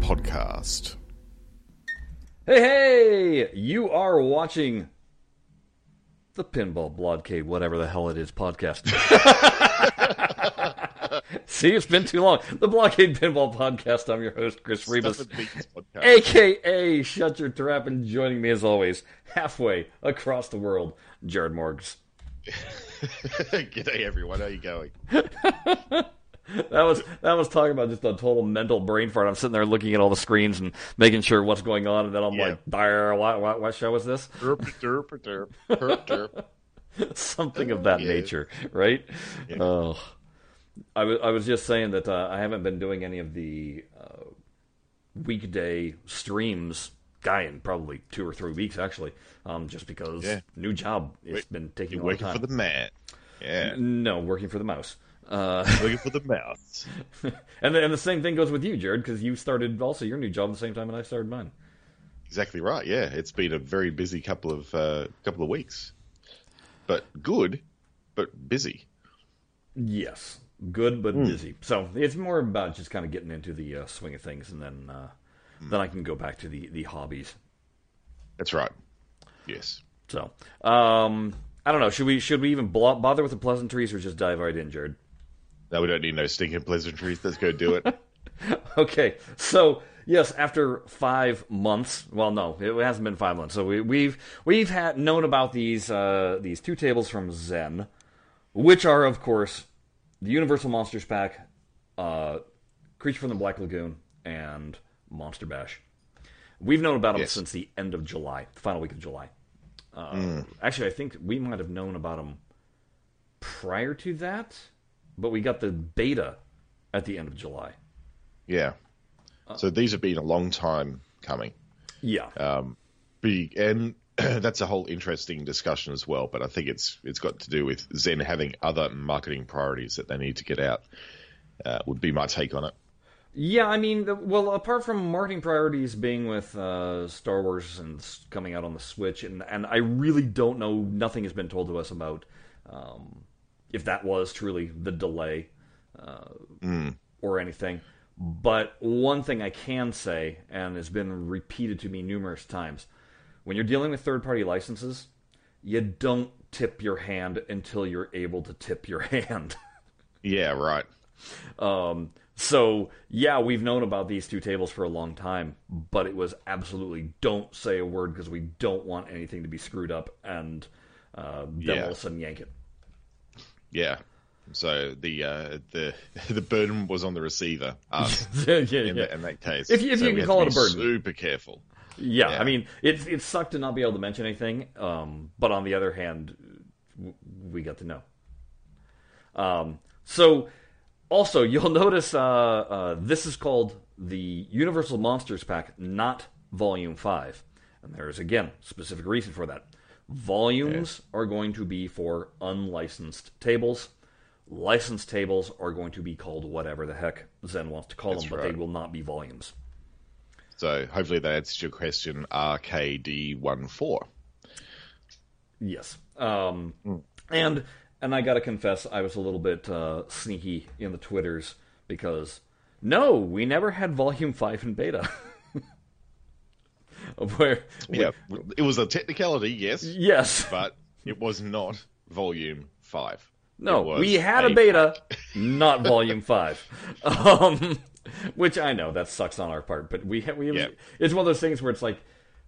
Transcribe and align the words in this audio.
podcast. 0.00 0.96
Hey, 2.46 2.60
hey! 2.60 3.50
You 3.54 3.90
are 3.90 4.20
watching 4.20 4.88
the 6.34 6.44
Pinball 6.44 6.94
Blockade, 6.94 7.44
whatever 7.44 7.76
the 7.76 7.86
hell 7.86 8.08
it 8.08 8.16
is, 8.16 8.32
podcast. 8.32 8.88
See, 11.46 11.74
it's 11.74 11.86
been 11.86 12.06
too 12.06 12.22
long. 12.22 12.38
The 12.52 12.66
Blockade 12.66 13.16
Pinball 13.16 13.54
Podcast. 13.54 14.12
I'm 14.12 14.22
your 14.22 14.34
host, 14.34 14.62
Chris 14.62 14.88
Rebus, 14.88 15.18
Stuff 15.18 15.28
and 15.28 15.36
Beans 15.36 15.68
podcast. 15.76 16.04
aka 16.04 17.02
Shut 17.02 17.38
Your 17.38 17.50
Trap, 17.50 17.86
and 17.86 18.06
joining 18.06 18.40
me 18.40 18.50
as 18.50 18.64
always, 18.64 19.02
halfway 19.34 19.88
across 20.02 20.48
the 20.48 20.56
world, 20.56 20.94
Jared 21.26 21.52
Morgs. 21.52 21.96
G'day 22.46 24.00
everyone, 24.00 24.40
how 24.40 24.46
are 24.46 24.48
you 24.48 24.58
going? 24.58 24.90
That 26.70 26.82
was 26.82 27.02
that 27.22 27.32
was 27.34 27.48
talking 27.48 27.72
about 27.72 27.90
just 27.90 28.04
a 28.04 28.12
total 28.12 28.42
mental 28.42 28.80
brain 28.80 29.10
fart. 29.10 29.26
I'm 29.28 29.34
sitting 29.34 29.52
there 29.52 29.66
looking 29.66 29.94
at 29.94 30.00
all 30.00 30.10
the 30.10 30.16
screens 30.16 30.60
and 30.60 30.72
making 30.96 31.22
sure 31.22 31.42
what's 31.42 31.62
going 31.62 31.86
on, 31.86 32.06
and 32.06 32.14
then 32.14 32.22
I'm 32.22 32.34
Yeah. 32.34 32.48
like, 32.48 32.58
"Dire, 32.68 33.14
what, 33.14 33.40
what 33.40 33.60
what 33.60 33.74
show 33.74 33.94
is 33.94 34.04
this?" 34.04 34.28
Derp, 34.40 34.60
derp, 34.80 35.08
derp, 35.22 35.48
derp, 35.68 36.06
derp. 36.06 37.16
something 37.16 37.70
of 37.70 37.84
that 37.84 38.00
Yeah. 38.00 38.08
nature, 38.08 38.48
right? 38.72 39.04
Yeah. 39.48 39.56
Oh, 39.60 40.00
I 40.96 41.04
was 41.04 41.18
I 41.22 41.30
was 41.30 41.46
just 41.46 41.66
saying 41.66 41.92
that 41.92 42.08
uh, 42.08 42.28
I 42.30 42.38
haven't 42.38 42.62
been 42.62 42.78
doing 42.78 43.04
any 43.04 43.18
of 43.20 43.32
the 43.34 43.84
uh, 44.00 44.24
weekday 45.14 45.94
streams. 46.06 46.92
Guy 47.22 47.42
in 47.42 47.60
probably 47.60 48.00
two 48.10 48.26
or 48.26 48.32
three 48.32 48.52
weeks 48.54 48.78
actually, 48.78 49.12
um, 49.44 49.68
just 49.68 49.86
because 49.86 50.24
new 50.56 50.72
job. 50.72 51.14
It's 51.22 51.34
Wait, 51.34 51.52
been 51.52 51.70
taking 51.76 51.96
You're 51.98 52.04
working 52.06 52.26
time. 52.26 52.40
for 52.40 52.46
the 52.46 52.52
man. 52.54 52.88
Yeah, 53.42 53.74
No, 53.76 54.20
working 54.20 54.48
for 54.48 54.56
the 54.58 54.64
mouse. 54.64 54.96
Uh, 55.30 55.64
working 55.78 55.98
for 55.98 56.10
the 56.10 56.22
mouse. 56.24 56.88
and 57.62 57.74
the, 57.74 57.84
and 57.84 57.92
the 57.92 57.98
same 57.98 58.22
thing 58.22 58.34
goes 58.34 58.50
with 58.50 58.64
you, 58.64 58.76
Jared, 58.76 59.02
because 59.02 59.22
you 59.22 59.36
started 59.36 59.80
also 59.80 60.04
your 60.04 60.18
new 60.18 60.30
job 60.30 60.50
the 60.52 60.58
same 60.58 60.74
time, 60.74 60.88
and 60.88 60.96
I 60.98 61.02
started 61.02 61.28
mine. 61.30 61.52
Exactly 62.26 62.60
right. 62.60 62.86
Yeah, 62.86 63.04
it's 63.12 63.32
been 63.32 63.52
a 63.52 63.58
very 63.58 63.90
busy 63.90 64.20
couple 64.22 64.50
of 64.52 64.74
uh, 64.74 65.08
couple 65.24 65.42
of 65.42 65.50
weeks, 65.50 65.92
but 66.86 67.10
good, 67.22 67.62
but 68.16 68.30
busy. 68.48 68.88
Yes, 69.74 70.40
good 70.70 71.02
but 71.02 71.22
Hmm. 71.22 71.24
busy. 71.24 71.56
So 71.60 71.90
it's 71.94 72.14
more 72.16 72.38
about 72.38 72.76
just 72.76 72.90
kind 72.90 73.04
of 73.04 73.10
getting 73.10 73.30
into 73.32 73.52
the 73.52 73.76
uh, 73.76 73.86
swing 73.86 74.14
of 74.14 74.22
things, 74.22 74.50
and 74.50 74.62
then 74.62 74.88
uh, 74.90 75.10
Hmm. 75.60 75.70
then 75.70 75.80
I 75.80 75.88
can 75.88 76.02
go 76.04 76.14
back 76.14 76.38
to 76.40 76.48
the 76.48 76.68
the 76.68 76.84
hobbies. 76.84 77.34
That's 78.38 78.52
right. 78.52 78.72
Yes. 79.46 79.82
So 80.08 80.30
um, 80.62 81.34
I 81.64 81.72
don't 81.72 81.80
know. 81.80 81.90
Should 81.90 82.06
we 82.06 82.20
should 82.20 82.40
we 82.40 82.50
even 82.50 82.68
bother 82.68 83.22
with 83.22 83.30
the 83.32 83.38
pleasantries 83.38 83.92
or 83.92 83.98
just 83.98 84.16
dive 84.16 84.38
right 84.40 84.56
in, 84.56 84.70
Jared? 84.70 84.96
No, 85.70 85.80
we 85.80 85.86
don't 85.86 86.02
need 86.02 86.14
no 86.16 86.26
stinking 86.26 86.62
pleasantries. 86.62 87.24
Let's 87.24 87.36
go 87.36 87.52
do 87.52 87.74
it. 87.74 87.86
Okay, 88.78 89.16
so 89.36 89.82
yes, 90.06 90.32
after 90.32 90.78
five 90.86 91.44
months, 91.50 92.06
well, 92.10 92.30
no, 92.30 92.56
it 92.58 92.72
hasn't 92.82 93.04
been 93.04 93.16
five 93.16 93.36
months. 93.36 93.54
So 93.54 93.66
we, 93.66 93.82
we've 93.82 94.16
we've 94.46 94.70
had 94.70 94.96
known 94.96 95.24
about 95.24 95.52
these 95.52 95.90
uh, 95.90 96.38
these 96.40 96.58
two 96.60 96.74
tables 96.74 97.10
from 97.10 97.30
Zen, 97.32 97.86
which 98.54 98.86
are 98.86 99.04
of 99.04 99.20
course 99.20 99.64
the 100.22 100.30
Universal 100.30 100.70
Monsters 100.70 101.04
Pack, 101.04 101.46
uh, 101.98 102.38
Creature 102.98 103.20
from 103.20 103.28
the 103.28 103.34
Black 103.34 103.58
Lagoon, 103.58 103.96
and 104.24 104.78
Monster 105.10 105.44
Bash. 105.44 105.82
We've 106.60 106.80
known 106.80 106.96
about 106.96 107.12
them 107.12 107.22
Yes. 107.22 107.32
since 107.32 107.52
the 107.52 107.68
end 107.76 107.92
of 107.92 108.04
July, 108.04 108.46
the 108.54 108.60
final 108.60 108.80
week 108.80 108.92
of 108.92 109.00
July. 109.00 109.28
Uh, 109.92 110.44
Actually, 110.62 110.86
I 110.86 110.90
think 110.92 111.16
we 111.22 111.38
might 111.38 111.58
have 111.58 111.68
known 111.70 111.94
about 111.94 112.16
them 112.16 112.38
prior 113.40 113.92
to 113.94 114.14
that, 114.14 114.56
but 115.20 115.30
we 115.30 115.40
got 115.40 115.60
the 115.60 115.70
beta 115.70 116.36
at 116.92 117.04
the 117.04 117.18
end 117.18 117.28
of 117.28 117.36
July. 117.36 117.72
Yeah. 118.46 118.72
So 119.56 119.70
these 119.70 119.92
have 119.92 120.00
been 120.00 120.16
a 120.16 120.22
long 120.22 120.50
time 120.50 121.00
coming. 121.22 121.52
Yeah. 122.02 122.28
Um, 122.36 122.76
be, 123.20 123.52
and 123.56 123.94
that's 124.16 124.60
a 124.60 124.66
whole 124.66 124.86
interesting 124.86 125.44
discussion 125.44 125.92
as 125.92 126.06
well. 126.06 126.26
But 126.26 126.42
I 126.42 126.46
think 126.46 126.68
it's 126.68 126.98
it's 127.04 127.18
got 127.18 127.40
to 127.40 127.50
do 127.50 127.64
with 127.64 127.86
Zen 127.96 128.20
having 128.20 128.54
other 128.62 128.88
marketing 128.90 129.44
priorities 129.44 129.96
that 129.96 130.08
they 130.08 130.16
need 130.16 130.36
to 130.36 130.44
get 130.44 130.58
out. 130.60 130.82
Uh, 131.64 131.78
would 131.86 132.00
be 132.00 132.10
my 132.10 132.26
take 132.26 132.54
on 132.54 132.64
it. 132.64 132.74
Yeah, 133.34 133.66
I 133.66 133.76
mean, 133.76 134.06
the- 134.06 134.14
well, 134.14 134.52
apart 134.52 134.84
from 134.84 135.10
marketing 135.10 135.40
priorities 135.42 135.94
being 135.94 136.26
with 136.26 136.56
uh, 136.56 137.06
Star 137.06 137.42
Wars 137.42 137.78
and 137.78 138.04
coming 138.30 138.54
out 138.54 138.64
on 138.64 138.72
the 138.72 138.80
Switch, 138.80 139.22
and 139.24 139.42
and 139.42 139.66
I 139.66 139.76
really 139.76 140.22
don't 140.22 140.58
know. 140.58 140.74
Nothing 140.76 141.24
has 141.24 141.32
been 141.32 141.48
told 141.48 141.68
to 141.68 141.78
us 141.78 141.90
about 141.90 142.24
um, 142.68 143.24
if 143.72 143.84
that 143.84 144.04
was 144.04 144.32
truly 144.32 144.66
the 144.82 144.92
delay 144.92 145.48
uh, 145.98 146.28
or 147.22 147.38
anything. 147.38 147.80
But 148.18 148.76
one 148.80 149.22
thing 149.22 149.40
I 149.40 149.50
can 149.50 149.92
say, 149.92 150.38
and 150.50 150.76
has 150.76 150.88
been 150.90 151.28
repeated 151.28 151.78
to 151.80 151.88
me 151.88 152.02
numerous 152.02 152.44
times, 152.44 152.86
when 153.44 153.56
you're 153.56 153.64
dealing 153.64 153.90
with 153.90 154.02
third-party 154.02 154.44
licenses, 154.44 155.06
you 155.62 155.80
don't 155.80 156.30
tip 156.52 156.82
your 156.82 156.96
hand 156.96 157.42
until 157.48 157.86
you're 157.86 158.10
able 158.12 158.42
to 158.42 158.52
tip 158.52 158.88
your 158.88 159.00
hand. 159.00 159.56
Yeah, 160.22 160.50
right. 160.50 160.84
Um, 161.58 162.10
so 162.34 162.90
yeah, 163.08 163.38
we've 163.40 163.62
known 163.62 163.82
about 163.82 164.08
these 164.08 164.26
two 164.28 164.40
tables 164.40 164.70
for 164.70 164.84
a 164.84 164.88
long 164.88 165.14
time, 165.14 165.56
but 165.68 166.06
it 166.06 166.14
was 166.16 166.34
absolutely 166.46 167.12
don't 167.20 167.54
say 167.54 167.78
a 167.78 167.84
word 167.86 168.12
because 168.12 168.28
we 168.28 168.40
don't 168.40 168.84
want 168.84 169.10
anything 169.10 169.42
to 169.42 169.48
be 169.48 169.58
screwed 169.58 169.90
up, 169.90 170.10
and 170.24 170.66
uh, 171.14 171.44
then 171.46 171.76
Yeah. 171.76 171.82
all 171.82 171.90
of 171.90 171.92
a 171.92 172.00
sudden 172.00 172.18
yank 172.18 172.40
it. 172.40 172.50
Yeah. 173.72 173.98
So 174.52 174.94
the 175.00 175.24
uh, 175.24 175.58
the 175.70 175.94
the 176.28 176.42
burden 176.42 176.86
was 176.88 177.04
on 177.04 177.14
the 177.14 177.20
receiver 177.20 177.76
us 177.92 178.26
yeah, 178.46 178.54
in, 178.56 178.66
yeah. 178.68 178.92
that, 178.94 179.12
in 179.12 179.22
that 179.22 179.40
case. 179.40 179.70
If 179.70 179.82
you- 179.82 179.92
if 179.92 180.00
So 180.00 180.06
you 180.08 180.16
can 180.16 180.26
call 180.26 180.42
it 180.42 180.48
a 180.48 180.54
burden. 180.54 180.76
super 180.80 181.12
careful. 181.12 181.62
Yeah, 181.98 182.30
Yeah. 182.30 182.40
I 182.40 182.44
mean, 182.44 182.66
it 182.82 183.06
it 183.06 183.22
sucked 183.22 183.52
to 183.52 183.58
not 183.58 183.74
be 183.74 183.82
able 183.82 183.92
to 183.92 183.98
mention 183.98 184.26
anything, 184.26 184.66
um, 184.76 185.30
but 185.38 185.52
on 185.52 185.64
the 185.64 185.74
other 185.74 185.92
hand, 185.92 186.36
w- 186.96 187.14
we 187.52 187.62
got 187.62 187.78
to 187.78 187.84
know. 187.84 188.02
Um, 189.36 189.78
so, 190.04 190.48
also, 191.08 191.42
you'll 191.52 191.70
notice 191.70 192.14
uh, 192.14 192.20
uh, 192.20 192.96
this 192.98 193.26
is 193.26 193.36
called 193.36 193.76
the 193.98 194.46
Universal 194.50 194.98
Monsters 194.98 195.44
Pack, 195.44 195.78
not 195.78 196.26
Volume 196.52 196.96
Five, 196.96 197.42
and 197.82 197.94
there's 197.94 198.18
again 198.18 198.50
specific 198.60 199.04
reason 199.06 199.32
for 199.32 199.46
that. 199.46 199.66
Volumes 200.10 201.02
are 201.14 201.24
going 201.24 201.52
to 201.54 201.64
be 201.64 201.86
for 201.86 202.28
unlicensed 202.40 203.38
tables. 203.40 203.90
Licensed 204.48 205.08
tables 205.08 205.52
are 205.60 205.70
going 205.70 205.92
to 205.92 206.02
be 206.02 206.16
called 206.16 206.44
whatever 206.44 206.84
the 206.84 206.94
heck 206.94 207.26
Zen 207.46 207.70
wants 207.70 207.88
to 207.88 207.96
call 207.96 208.12
That's 208.12 208.24
them, 208.24 208.30
but 208.38 208.42
they 208.42 208.52
will 208.52 208.68
not 208.68 208.92
be 208.92 209.02
volumes. 209.02 209.52
So 210.56 210.86
hopefully 210.86 211.20
that 211.20 211.32
answers 211.32 211.62
your 211.62 211.70
question. 211.70 212.26
RKD14. 212.30 214.06
Yes. 215.60 215.96
Um, 216.16 216.74
And 217.30 217.64
and 218.02 218.14
I 218.14 218.22
got 218.22 218.34
to 218.34 218.40
confess, 218.40 218.86
I 218.90 219.02
was 219.02 219.14
a 219.14 219.20
little 219.20 219.38
bit 219.38 219.68
uh, 219.68 220.04
sneaky 220.08 220.68
in 220.78 220.90
the 220.92 220.98
twitters 220.98 221.54
because 221.86 222.40
no, 222.82 223.16
we 223.16 223.46
never 223.46 223.70
had 223.70 223.94
Volume 223.94 224.32
Five 224.32 224.64
in 224.64 224.74
beta. 224.74 225.08
Where? 227.36 227.64
Yeah, 227.88 228.10
it 228.56 228.62
was 228.62 228.78
a 228.78 228.86
technicality, 228.86 229.50
yes, 229.52 229.84
Yes. 229.84 230.46
but 230.50 230.76
it 231.04 231.18
was 231.18 231.40
not 231.40 231.82
volume 232.08 232.68
five. 232.80 233.28
No, 233.58 233.82
we 233.98 234.14
had 234.14 234.44
a 234.44 234.48
a 234.48 234.54
beta, 234.54 234.94
not 235.34 235.82
Volume 235.84 236.22
Five. 236.22 236.66
Um, 237.04 237.78
which 238.34 238.56
I 238.58 238.72
know 238.72 238.90
that 238.92 239.08
sucks 239.08 239.38
on 239.38 239.50
our 239.50 239.60
part, 239.60 239.90
but 239.90 240.04
we 240.06 240.22
ha- 240.22 240.32
we 240.32 240.50
Yeah. 240.50 240.68
it's 240.98 241.12
one 241.12 241.20
of 241.20 241.26
those 241.26 241.40
things 241.40 241.60
where 241.60 241.70
it's 241.70 241.82
like, 241.82 241.98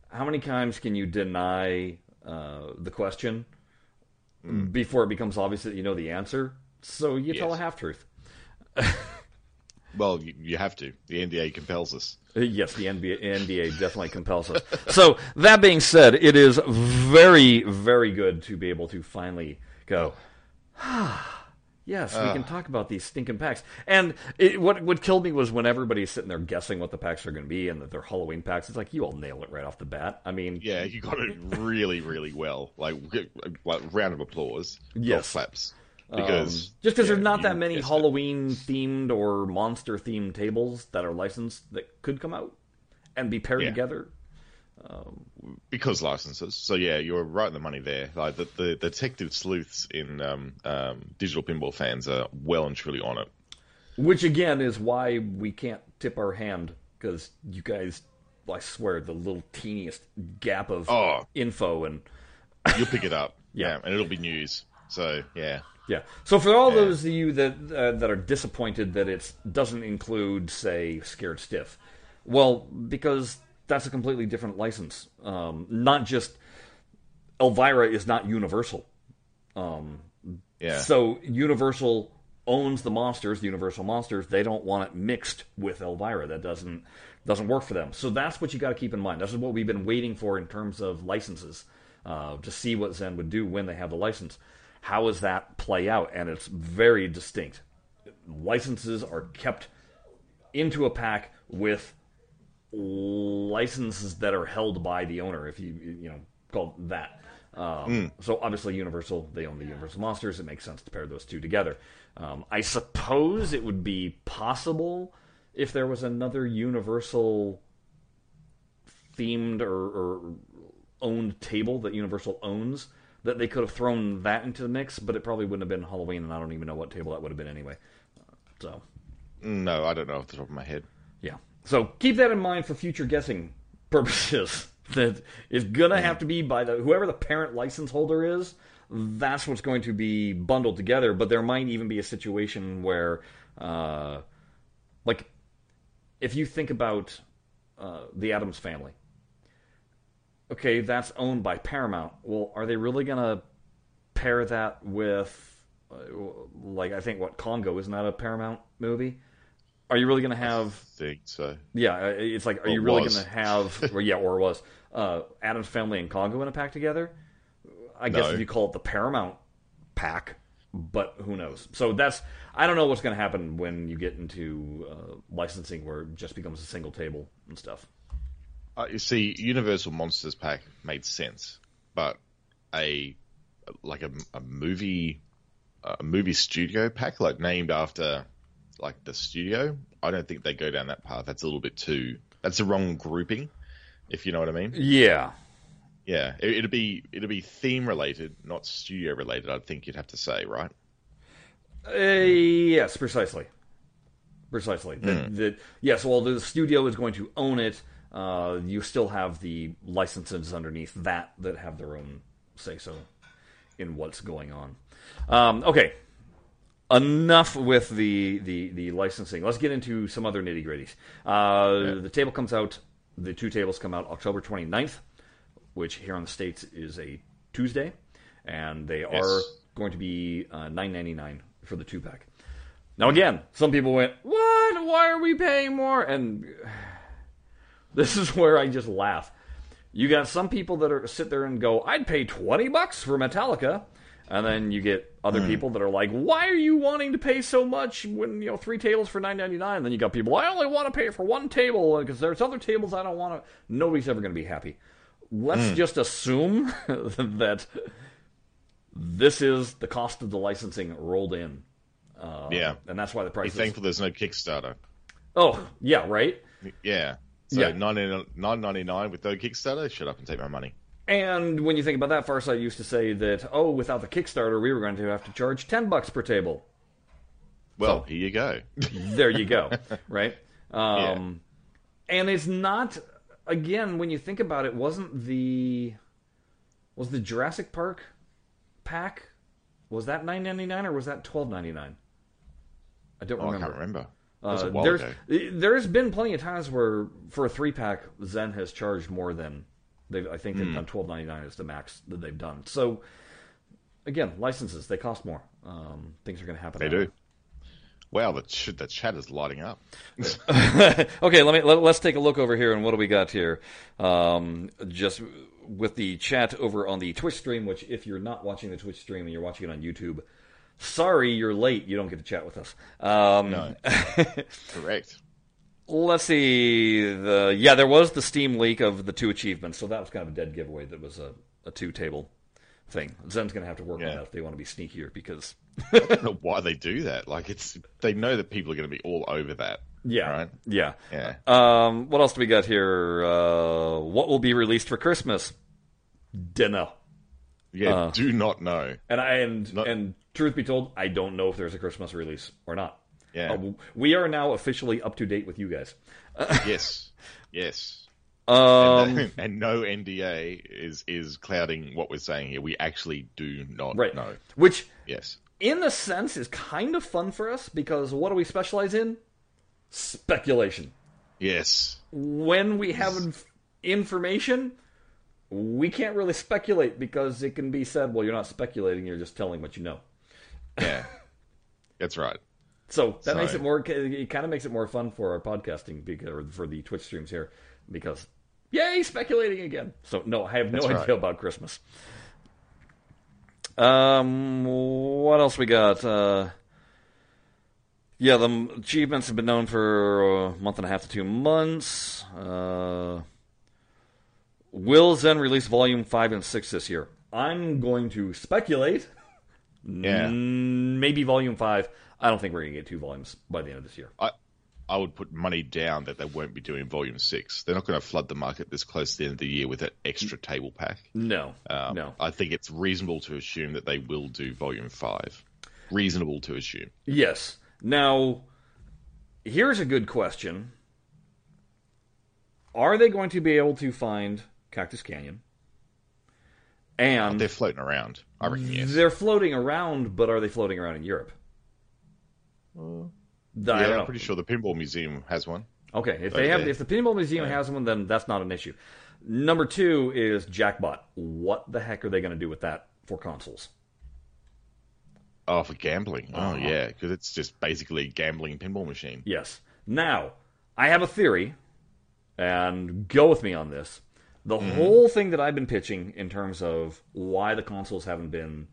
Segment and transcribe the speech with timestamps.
[0.09, 3.45] how many times can you deny uh, the question
[4.73, 6.55] before it becomes obvious that you know the answer?
[6.81, 8.07] So you tell a half truth.
[9.97, 10.93] Well, you, you have to.
[11.07, 12.17] The NDA compels us.
[12.37, 14.63] Uh, Yes, the NBA, NDA definitely compels us.
[14.89, 20.15] So that being said, it is very, very good to be able to finally go.
[20.79, 21.29] Ah
[21.85, 23.63] yes, we can talk about these stinking packs.
[23.87, 27.27] And it, what what killed me was when everybody's sitting there guessing what the packs
[27.27, 28.69] are going to be and that they're Halloween packs.
[28.69, 30.21] It's like you all nailed it right off the bat.
[30.25, 32.73] I mean, Yeah, you got it really, really well.
[32.77, 32.97] Like,
[33.65, 34.79] like round of applause.
[34.95, 35.33] Yes.
[35.33, 35.75] Claps.
[36.15, 37.89] Because Um, just because yeah, there's not that many guessed it.
[37.89, 42.53] Halloween themed or monster themed tables that are licensed that could come out
[43.17, 43.71] and be paired Yeah.
[43.71, 44.09] together.
[45.71, 46.55] because licenses.
[46.55, 48.11] So yeah, you're right in the money there.
[48.15, 53.01] Like the, the detective sleuths in um, um, digital pinball fans are well and truly
[53.01, 53.29] on it.
[53.97, 58.03] Which again is why we can't tip our hand because you guys,
[58.51, 60.03] I swear, the little teeniest
[60.41, 61.27] gap of Oh.
[61.35, 62.01] info and
[62.77, 63.35] You'll pick it up.
[63.55, 63.79] Yeah.
[63.85, 64.65] and it'll be news.
[64.89, 66.03] So yeah, yeah.
[66.25, 70.51] So for all those of you that uh, that are disappointed that it doesn't include,
[70.51, 71.79] say, Scared Stiff,
[72.25, 75.09] well, because that's a completely different license.
[75.25, 76.37] Um, not just
[77.41, 78.87] Elvira is not Universal.
[79.57, 80.79] yeah.
[80.79, 82.13] So Universal
[82.47, 84.27] owns the monsters, the Universal monsters.
[84.27, 86.27] They don't want it mixed with Elvira.
[86.29, 86.85] That doesn't
[87.27, 87.93] doesn't work for them.
[87.93, 89.21] So that's what you got to keep in mind.
[89.21, 91.65] This is what we've been waiting for in terms of licenses
[92.05, 94.39] uh, to see what Zen would do when they have the license.
[94.83, 96.11] How does that play out?
[96.13, 97.63] And it's very distinct.
[98.27, 99.69] Licenses are kept
[100.53, 101.95] into a pack with
[102.73, 106.21] licenses that are held by the owner, if you you know
[106.51, 107.21] call that.
[107.55, 110.41] Um, So obviously, Universal they own the Universal monsters.
[110.41, 111.77] It makes sense to pair those two together.
[112.17, 115.15] Um, I suppose it would be possible
[115.55, 117.63] if there was another Universal
[119.17, 120.35] themed or, or
[121.01, 122.89] owned table that Universal owns
[123.25, 125.89] that they could have thrown that into the mix, but it probably wouldn't have been
[125.89, 127.77] Halloween, and I don't even know what table that would have been anyway.
[128.61, 128.83] So
[129.43, 130.85] no, I don't know off the top of my head.
[131.21, 131.37] yeah.
[131.65, 133.55] So keep that in mind for future guessing
[133.91, 134.69] purposes.
[134.95, 138.55] that is gonna have to be by the whoever the parent license holder is.
[138.91, 141.15] That's what's going to be bundled together.
[141.15, 143.23] But there might even be a situation where,
[143.57, 144.21] uh,
[145.07, 145.31] like,
[146.21, 147.19] if you think about
[147.79, 148.93] uh, the Addams family,
[150.51, 152.13] okay, that's owned by Paramount.
[152.23, 153.43] Well, are they really gonna
[154.15, 155.97] pair that with, uh,
[156.63, 159.19] like, I think what Congo isn't that a Paramount movie?
[159.91, 160.73] Are you really gonna have?
[160.75, 161.57] think so.
[161.75, 164.63] Yeah, uh, it's like, are Or you really going to have, or yeah, or was
[164.95, 167.11] uh, Addams family and Congo in a pack together?
[168.01, 168.31] I guess No.
[168.31, 169.37] if you call it the Paramount
[169.95, 170.37] pack,
[170.73, 171.69] but who knows?
[171.73, 172.23] So that's
[172.55, 176.15] I don't know what's going to happen when you get into uh, licensing where it
[176.15, 177.87] just becomes a single table and stuff.
[178.77, 181.59] Uh, you see, Universal Monsters pack made sense,
[181.95, 182.17] but
[182.75, 183.15] a
[183.83, 185.21] like a, a movie
[185.85, 188.25] a movie studio pack, like named after
[188.79, 191.27] like the studio, I don't think they go down that path.
[191.27, 192.19] That's a little bit too.
[192.41, 193.49] That's the wrong grouping,
[194.09, 194.73] if you know what I mean.
[194.75, 195.33] Yeah,
[196.07, 199.51] Yeah, it, it'd be it'd be theme related, not studio related.
[199.51, 200.71] I think you'd have to say, right?
[201.87, 203.47] Uh, yes, precisely.
[204.51, 204.97] Precisely.
[204.97, 205.07] Hmm.
[205.07, 207.81] That, that, yes, well, the studio is going to own it.
[208.13, 212.21] Uh, you still have the licenses underneath that that have their own
[212.57, 212.93] say so
[213.79, 214.77] in what's going on.
[215.29, 215.95] Um, okay,
[216.91, 219.43] enough with the, the, the licensing.
[219.43, 220.95] Let's get into some other nitty gritties.
[221.25, 222.79] Uh, The table comes out,
[223.17, 224.99] the two tables come out October 29th,
[225.75, 227.21] which here in the States is a
[227.53, 227.93] Tuesday,
[228.45, 229.41] and they are
[229.75, 232.27] going to be uh, nine ninety nine for the two pack.
[232.99, 234.85] Now again, some people went, "What?
[234.85, 236.45] Why are we paying more?" And
[237.95, 239.31] this is where I just laugh.
[239.93, 243.19] You got some people that are sit there and go, "I'd pay twenty bucks for
[243.19, 243.83] Metallica,"
[244.29, 245.47] and then you get other hmm.
[245.47, 248.57] people that are like, "Why are you wanting to pay so much when you know
[248.57, 249.83] three tables for nine ninety nine?
[249.83, 252.41] Then you got people, "I only want to pay for one table uh, because there's
[252.41, 254.79] other tables I don't want to." Nobody's ever going to be happy.
[255.31, 255.75] Let's hmm.
[255.75, 257.67] just assume that
[258.95, 261.63] this is the cost of the licensing rolled in,
[262.21, 262.75] uh, yeah.
[262.87, 263.59] and that's why the Be price is.
[263.59, 264.75] thankful there's no Kickstarter.
[265.35, 266.43] Oh, yeah, right.
[266.83, 267.17] Yeah.
[267.53, 267.73] So Yeah.
[267.73, 269.91] nine ninety nine with no Kickstarter.
[269.91, 270.75] Shut up and take my money.
[271.09, 274.61] And when you think about that, Farsight used to say that, oh, without the Kickstarter,
[274.63, 276.65] we were going to have to charge 10 bucks per table.
[277.79, 278.61] Well, here you go.
[278.93, 279.71] There you go,
[280.09, 280.37] right?
[280.71, 281.41] Um,
[282.09, 282.99] And it's not,
[283.47, 285.95] again, when you think about it, wasn't the,
[286.97, 288.03] was the Jurassic Park
[288.85, 289.29] pack,
[289.91, 291.97] was that nine ninety nine or was that twelve ninety nine?
[293.21, 293.67] I don't Oh, I remember.
[293.67, 294.07] can't remember.
[294.43, 295.15] Uh, there's, ago.
[295.29, 299.65] there's been plenty of times where for a three pack, Zen has charged more than
[300.11, 300.29] they.
[300.29, 302.67] I think they've done twelve ninety nine is the max that they've done.
[302.67, 303.03] So
[304.05, 305.43] again, licenses they cost more.
[305.65, 306.81] Um, things are going to happen.
[306.81, 307.05] They way.
[307.05, 307.13] do.
[308.11, 309.81] Wow, the ch- the chat is lighting up.
[310.19, 313.31] okay, let me let, us take a look over here and what do we got
[313.31, 313.61] here?
[313.99, 315.23] Um, just
[315.67, 319.01] with the chat over on the Twitch stream, which if you're not watching the Twitch
[319.01, 320.21] stream and you're watching it on YouTube,
[320.83, 321.87] sorry you're late.
[321.87, 322.75] You don't get to chat with us.
[323.01, 323.75] Um, No.
[324.73, 325.17] Correct.
[325.89, 327.05] Let's see.
[327.13, 330.23] The yeah, there was the Steam leak of the two achievements, so that was kind
[330.23, 330.85] of a dead giveaway.
[330.87, 331.33] That was a,
[331.67, 332.31] a two table
[332.89, 333.15] thing.
[333.31, 335.55] Zen's going to have to work on that if they want to be sneakier because
[335.93, 337.27] I don't know why they do that.
[337.29, 339.81] Like it's they know that people are going to be all over that.
[340.05, 340.49] yeah, Right.
[340.67, 340.93] yeah.
[341.11, 341.35] Yeah.
[341.47, 343.25] Um, what else do we got here?
[343.25, 345.53] Uh, what will be released for Christmas?
[346.55, 346.93] Dunno.
[347.73, 347.95] Yeah.
[347.95, 348.95] Uh, do not know.
[349.11, 352.15] And I and Not- and truth be told, I don't know if there's a Christmas
[352.15, 352.99] release or not.
[353.35, 353.53] Yeah.
[353.53, 355.95] Uh, we are now officially up to date with you guys.
[356.67, 357.11] yes.
[357.51, 358.07] Yes.
[358.49, 362.61] Um, and, and no NDA is is clouding what we're saying here.
[362.61, 364.15] We actually do not right.
[364.15, 364.35] know.
[364.57, 365.39] Which, Yes.
[365.61, 369.17] in a sense, is kind of fun for us because what do we specialize in?
[369.91, 370.93] Speculation.
[371.39, 371.97] Yes.
[372.11, 373.45] When we have inf-
[373.83, 374.73] information,
[375.51, 379.37] we can't really speculate because it can be said, well, you're not speculating, you're just
[379.37, 380.01] telling what you know.
[380.79, 381.05] Yeah.
[381.99, 382.39] That's right.
[382.89, 383.79] So that makes it more.
[383.79, 387.03] It kind of makes it more fun for our podcasting because or for the Twitch
[387.03, 387.51] streams here
[387.91, 388.27] because
[388.71, 389.95] yay speculating again.
[390.03, 391.09] So no, I have no idea right.
[391.09, 391.79] about Christmas.
[393.79, 396.05] Um, what else we got?
[396.05, 396.51] Uh,
[398.19, 402.25] yeah, the achievements have been known for a month and a half to two months.
[402.37, 403.23] Uh,
[404.71, 407.09] will Zen release Volume Five and Six this year?
[407.33, 409.09] I'm going to speculate.
[409.85, 410.29] Yeah.
[410.29, 411.89] Mm, maybe Volume Five.
[412.21, 414.11] I don't think we're gonna get two volumes by the end of this year.
[414.19, 414.31] I
[414.89, 417.63] I would put money down that they won't be doing volume six.
[417.63, 419.67] They're not going to flood the market this close to the end of the year
[419.67, 420.99] with an extra table pack.
[421.15, 422.15] No, Um, no.
[422.21, 425.43] I think it's reasonable to assume that they will do volume five.
[425.91, 426.91] Reasonable to assume.
[427.07, 427.57] Yes.
[427.81, 428.43] Now,
[429.45, 430.73] here's a good question:
[432.75, 435.41] Are they going to be able to find Cactus Canyon?
[436.99, 438.23] And They're floating around.
[438.41, 438.93] I reckon yes.
[438.93, 441.33] they're floating around, but are they floating around in Europe?
[442.77, 443.05] I Yeah,
[443.55, 443.99] don't know.
[444.01, 445.65] I'm pretty sure the Pinball Museum has one.
[445.95, 446.71] Okay, if they have, there.
[446.71, 448.73] if the Pinball Museum has one, then that's not an issue.
[449.25, 451.05] Number two is Jackbot.
[451.15, 453.69] What the heck are they going to do with that for consoles?
[455.47, 456.31] Oh, for gambling.
[456.35, 456.57] Oh, Uh-huh.
[456.57, 459.23] yeah, because it's just basically a gambling pinball machine.
[459.27, 459.61] Yes.
[459.87, 460.33] Now,
[460.79, 461.55] I have a theory,
[462.39, 464.01] and go with me on this.
[464.45, 464.71] The mm-hmm.
[464.73, 468.69] whole thing that I've been pitching in terms of why the consoles haven't been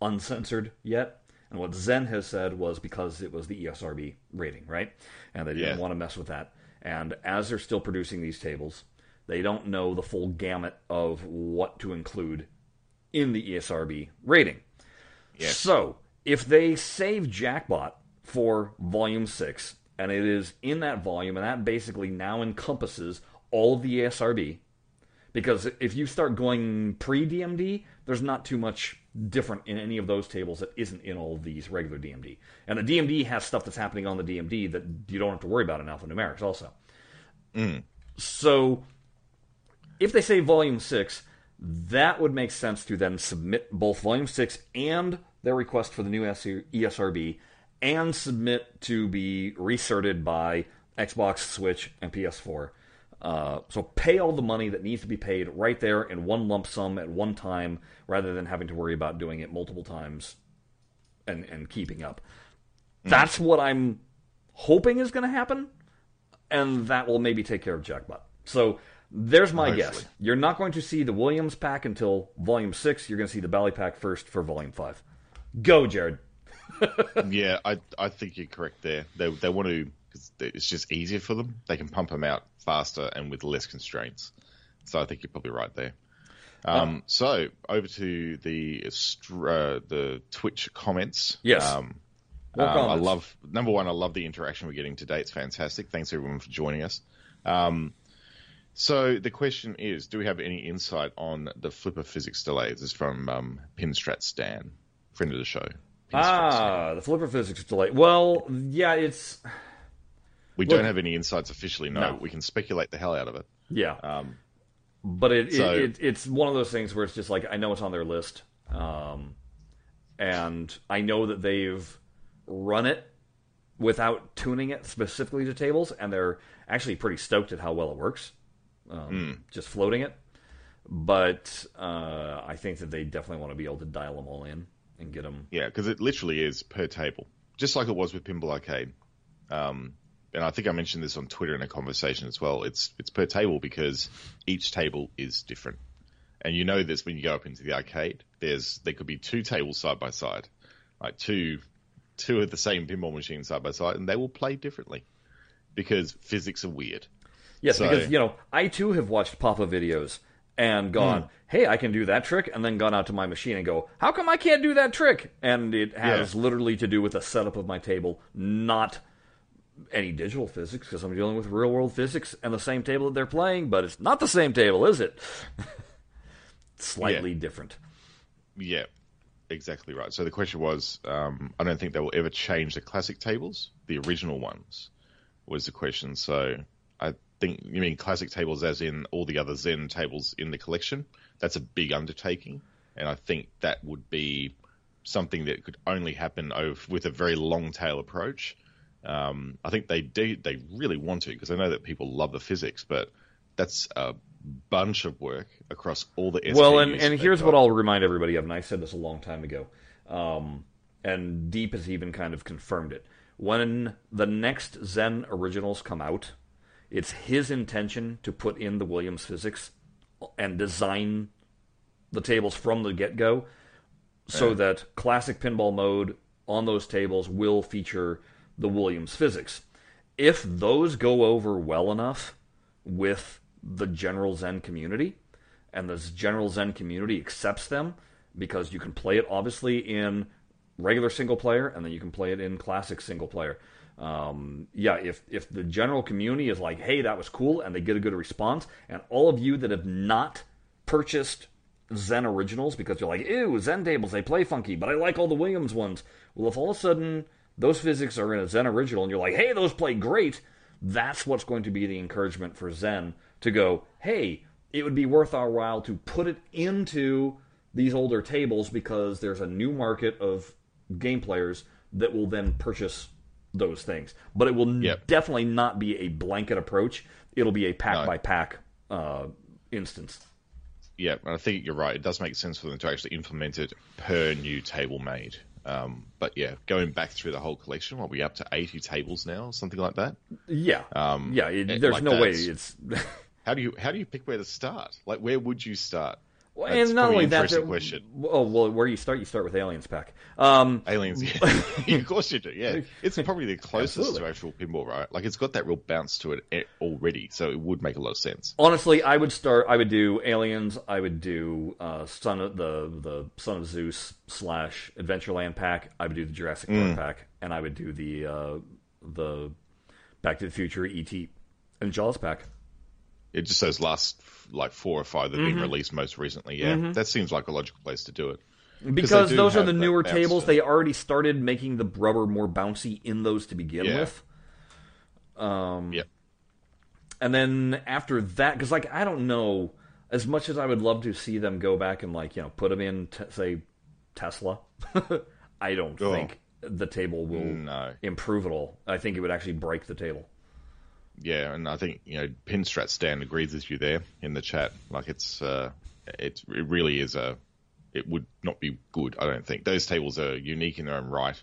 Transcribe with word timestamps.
uncensored 0.00 0.72
yet, 0.82 1.22
and 1.50 1.60
what 1.60 1.74
Zen 1.74 2.06
has 2.06 2.26
said 2.26 2.58
was 2.58 2.78
because 2.78 3.20
it 3.20 3.32
was 3.32 3.46
the 3.46 3.66
ESRB 3.66 4.14
rating, 4.32 4.66
right? 4.66 4.92
And 5.34 5.46
they 5.46 5.52
didn't 5.52 5.76
Yeah. 5.76 5.80
want 5.80 5.90
to 5.90 5.96
mess 5.96 6.16
with 6.16 6.28
that. 6.28 6.54
And 6.80 7.14
as 7.22 7.48
they're 7.48 7.58
still 7.58 7.80
producing 7.80 8.22
these 8.22 8.38
tables, 8.38 8.84
they 9.26 9.42
don't 9.42 9.66
know 9.66 9.94
the 9.94 10.02
full 10.02 10.28
gamut 10.28 10.78
of 10.88 11.24
what 11.24 11.78
to 11.80 11.92
include 11.92 12.46
in 13.12 13.32
the 13.32 13.54
ESRB 13.54 14.08
rating. 14.24 14.60
Yes. 15.36 15.56
So, 15.56 15.98
if 16.24 16.44
they 16.44 16.74
save 16.74 17.30
Jackbot 17.30 18.00
for 18.22 18.72
Volume 18.78 19.26
6, 19.26 19.76
and 19.98 20.10
it 20.10 20.24
is 20.24 20.54
in 20.62 20.80
that 20.80 21.04
volume, 21.04 21.36
and 21.36 21.44
that 21.44 21.64
basically 21.64 22.10
now 22.10 22.42
encompasses 22.42 23.20
all 23.50 23.74
of 23.74 23.82
the 23.82 24.00
ESRB, 24.00 24.58
because 25.32 25.68
if 25.80 25.94
you 25.94 26.06
start 26.06 26.34
going 26.34 26.96
pre 26.98 27.26
DMD, 27.26 27.84
there's 28.04 28.22
not 28.22 28.44
too 28.44 28.58
much 28.58 28.98
different 29.28 29.62
in 29.66 29.78
any 29.78 29.98
of 29.98 30.06
those 30.06 30.26
tables 30.26 30.60
that 30.60 30.72
isn't 30.76 31.02
in 31.02 31.16
all 31.16 31.36
these 31.36 31.70
regular 31.70 31.98
DMD. 31.98 32.38
And 32.66 32.78
the 32.78 32.98
DMD 32.98 33.26
has 33.26 33.44
stuff 33.44 33.64
that's 33.64 33.76
happening 33.76 34.06
on 34.06 34.16
the 34.16 34.24
DMD 34.24 34.72
that 34.72 34.84
you 35.08 35.18
don't 35.18 35.30
have 35.30 35.40
to 35.40 35.46
worry 35.46 35.64
about 35.64 35.80
in 35.80 35.86
alphanumerics 35.86 36.42
also. 36.42 36.70
Mm. 37.54 37.82
So 38.16 38.84
if 40.00 40.12
they 40.12 40.20
say 40.20 40.40
volume 40.40 40.80
6, 40.80 41.22
that 41.58 42.20
would 42.20 42.34
make 42.34 42.50
sense 42.50 42.84
to 42.86 42.96
then 42.96 43.18
submit 43.18 43.70
both 43.70 44.00
volume 44.00 44.26
6 44.26 44.58
and 44.74 45.18
their 45.42 45.54
request 45.54 45.92
for 45.92 46.02
the 46.02 46.10
new 46.10 46.22
ESRB 46.22 47.38
and 47.80 48.14
submit 48.14 48.80
to 48.82 49.08
be 49.08 49.52
recerted 49.56 50.24
by 50.24 50.64
Xbox, 50.96 51.38
Switch, 51.38 51.92
and 52.00 52.12
PS4. 52.12 52.70
Uh, 53.22 53.60
so 53.68 53.82
pay 53.82 54.18
all 54.18 54.32
the 54.32 54.42
money 54.42 54.68
that 54.68 54.82
needs 54.82 55.00
to 55.02 55.08
be 55.08 55.16
paid 55.16 55.48
right 55.50 55.78
there 55.78 56.02
in 56.02 56.24
one 56.24 56.48
lump 56.48 56.66
sum 56.66 56.98
at 56.98 57.08
one 57.08 57.34
time 57.34 57.78
rather 58.08 58.34
than 58.34 58.46
having 58.46 58.66
to 58.66 58.74
worry 58.74 58.94
about 58.94 59.18
doing 59.18 59.38
it 59.40 59.52
multiple 59.52 59.84
times 59.84 60.34
and, 61.26 61.44
and 61.44 61.70
keeping 61.70 62.02
up. 62.02 62.20
That's 63.04 63.38
what 63.38 63.60
I'm 63.60 64.00
hoping 64.52 64.98
is 64.98 65.12
going 65.12 65.22
to 65.22 65.30
happen 65.30 65.68
and 66.50 66.86
that 66.88 67.08
will 67.08 67.18
maybe 67.18 67.42
take 67.42 67.62
care 67.62 67.74
of 67.74 67.82
Jackbot. 67.82 68.22
So 68.44 68.78
there's 69.10 69.52
my 69.52 69.70
Hopefully. 69.70 69.82
guess. 69.82 70.04
You're 70.20 70.36
not 70.36 70.58
going 70.58 70.72
to 70.72 70.82
see 70.82 71.02
the 71.02 71.12
Williams 71.12 71.54
pack 71.54 71.84
until 71.84 72.30
Volume 72.38 72.72
Six. 72.72 73.08
You're 73.08 73.18
going 73.18 73.28
to 73.28 73.32
see 73.32 73.40
the 73.40 73.48
Bally 73.48 73.70
pack 73.70 73.96
first 73.96 74.28
for 74.28 74.42
Volume 74.42 74.72
Five. 74.72 75.02
Go, 75.60 75.86
Jared. 75.86 76.18
yeah, 77.28 77.58
I 77.64 77.78
I 77.98 78.08
think 78.08 78.36
you're 78.36 78.46
correct 78.46 78.82
there. 78.82 79.06
They 79.16 79.30
they 79.30 79.48
want 79.48 79.68
to 79.68 79.90
because 80.08 80.32
it's 80.40 80.66
just 80.66 80.92
easier 80.92 81.20
for 81.20 81.34
them. 81.34 81.56
They 81.66 81.76
can 81.76 81.88
pump 81.88 82.10
them 82.10 82.24
out 82.24 82.44
faster 82.64 83.10
and 83.14 83.30
with 83.30 83.44
less 83.44 83.66
constraints. 83.66 84.32
So 84.84 85.00
I 85.00 85.04
think 85.04 85.22
you're 85.22 85.30
probably 85.30 85.52
right 85.52 85.74
there. 85.74 85.92
Um, 86.64 87.02
so 87.06 87.48
over 87.68 87.86
to 87.86 88.36
the 88.38 88.84
uh, 88.86 89.80
the 89.88 90.22
Twitch 90.30 90.72
comments. 90.72 91.38
Yes. 91.42 91.64
Um, 91.64 91.96
um, 92.58 92.68
I 92.68 92.94
love 92.94 93.34
number 93.50 93.70
one. 93.70 93.88
I 93.88 93.92
love 93.92 94.14
the 94.14 94.26
interaction 94.26 94.68
we're 94.68 94.74
getting 94.74 94.96
today. 94.96 95.20
It's 95.20 95.30
fantastic. 95.30 95.90
Thanks 95.90 96.12
everyone 96.12 96.38
for 96.38 96.50
joining 96.50 96.82
us. 96.82 97.00
Um, 97.44 97.94
so 98.74 99.18
the 99.18 99.30
question 99.30 99.76
is, 99.78 100.06
do 100.06 100.18
we 100.18 100.26
have 100.26 100.40
any 100.40 100.58
insight 100.58 101.12
on 101.16 101.48
the 101.56 101.70
flipper 101.70 102.02
physics 102.02 102.44
delays? 102.44 102.80
This 102.80 102.82
is 102.82 102.92
from 102.92 103.28
um, 103.28 103.60
Pinstrat 103.76 104.22
Stan, 104.22 104.70
friend 105.14 105.32
of 105.32 105.38
the 105.38 105.44
show. 105.44 105.66
Pinstrat 106.10 106.52
Stan. 106.52 106.70
Ah, 106.70 106.94
the 106.94 107.02
flipper 107.02 107.26
physics 107.26 107.64
delay. 107.64 107.90
Well, 107.90 108.46
yeah, 108.50 108.94
it's 108.94 109.38
We 110.56 110.66
Look- 110.66 110.76
don't 110.76 110.84
have 110.84 110.98
any 110.98 111.14
insights 111.14 111.50
officially. 111.50 111.90
No. 111.90 112.00
No. 112.00 112.14
we 112.20 112.28
can 112.30 112.40
speculate 112.40 112.90
the 112.90 112.98
hell 112.98 113.14
out 113.14 113.28
of 113.28 113.36
it. 113.36 113.46
yeah, 113.70 113.94
Um, 114.02 114.36
but 115.04 115.32
it, 115.32 115.52
so- 115.52 115.72
it, 115.72 115.82
it 115.82 115.98
it's 116.00 116.26
one 116.26 116.48
of 116.48 116.54
those 116.54 116.70
things 116.70 116.94
where 116.94 117.04
it's 117.04 117.14
just 117.14 117.30
like 117.30 117.44
I 117.50 117.56
know 117.56 117.72
it's 117.72 117.82
on 117.82 117.90
their 117.92 118.04
list, 118.04 118.42
um, 118.70 119.34
and 120.18 120.76
I 120.90 121.00
know 121.00 121.26
that 121.26 121.42
they've 121.42 121.98
run 122.46 122.86
it 122.86 123.06
without 123.78 124.36
tuning 124.36 124.70
it 124.70 124.84
specifically 124.86 125.44
to 125.46 125.54
tables, 125.54 125.90
and 125.92 126.12
they're 126.12 126.38
actually 126.68 126.96
pretty 126.96 127.16
stoked 127.16 127.50
at 127.52 127.58
how 127.60 127.72
well 127.72 127.90
it 127.90 127.96
works. 127.96 128.32
Um, 128.90 129.44
Just 129.50 129.68
floating 129.68 130.02
it, 130.02 130.14
but 130.88 131.64
uh, 131.78 132.42
I 132.46 132.56
think 132.56 132.78
that 132.78 132.90
they 132.90 133.04
definitely 133.04 133.38
want 133.40 133.52
to 133.52 133.56
be 133.56 133.64
able 133.64 133.78
to 133.78 133.84
dial 133.84 134.16
them 134.16 134.28
all 134.28 134.44
in 134.44 134.66
and 134.98 135.12
get 135.12 135.22
them. 135.22 135.46
yeah, 135.50 135.66
because 135.66 135.88
it 135.88 136.00
literally 136.00 136.42
is 136.42 136.62
per 136.62 136.86
table, 136.86 137.26
just 137.56 137.74
like 137.76 137.88
it 137.88 137.96
was 137.96 138.12
with 138.12 138.24
Pinball 138.24 138.50
Arcade. 138.50 138.92
Um, 139.50 139.94
and 140.34 140.44
I 140.44 140.50
think 140.50 140.68
I 140.68 140.72
mentioned 140.72 141.02
this 141.02 141.16
on 141.16 141.26
Twitter 141.26 141.54
in 141.54 141.62
a 141.62 141.68
conversation 141.68 142.28
as 142.28 142.40
well. 142.40 142.62
It's 142.62 142.90
it's 142.98 143.10
per 143.10 143.26
table 143.26 143.58
because 143.60 144.08
each 144.46 144.72
table 144.72 145.10
is 145.16 145.42
different, 145.42 145.78
and 146.40 146.54
you 146.54 146.64
know 146.64 146.82
this 146.82 147.04
when 147.04 147.16
you 147.16 147.22
go 147.22 147.34
up 147.34 147.46
into 147.46 147.62
the 147.62 147.72
arcade. 147.74 148.24
There's 148.40 148.78
there 148.84 148.94
could 148.94 149.06
be 149.06 149.18
two 149.18 149.42
tables 149.42 149.78
side 149.78 149.98
by 149.98 150.10
side, 150.10 150.48
like 151.00 151.18
two 151.18 151.58
two 152.16 152.40
of 152.40 152.50
the 152.50 152.56
same 152.56 152.86
pinball 152.86 153.12
machine 153.14 153.44
side 153.44 153.62
by 153.62 153.70
side, 153.72 153.96
and 153.96 154.08
they 154.08 154.16
will 154.16 154.28
play 154.28 154.56
differently 154.56 155.04
because 155.74 156.12
physics 156.20 156.64
are 156.64 156.68
weird. 156.70 157.06
Yes, 157.60 157.78
So- 157.78 157.88
because 157.88 158.10
you 158.10 158.18
know 158.18 158.34
I 158.52 158.68
too 158.68 158.92
have 158.92 159.08
watched 159.08 159.38
Papa 159.38 159.66
videos 159.66 160.18
and 160.58 160.92
gone, 160.92 161.22
hmm. 161.22 161.28
"Hey, 161.46 161.66
I 161.66 161.76
can 161.76 161.92
do 161.92 162.04
that 162.06 162.24
trick," 162.24 162.50
and 162.52 162.64
then 162.64 162.76
gone 162.76 162.92
out 162.94 163.06
to 163.06 163.12
my 163.12 163.26
machine 163.26 163.56
and 163.56 163.64
go, 163.64 163.88
"How 163.98 164.12
come 164.12 164.28
I 164.28 164.36
can't 164.36 164.62
do 164.62 164.74
that 164.74 164.92
trick?" 164.92 165.34
And 165.42 165.74
it 165.74 165.96
has 165.96 166.34
Yeah. 166.34 166.40
literally 166.40 166.76
to 166.76 166.86
do 166.86 167.00
with 167.00 167.12
the 167.12 167.22
setup 167.22 167.56
of 167.56 167.66
my 167.66 167.78
table, 167.78 168.20
not 168.34 168.98
any 169.92 170.12
digital 170.12 170.46
physics, 170.46 170.86
because 170.86 171.02
I'm 171.02 171.14
dealing 171.14 171.36
with 171.36 171.46
real 171.46 171.70
world 171.70 171.92
physics 171.92 172.34
and 172.42 172.52
the 172.52 172.58
same 172.58 172.82
table 172.82 173.06
that 173.06 173.14
they're 173.14 173.26
playing, 173.26 173.68
but 173.68 173.84
it's 173.84 174.00
not 174.00 174.20
the 174.20 174.28
same 174.28 174.52
table, 174.52 174.86
is 174.86 175.00
it? 175.00 175.18
Slightly 176.78 177.34
different. 177.34 177.76
Yeah, 178.56 178.84
exactly 179.50 179.94
right. 179.94 180.12
So 180.12 180.24
the 180.24 180.30
question 180.30 180.60
was, 180.60 181.00
um, 181.04 181.52
I 181.58 181.64
don't 181.64 181.78
think 181.78 181.92
they 181.92 182.00
will 182.00 182.12
ever 182.14 182.30
change 182.30 182.74
the 182.74 182.80
classic 182.80 183.18
tables, 183.18 183.70
the 183.86 183.98
original 183.98 184.40
ones, 184.40 184.90
was 185.46 185.66
the 185.66 185.72
question. 185.72 186.16
So 186.16 186.56
I 187.00 187.14
think 187.40 187.60
you 187.64 187.80
mean 187.80 187.96
classic 187.96 188.30
tables 188.30 188.62
as 188.62 188.80
in 188.80 189.06
all 189.10 189.24
the 189.24 189.38
other 189.38 189.54
Zen 189.54 189.88
tables 189.88 190.34
in 190.38 190.50
the 190.50 190.58
collection. 190.58 191.04
That's 191.38 191.56
a 191.56 191.60
big 191.60 191.92
undertaking, 191.92 192.62
and 192.96 193.08
I 193.08 193.14
think 193.14 193.48
that 193.60 193.82
would 193.84 194.08
be 194.10 194.54
something 195.04 195.46
that 195.46 195.64
could 195.64 195.76
only 195.86 196.12
happen 196.12 196.52
over, 196.52 196.80
with 196.88 197.06
a 197.06 197.10
very 197.10 197.34
long 197.34 197.72
tail 197.72 197.98
approach. 197.98 198.56
Um, 199.04 199.58
I 199.64 199.70
think 199.70 199.88
they 199.88 200.00
do, 200.00 200.36
they 200.36 200.58
really 200.72 200.96
want 200.96 201.22
to 201.22 201.30
because 201.30 201.50
I 201.50 201.56
know 201.56 201.70
that 201.70 201.82
people 201.82 202.14
love 202.14 202.32
the 202.32 202.40
physics, 202.40 202.84
but 202.88 203.10
that's 203.56 203.88
a 203.96 204.14
bunch 204.70 205.04
of 205.04 205.20
work 205.20 205.48
across 205.70 206.04
all 206.16 206.30
the 206.30 206.40
SKUs 206.40 206.54
Well, 206.54 206.78
and, 206.78 206.94
and 206.94 207.18
here's 207.18 207.40
got. 207.40 207.46
what 207.46 207.54
I'll 207.54 207.70
remind 207.70 208.04
everybody 208.04 208.36
of, 208.36 208.44
and 208.44 208.52
I 208.52 208.60
said 208.60 208.80
this 208.80 208.92
a 208.92 208.96
long 208.96 209.20
time 209.20 209.44
ago, 209.44 209.66
um, 210.08 210.64
and 211.04 211.50
Deep 211.50 211.72
has 211.72 211.90
even 211.90 212.12
kind 212.12 212.32
of 212.34 212.44
confirmed 212.44 212.92
it. 212.92 213.04
When 213.36 213.94
the 214.12 214.26
next 214.26 214.84
Zen 214.84 215.26
originals 215.30 215.82
come 215.82 216.00
out, 216.00 216.32
it's 216.90 217.10
his 217.10 217.50
intention 217.50 218.18
to 218.22 218.30
put 218.32 218.58
in 218.58 218.78
the 218.78 218.84
Williams 218.84 219.24
physics 219.24 219.70
and 220.38 220.58
design 220.58 221.30
the 222.12 222.20
tables 222.20 222.54
from 222.54 222.82
the 222.84 222.92
get 222.92 223.16
go 223.16 223.46
so 224.28 224.48
Yeah. 224.50 224.54
that 224.54 224.94
classic 224.94 225.40
pinball 225.40 225.74
mode 225.74 226.16
on 226.46 226.66
those 226.66 226.86
tables 226.86 227.28
will 227.28 227.62
feature 227.62 228.20
the 228.58 228.68
Williams 228.68 229.16
physics. 229.16 229.62
If 230.18 230.42
those 230.42 230.96
go 230.96 231.24
over 231.24 231.58
well 231.58 231.90
enough 231.90 232.34
with 232.84 233.40
the 233.62 233.86
general 233.86 234.34
Zen 234.34 234.60
community, 234.60 235.16
and 235.72 235.88
the 235.88 235.96
general 236.14 236.48
Zen 236.48 236.72
community 236.72 237.18
accepts 237.18 237.66
them 237.66 237.94
because 238.36 238.72
you 238.72 238.80
can 238.80 238.92
play 238.92 239.18
it 239.18 239.26
obviously 239.30 239.78
in 239.78 240.26
regular 240.78 241.10
single 241.10 241.36
player 241.36 241.68
and 241.68 241.84
then 241.84 241.92
you 241.92 242.00
can 242.00 242.10
play 242.10 242.32
it 242.32 242.40
in 242.40 242.58
classic 242.58 243.00
single 243.00 243.26
player. 243.26 243.58
Um, 243.98 244.68
yeah, 244.74 244.96
if 244.96 245.22
if 245.28 245.48
the 245.50 245.62
general 245.62 246.02
community 246.02 246.48
is 246.48 246.58
like, 246.58 246.80
"Hey, 246.80 247.02
that 247.02 247.18
was 247.18 247.28
cool," 247.28 247.60
and 247.60 247.74
they 247.74 247.80
get 247.80 247.96
a 247.96 248.00
good 248.00 248.14
response, 248.14 248.66
and 248.88 249.02
all 249.10 249.28
of 249.28 249.38
you 249.38 249.56
that 249.58 249.70
have 249.70 249.84
not 249.84 250.42
purchased 250.86 251.46
Zen 251.94 252.24
originals 252.24 252.74
because 252.74 253.00
you're 253.00 253.08
like, 253.08 253.28
"Ew, 253.28 253.58
Zen 253.60 253.84
tables 253.84 254.12
they 254.12 254.22
play 254.22 254.44
funky," 254.44 254.76
but 254.76 254.88
I 254.88 254.94
like 254.94 255.18
all 255.18 255.28
the 255.28 255.34
Williams 255.34 255.74
ones. 255.74 256.02
Well, 256.34 256.50
if 256.50 256.56
all 256.56 256.70
of 256.70 256.76
a 256.76 256.80
sudden 256.80 257.26
those 257.58 257.80
physics 257.80 258.18
are 258.18 258.32
in 258.34 258.40
a 258.40 258.46
Zen 258.48 258.66
original 258.66 259.04
and 259.04 259.10
you're 259.10 259.20
like, 259.20 259.34
"Hey, 259.34 259.52
those 259.52 259.72
play 259.72 259.94
great," 259.94 260.40
that's 260.80 261.26
what's 261.26 261.44
going 261.44 261.62
to 261.64 261.70
be 261.70 261.86
the 261.86 261.98
encouragement 261.98 262.56
for 262.56 262.70
Zen 262.72 263.14
to 263.40 263.50
go, 263.50 263.84
"Hey, 264.00 264.44
it 264.72 264.82
would 264.84 264.94
be 264.94 265.06
worth 265.06 265.34
our 265.34 265.50
while 265.50 265.80
to 265.82 265.94
put 265.96 266.26
it 266.26 266.38
into 266.52 267.36
these 267.74 267.94
older 267.94 268.20
tables 268.22 268.68
because 268.70 269.20
there's 269.20 269.40
a 269.40 269.46
new 269.46 269.72
market 269.72 270.18
of 270.20 270.54
game 270.98 271.20
players 271.20 271.64
that 271.92 272.14
will 272.14 272.26
then 272.26 272.52
purchase 272.54 273.08
those 273.54 273.82
things. 273.82 274.14
But 274.34 274.48
it 274.48 274.54
will 274.54 274.82
Yep. 274.82 275.06
definitely 275.06 275.44
not 275.44 275.78
be 275.78 275.96
a 275.98 276.08
blanket 276.08 276.56
approach. 276.58 277.04
It'll 277.36 277.52
be 277.52 277.66
a 277.66 277.72
pack 277.74 277.94
No. 277.98 278.06
by 278.06 278.16
pack 278.18 278.58
uh, 278.90 279.26
instance. 279.70 280.26
yeah, 280.98 281.16
and 281.24 281.34
I 281.34 281.36
think 281.38 281.64
you're 281.64 281.74
right. 281.74 281.96
It 281.96 282.02
does 282.02 282.20
make 282.20 282.34
sense 282.34 282.58
for 282.58 282.68
them 282.68 282.78
to 282.78 282.88
actually 282.90 283.14
implement 283.14 283.58
it 283.58 283.72
per 283.96 284.34
new 284.34 284.60
table 284.60 284.98
made. 284.98 285.36
Um, 285.64 286.04
but 286.18 286.36
yeah, 286.36 286.54
going 286.66 286.90
back 286.92 287.10
through 287.10 287.32
the 287.32 287.38
whole 287.40 287.56
collection, 287.56 287.98
what 287.98 288.04
are 288.06 288.08
we 288.08 288.22
up 288.22 288.34
to 288.36 288.46
80 288.50 288.80
tables 288.80 289.26
now, 289.26 289.50
something 289.52 289.78
like 289.78 289.94
that? 289.94 290.16
Yeah, 290.48 290.82
Um, 290.94 291.32
yeah. 291.32 291.48
It, 291.48 291.70
it- 291.70 291.80
there's 291.80 291.92
like 291.94 292.02
no 292.02 292.20
way 292.20 292.30
it's. 292.30 292.76
How 293.44 293.54
do 293.54 293.62
you 293.62 293.74
how 293.76 293.90
do 293.90 293.98
you 293.98 294.06
pick 294.06 294.24
where 294.28 294.38
to 294.38 294.44
start? 294.44 294.96
Like, 295.04 295.18
where 295.18 295.36
would 295.38 295.66
you 295.66 295.74
start? 295.74 296.18
Well, 296.54 296.68
That's 296.68 296.90
and 296.90 296.96
not 296.96 297.10
only 297.10 297.24
that, 297.26 297.48
that- 297.48 297.64
question. 297.66 298.02
Oh 298.24 298.42
well, 298.42 298.70
where 298.70 298.86
you 298.86 298.98
start, 298.98 299.18
you 299.18 299.24
start 299.24 299.44
with 299.44 299.56
aliens 299.56 299.86
pack. 299.86 300.12
Um, 300.36 300.82
Aliens, 300.86 301.22
yeah. 301.22 301.96
of 301.96 302.06
course 302.06 302.30
you 302.30 302.40
do. 302.40 302.50
Yeah, 302.50 302.80
it's 303.02 303.16
probably 303.16 303.46
the 303.46 303.56
closest 303.56 303.98
Absolutely. 303.98 304.20
to 304.20 304.28
actual 304.28 304.52
pinball, 304.52 304.86
right? 304.86 305.10
Like, 305.10 305.24
it's 305.24 305.36
got 305.36 305.54
that 305.54 305.66
real 305.66 305.76
bounce 305.76 306.18
to 306.18 306.32
it 306.32 306.44
eh, 306.52 306.62
already, 306.80 307.28
so 307.32 307.50
it 307.50 307.58
would 307.58 307.82
make 307.82 307.96
a 307.96 308.00
lot 308.00 308.10
of 308.10 308.18
sense. 308.18 308.54
honestly, 308.58 309.02
I 309.02 309.16
would 309.16 309.32
start. 309.32 309.64
I 309.68 309.78
would 309.78 309.88
do 309.88 310.20
aliens. 310.24 310.76
I 310.86 311.00
would 311.00 311.22
do 311.22 311.74
uh, 311.80 312.04
Son 312.04 312.38
of 312.40 312.56
the 312.56 312.92
the 313.00 313.30
Son 313.38 313.56
of 313.56 313.66
Zeus 313.66 314.12
slash 314.26 314.92
Adventureland 314.98 315.56
pack. 315.56 315.90
I 315.98 316.06
would 316.06 316.16
do 316.16 316.26
the 316.26 316.32
Jurassic 316.34 316.68
Park 316.68 316.80
Mm. 316.82 316.96
pack, 316.96 317.26
and 317.40 317.54
I 317.54 317.60
would 317.62 317.74
do 317.74 317.92
the 317.92 318.26
uh, 318.26 318.54
the 319.00 319.50
Back 320.20 320.38
to 320.40 320.44
the 320.44 320.50
Future 320.52 320.84
ET 320.84 321.12
and 321.80 321.92
Jaws 321.92 322.18
pack. 322.18 322.44
It 323.32 323.42
just 323.42 323.58
says 323.60 323.80
last 323.80 324.20
like 324.50 324.72
four 324.72 325.00
or 325.00 325.04
five 325.04 325.30
that 325.30 325.38
have 325.38 325.46
Mm-hmm. 325.46 325.56
been 325.56 325.62
released 325.70 325.92
most 325.92 326.18
recently. 326.18 326.56
Yeah, 326.60 326.92
that 326.92 327.06
seems 327.06 327.32
like 327.32 327.48
a 327.48 327.52
logical 327.52 327.80
place 327.82 328.04
to 328.04 328.12
do 328.12 328.30
it. 328.30 328.40
Because 328.94 329.30
do 329.30 329.36
those 329.36 329.56
are 329.56 329.62
the 329.62 329.72
newer 329.72 330.02
tables. 330.02 330.44
They 330.44 330.60
already 330.60 330.92
started 330.92 331.40
making 331.40 331.76
the 331.76 331.84
rubber 331.84 332.26
more 332.26 332.48
bouncy 332.48 333.00
in 333.04 333.22
those 333.22 333.46
to 333.46 333.54
begin 333.54 333.84
Yeah. 333.86 334.00
with. 334.00 334.22
Um, 335.36 335.92
Yep. 335.92 336.08
And 337.20 337.32
then 337.32 337.80
after 337.86 338.20
that, 338.20 338.54
because 338.54 338.72
like 338.72 338.92
I 338.92 339.04
don't 339.04 339.26
know, 339.26 339.72
as 340.10 340.26
much 340.26 340.48
as 340.48 340.58
I 340.58 340.66
would 340.66 340.82
love 340.82 341.04
to 341.04 341.12
see 341.14 341.38
them 341.38 341.58
go 341.60 341.76
back 341.76 342.02
and 342.02 342.12
like 342.12 342.34
you 342.36 342.42
know 342.42 342.50
put 342.56 342.70
them 342.70 342.80
in, 342.80 343.06
t- 343.06 343.24
say 343.30 343.62
Tesla, 344.14 344.58
I 345.60 345.74
don't 345.74 346.00
Oh. 346.02 346.12
think 346.12 346.40
the 346.60 346.86
table 346.86 347.24
will 347.24 347.44
No. 347.44 347.92
improve 348.02 348.44
at 348.46 348.52
all. 348.52 348.78
I 348.86 348.98
think 348.98 349.16
it 349.16 349.20
would 349.20 349.30
actually 349.30 349.54
break 349.54 349.86
the 349.86 349.94
table. 349.94 350.28
Yeah, 351.22 351.52
and 351.54 351.68
I 351.68 351.76
think 351.76 352.00
you 352.04 352.18
know 352.18 352.28
Pinstrat 352.46 352.90
Stan 352.90 353.22
agrees 353.22 353.54
with 353.54 353.70
you 353.70 353.78
there 353.78 354.02
in 354.22 354.34
the 354.34 354.42
chat. 354.42 354.72
Like 354.90 355.08
it's 355.08 355.40
uh, 355.42 355.70
it's 356.18 356.44
it 356.48 356.66
really 356.68 357.00
is 357.00 357.14
a 357.14 357.36
it 357.92 358.08
would 358.08 358.26
not 358.42 358.58
be 358.60 358.78
good. 358.92 359.16
I 359.18 359.26
don't 359.26 359.46
think 359.46 359.64
those 359.64 359.86
tables 359.86 360.18
are 360.18 360.36
unique 360.36 360.78
in 360.78 360.86
their 360.86 360.96
own 360.96 361.06
right. 361.08 361.40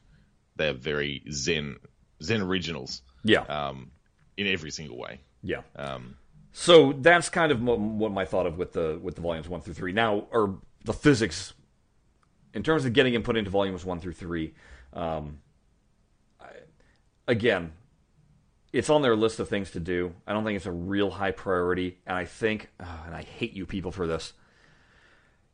They're 0.55 0.73
very 0.73 1.23
Zen 1.31 1.77
Zen 2.21 2.41
originals 2.41 3.01
Yeah, 3.23 3.41
um, 3.41 3.91
in 4.37 4.47
every 4.47 4.71
single 4.71 4.97
way. 4.97 5.19
yeah. 5.43 5.61
Um, 5.75 6.15
So 6.51 6.93
that's 6.93 7.29
kind 7.29 7.51
of 7.51 7.61
what, 7.61 7.79
what 7.79 8.11
my 8.11 8.25
thought 8.25 8.45
of 8.47 8.57
with 8.57 8.73
the 8.73 8.99
with 9.01 9.15
the 9.15 9.21
volumes 9.21 9.47
one 9.47 9.61
through 9.61 9.75
three. 9.75 9.93
Now, 9.93 10.27
or 10.31 10.57
the 10.85 10.93
physics 10.93 11.53
in 12.53 12.63
terms 12.63 12.83
of 12.85 12.93
getting 12.93 13.13
input 13.13 13.37
into 13.37 13.51
volumes 13.51 13.85
one 13.85 13.99
through 13.99 14.13
three. 14.13 14.53
Um, 14.91 15.37
I, 16.41 16.47
again, 17.27 17.71
it's 18.71 18.89
on 18.89 19.01
their 19.01 19.15
list 19.15 19.39
of 19.39 19.49
things 19.49 19.71
to 19.71 19.79
do. 19.79 20.13
I 20.27 20.33
don't 20.33 20.43
think 20.43 20.57
it's 20.57 20.65
a 20.65 20.71
real 20.71 21.09
high 21.09 21.31
priority, 21.31 21.97
and 22.05 22.15
I 22.17 22.25
think, 22.25 22.69
oh, 22.79 23.03
and 23.05 23.15
I 23.15 23.23
hate 23.23 23.53
you 23.53 23.65
people 23.65 23.91
for 23.91 24.05
this. 24.07 24.33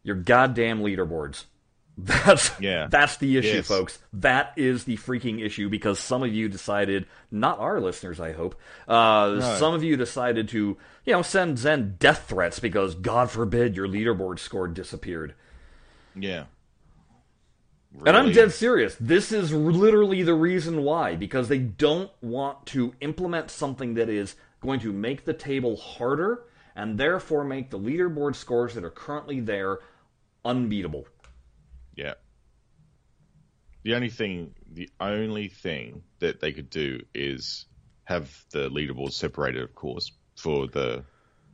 Your 0.03 0.15
goddamn 0.15 0.81
leaderboards. 0.81 1.45
That's 1.97 2.51
Yeah. 2.59 2.87
that's 2.89 3.15
the 3.17 3.37
issue, 3.37 3.55
Yes. 3.55 3.67
folks. 3.69 3.99
That 4.11 4.51
is 4.57 4.83
the 4.83 4.97
freaking 4.97 5.41
issue 5.41 5.69
because 5.69 5.97
some 5.97 6.23
of 6.23 6.33
you 6.33 6.49
decided, 6.49 7.05
not 7.31 7.59
our 7.59 7.79
listeners, 7.79 8.19
I 8.19 8.33
hope, 8.33 8.59
uh, 8.85 9.57
some 9.57 9.73
of 9.73 9.81
you 9.81 9.95
decided 9.95 10.49
to, 10.49 10.77
you 11.05 11.13
know, 11.13 11.21
send 11.21 11.57
Zen 11.57 11.95
death 11.97 12.25
threats 12.27 12.59
because 12.59 12.95
God 12.95 13.31
forbid 13.31 13.77
your 13.77 13.87
leaderboard 13.87 14.39
score 14.39 14.67
disappeared. 14.67 15.35
yeah, 16.17 16.45
And 18.05 18.17
I'm 18.17 18.31
dead 18.31 18.51
serious. 18.51 18.95
This 18.99 19.31
is 19.31 19.53
literally 19.53 20.23
the 20.23 20.33
reason 20.33 20.83
why 20.83 21.15
because 21.15 21.47
they 21.47 21.59
don't 21.59 22.11
want 22.21 22.65
to 22.67 22.93
implement 23.01 23.49
something 23.49 23.95
that 23.95 24.09
is 24.09 24.35
going 24.61 24.79
to 24.81 24.91
make 24.91 25.25
the 25.25 25.33
table 25.33 25.75
harder 25.75 26.43
and 26.75 26.97
therefore 26.97 27.43
make 27.43 27.69
the 27.69 27.79
leaderboard 27.79 28.35
scores 28.35 28.73
that 28.73 28.83
are 28.83 28.89
currently 28.89 29.39
there 29.39 29.79
unbeatable. 30.43 31.07
Yeah. 31.95 32.15
The 33.83 33.95
only 33.95 34.09
thing, 34.09 34.55
the 34.71 34.89
only 34.99 35.47
thing 35.47 36.03
that 36.19 36.39
they 36.39 36.51
could 36.51 36.69
do 36.69 37.01
is 37.13 37.65
have 38.03 38.45
the 38.51 38.69
leaderboard 38.69 39.13
separated, 39.13 39.61
of 39.61 39.75
course, 39.75 40.11
for 40.35 40.67
the 40.67 41.03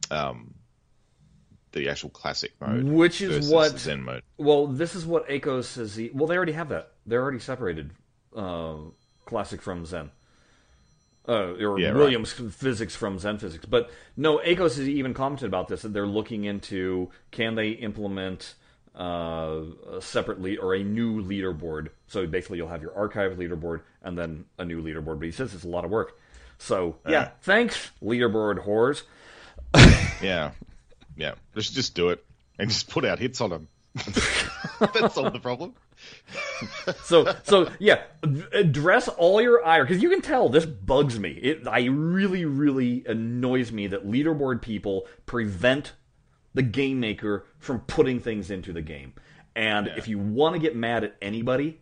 um, 0.10 0.54
the 1.74 1.90
actual 1.90 2.10
classic 2.10 2.54
mode, 2.60 2.84
Which 2.84 3.22
is 3.22 3.50
what- 3.50 3.78
Zen 3.80 4.04
mode. 4.04 4.24
Well, 4.38 4.68
this 4.68 4.96
is 4.96 5.06
what 5.06 5.28
Akos 5.30 5.66
says. 5.66 5.96
He, 5.96 6.10
well, 6.14 6.28
they 6.28 6.36
already 6.36 6.52
have 6.54 6.70
that. 6.70 6.92
They're 7.06 7.22
already 7.22 7.40
separated. 7.40 7.92
Uh, 8.36 8.76
classic 9.26 9.62
from 9.62 9.86
Zen. 9.86 10.12
Uh, 11.28 11.54
or 11.54 11.80
Yeah, 11.80 11.90
right. 11.90 11.96
Williams 11.98 12.32
physics 12.34 12.96
from 12.96 13.20
Zen 13.20 13.38
physics. 13.38 13.66
But 13.66 13.92
no, 14.18 14.40
Akos 14.40 14.78
has 14.78 14.90
even 14.90 15.14
commented 15.14 15.48
about 15.48 15.68
this 15.68 15.84
that 15.84 15.94
they're 15.94 16.08
looking 16.08 16.46
into 16.46 17.10
can 17.30 17.56
they 17.56 17.70
implement 17.70 18.56
uh, 19.00 19.62
a 19.94 20.02
separate 20.02 20.42
lead 20.42 20.60
or 20.60 20.74
a 20.76 20.84
new 20.84 21.24
leaderboard. 21.24 21.90
So 22.08 22.26
basically, 22.28 22.58
you'll 22.58 22.68
have 22.70 22.82
your 22.82 22.94
archive 22.96 23.38
leaderboard 23.38 23.82
and 24.02 24.18
then 24.18 24.46
a 24.58 24.66
new 24.66 24.82
leaderboard. 24.84 25.20
But 25.20 25.26
he 25.28 25.32
says 25.32 25.54
it's 25.54 25.64
a 25.64 25.68
lot 25.70 25.86
of 25.86 25.92
work. 25.92 26.20
So 26.58 26.98
yeah, 27.06 27.12
Yeah. 27.12 27.30
thanks 27.42 27.92
leaderboard 28.04 28.66
whores. 28.66 29.04
Yeah, 30.22 30.52
yeah. 31.16 31.34
Just 31.56 31.74
just 31.74 31.96
do 31.96 32.10
it 32.10 32.24
and 32.60 32.70
just 32.70 32.90
put 32.90 33.06
out 33.06 33.20
hits 33.20 33.42
on 33.42 33.50
them. 33.50 33.68
that 33.96 35.12
solved 35.14 35.36
the 35.36 35.40
problem. 35.40 35.74
So, 37.04 37.36
so 37.44 37.70
yeah, 37.80 38.02
address 38.54 39.08
all 39.08 39.40
your 39.42 39.64
ire 39.64 39.84
because 39.86 40.02
you 40.02 40.10
can 40.10 40.22
tell 40.22 40.50
this 40.50 40.66
bugs 40.66 41.20
me. 41.20 41.30
It, 41.32 41.68
I 41.68 41.86
really, 41.86 42.44
really 42.46 43.04
annoys 43.08 43.72
me 43.72 43.86
that 43.88 44.08
leaderboard 44.10 44.62
people 44.64 45.08
prevent 45.28 45.94
the 46.56 46.64
game 46.64 47.00
maker 47.00 47.46
from 47.60 47.82
putting 47.82 48.20
things 48.20 48.50
into 48.50 48.74
the 48.74 48.82
game. 48.82 49.14
And 49.56 49.88
Yeah. 49.88 49.94
if 49.98 50.08
you 50.08 50.18
want 50.18 50.56
to 50.56 50.60
get 50.60 50.76
mad 50.76 51.04
at 51.04 51.16
anybody, 51.22 51.80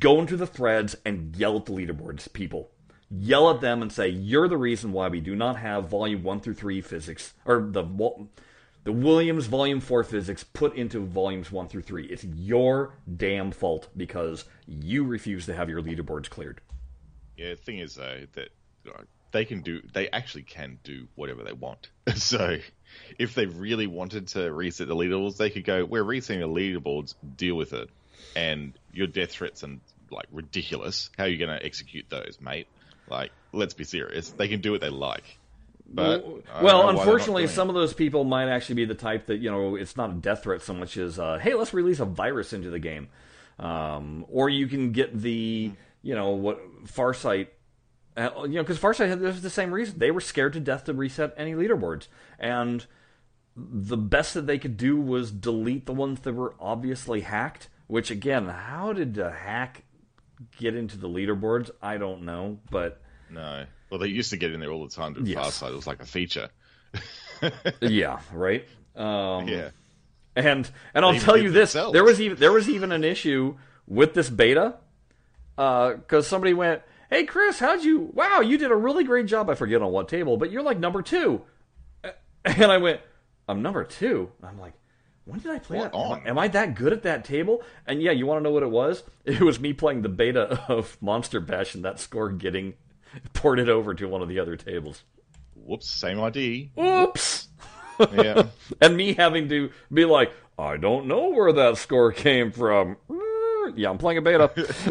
go 0.00 0.20
into 0.20 0.36
the 0.36 0.46
threads 0.48 0.96
and 1.04 1.36
yell 1.36 1.56
at 1.56 1.66
the 1.66 1.72
leaderboards 1.72 2.32
people. 2.32 2.70
Yell 3.10 3.50
at 3.50 3.60
them 3.60 3.82
and 3.82 3.92
say, 3.92 4.08
You're 4.08 4.48
the 4.48 4.56
reason 4.56 4.92
why 4.92 5.08
we 5.08 5.20
do 5.20 5.36
not 5.36 5.56
have 5.58 5.88
volume 5.88 6.22
1 6.24 6.40
through 6.40 6.54
3 6.54 6.80
physics, 6.80 7.34
or 7.44 7.60
the, 7.70 7.84
the 8.84 8.92
Williams 8.92 9.46
volume 9.46 9.80
4 9.80 10.04
physics 10.04 10.44
put 10.44 10.76
into 10.76 11.00
volumes 11.00 11.50
1 11.50 11.68
through 11.68 11.82
3. 11.82 12.06
It's 12.06 12.24
your 12.24 12.94
damn 13.16 13.50
fault 13.50 13.88
because 13.96 14.44
you 14.66 15.04
refuse 15.04 15.46
to 15.46 15.54
have 15.54 15.68
your 15.68 15.82
leaderboards 15.82 16.28
cleared. 16.28 16.60
Yeah, 17.36 17.50
the 17.50 17.56
thing 17.56 17.78
is 17.78 17.94
though 17.94 18.26
that 18.34 18.50
they 19.32 19.44
can 19.44 19.62
do, 19.62 19.82
they 19.92 20.08
actually 20.10 20.44
can 20.44 20.78
do 20.84 21.08
whatever 21.16 21.42
they 21.42 21.52
want. 21.52 21.88
so, 22.14 22.58
if 23.18 23.34
they 23.34 23.46
really 23.46 23.86
wanted 23.86 24.28
to 24.28 24.52
reset 24.52 24.86
the 24.86 24.94
leaderboards, 24.94 25.36
they 25.36 25.50
could 25.50 25.64
go, 25.64 25.84
"We're 25.84 26.04
resetting 26.04 26.40
the 26.40 26.48
leaderboards, 26.48 27.14
deal 27.36 27.56
with 27.56 27.72
it." 27.72 27.90
And 28.36 28.72
your 28.92 29.08
death 29.08 29.32
threats 29.32 29.62
and 29.64 29.80
like 30.10 30.26
ridiculous. 30.30 31.10
How 31.18 31.24
are 31.24 31.28
you 31.28 31.38
going 31.38 31.58
to 31.58 31.64
execute 31.64 32.06
those, 32.08 32.38
mate? 32.40 32.68
Like, 33.08 33.32
let's 33.52 33.74
be 33.74 33.84
serious. 33.84 34.30
They 34.30 34.48
can 34.48 34.60
do 34.60 34.70
what 34.72 34.80
they 34.80 34.88
like. 34.88 35.24
But 35.86 36.02
I 36.02 36.06
don't 36.06 36.24
know 36.24 36.42
well, 36.62 36.62
why 36.62 36.86
they're 36.86 36.92
not 36.94 37.00
unfortunately, 37.00 37.46
some 37.46 37.68
of 37.68 37.74
those 37.74 37.92
people 37.94 38.24
might 38.24 38.48
actually 38.48 38.76
be 38.76 38.84
the 38.86 38.94
type 38.94 39.26
that 39.26 39.38
you 39.38 39.50
know 39.50 39.76
it's 39.76 39.96
not 39.96 40.10
a 40.10 40.14
death 40.14 40.44
threat 40.44 40.62
so 40.62 40.74
much 40.74 40.96
as 40.96 41.18
uh, 41.18 41.38
hey, 41.38 41.54
let's 41.54 41.74
release 41.74 42.00
a 42.00 42.04
virus 42.04 42.52
into 42.52 42.70
the 42.70 42.78
game, 42.78 43.08
um, 43.58 44.24
or 44.28 44.48
you 44.48 44.66
can 44.66 44.92
get 44.92 45.16
the 45.18 45.72
you 46.02 46.14
know 46.14 46.30
what 46.30 46.84
Farsight. 46.86 47.48
Uh, 48.16 48.30
you 48.42 48.54
know, 48.54 48.62
because 48.62 48.78
Farsight 48.78 49.08
had 49.08 49.20
this 49.20 49.40
the 49.40 49.50
same 49.50 49.72
reason 49.72 49.98
they 49.98 50.10
were 50.10 50.20
scared 50.20 50.52
to 50.54 50.60
death 50.60 50.84
to 50.84 50.94
reset 50.94 51.34
any 51.36 51.52
leaderboards, 51.52 52.06
and 52.38 52.86
the 53.56 53.96
best 53.96 54.34
that 54.34 54.46
they 54.46 54.58
could 54.58 54.76
do 54.76 55.00
was 55.00 55.30
delete 55.30 55.86
the 55.86 55.92
ones 55.92 56.20
that 56.20 56.32
were 56.32 56.54
obviously 56.60 57.20
hacked. 57.20 57.68
Which 57.86 58.10
again, 58.10 58.46
how 58.48 58.92
did 58.94 59.18
a 59.18 59.30
hack 59.30 59.84
get 60.58 60.74
into 60.74 60.96
the 60.96 61.08
leaderboards? 61.08 61.70
I 61.82 61.98
don't 61.98 62.22
know, 62.22 62.58
but 62.70 63.02
no. 63.30 63.66
Well, 63.94 64.00
they 64.00 64.08
used 64.08 64.30
to 64.30 64.36
get 64.36 64.50
in 64.50 64.58
there 64.58 64.72
all 64.72 64.84
the 64.84 64.92
time 64.92 65.14
to 65.14 65.22
Yes. 65.22 65.38
Farsight. 65.62 65.70
It 65.70 65.76
was 65.76 65.86
like 65.86 66.02
a 66.02 66.04
feature. 66.04 66.48
yeah, 67.80 68.18
right. 68.32 68.66
Um, 68.96 69.46
Yeah. 69.46 69.70
And 70.34 70.68
and 70.94 71.04
I'll 71.04 71.14
tell 71.20 71.36
you 71.36 71.52
this: 71.52 71.74
themselves. 71.74 71.92
there 71.92 72.02
was 72.02 72.20
even 72.20 72.36
there 72.38 72.50
was 72.50 72.68
even 72.68 72.90
an 72.90 73.04
issue 73.04 73.56
with 73.86 74.14
this 74.14 74.28
beta 74.28 74.74
because 75.54 76.26
somebody 76.26 76.54
went, 76.54 76.82
"Hey, 77.08 77.22
Chris, 77.24 77.60
how'd 77.60 77.84
you? 77.84 78.10
Wow, 78.14 78.40
you 78.40 78.58
did 78.58 78.72
a 78.72 78.76
really 78.76 79.04
great 79.04 79.26
job. 79.26 79.48
I 79.48 79.54
forget 79.54 79.80
on 79.80 79.92
what 79.92 80.08
table, 80.08 80.36
but 80.36 80.50
you're 80.50 80.64
like 80.64 80.80
number 80.80 81.02
two. 81.02 81.42
And 82.44 82.64
I 82.72 82.78
went, 82.78 83.00
"I'm 83.48 83.62
number 83.62 83.84
two. 83.84 84.32
I'm 84.42 84.58
like, 84.58 84.72
when 85.24 85.38
did 85.38 85.52
I 85.52 85.60
play 85.60 85.78
What 85.78 85.92
that? 85.92 85.96
Am 85.98 86.04
I- 86.04 86.14
on? 86.16 86.26
Am 86.26 86.38
I 86.38 86.48
that 86.48 86.74
good 86.74 86.92
at 86.92 87.04
that 87.04 87.24
table? 87.24 87.62
And 87.86 88.02
yeah, 88.02 88.10
you 88.10 88.26
want 88.26 88.40
to 88.40 88.42
know 88.42 88.50
what 88.50 88.64
it 88.64 88.70
was? 88.72 89.04
It 89.24 89.40
was 89.40 89.60
me 89.60 89.72
playing 89.72 90.02
the 90.02 90.08
beta 90.08 90.60
of 90.68 91.00
Monster 91.00 91.38
Bash 91.38 91.76
and 91.76 91.84
that 91.84 92.00
score 92.00 92.30
getting 92.32 92.74
ported 93.32 93.68
over 93.68 93.94
to 93.94 94.06
one 94.08 94.22
of 94.22 94.28
the 94.28 94.38
other 94.40 94.56
tables. 94.56 95.02
Whoops, 95.54 95.88
same 95.88 96.20
ID. 96.20 96.70
Whoops. 96.76 97.48
Yeah. 98.12 98.44
and 98.80 98.96
me 98.96 99.14
having 99.14 99.48
to 99.48 99.70
be 99.92 100.04
like, 100.04 100.32
I 100.58 100.76
don't 100.76 101.06
know 101.06 101.30
where 101.30 101.52
that 101.52 101.78
score 101.78 102.12
came 102.12 102.50
from. 102.52 102.96
Yeah, 103.76 103.88
I'm 103.88 103.96
playing 103.96 104.18
a 104.18 104.20
beta. 104.20 104.50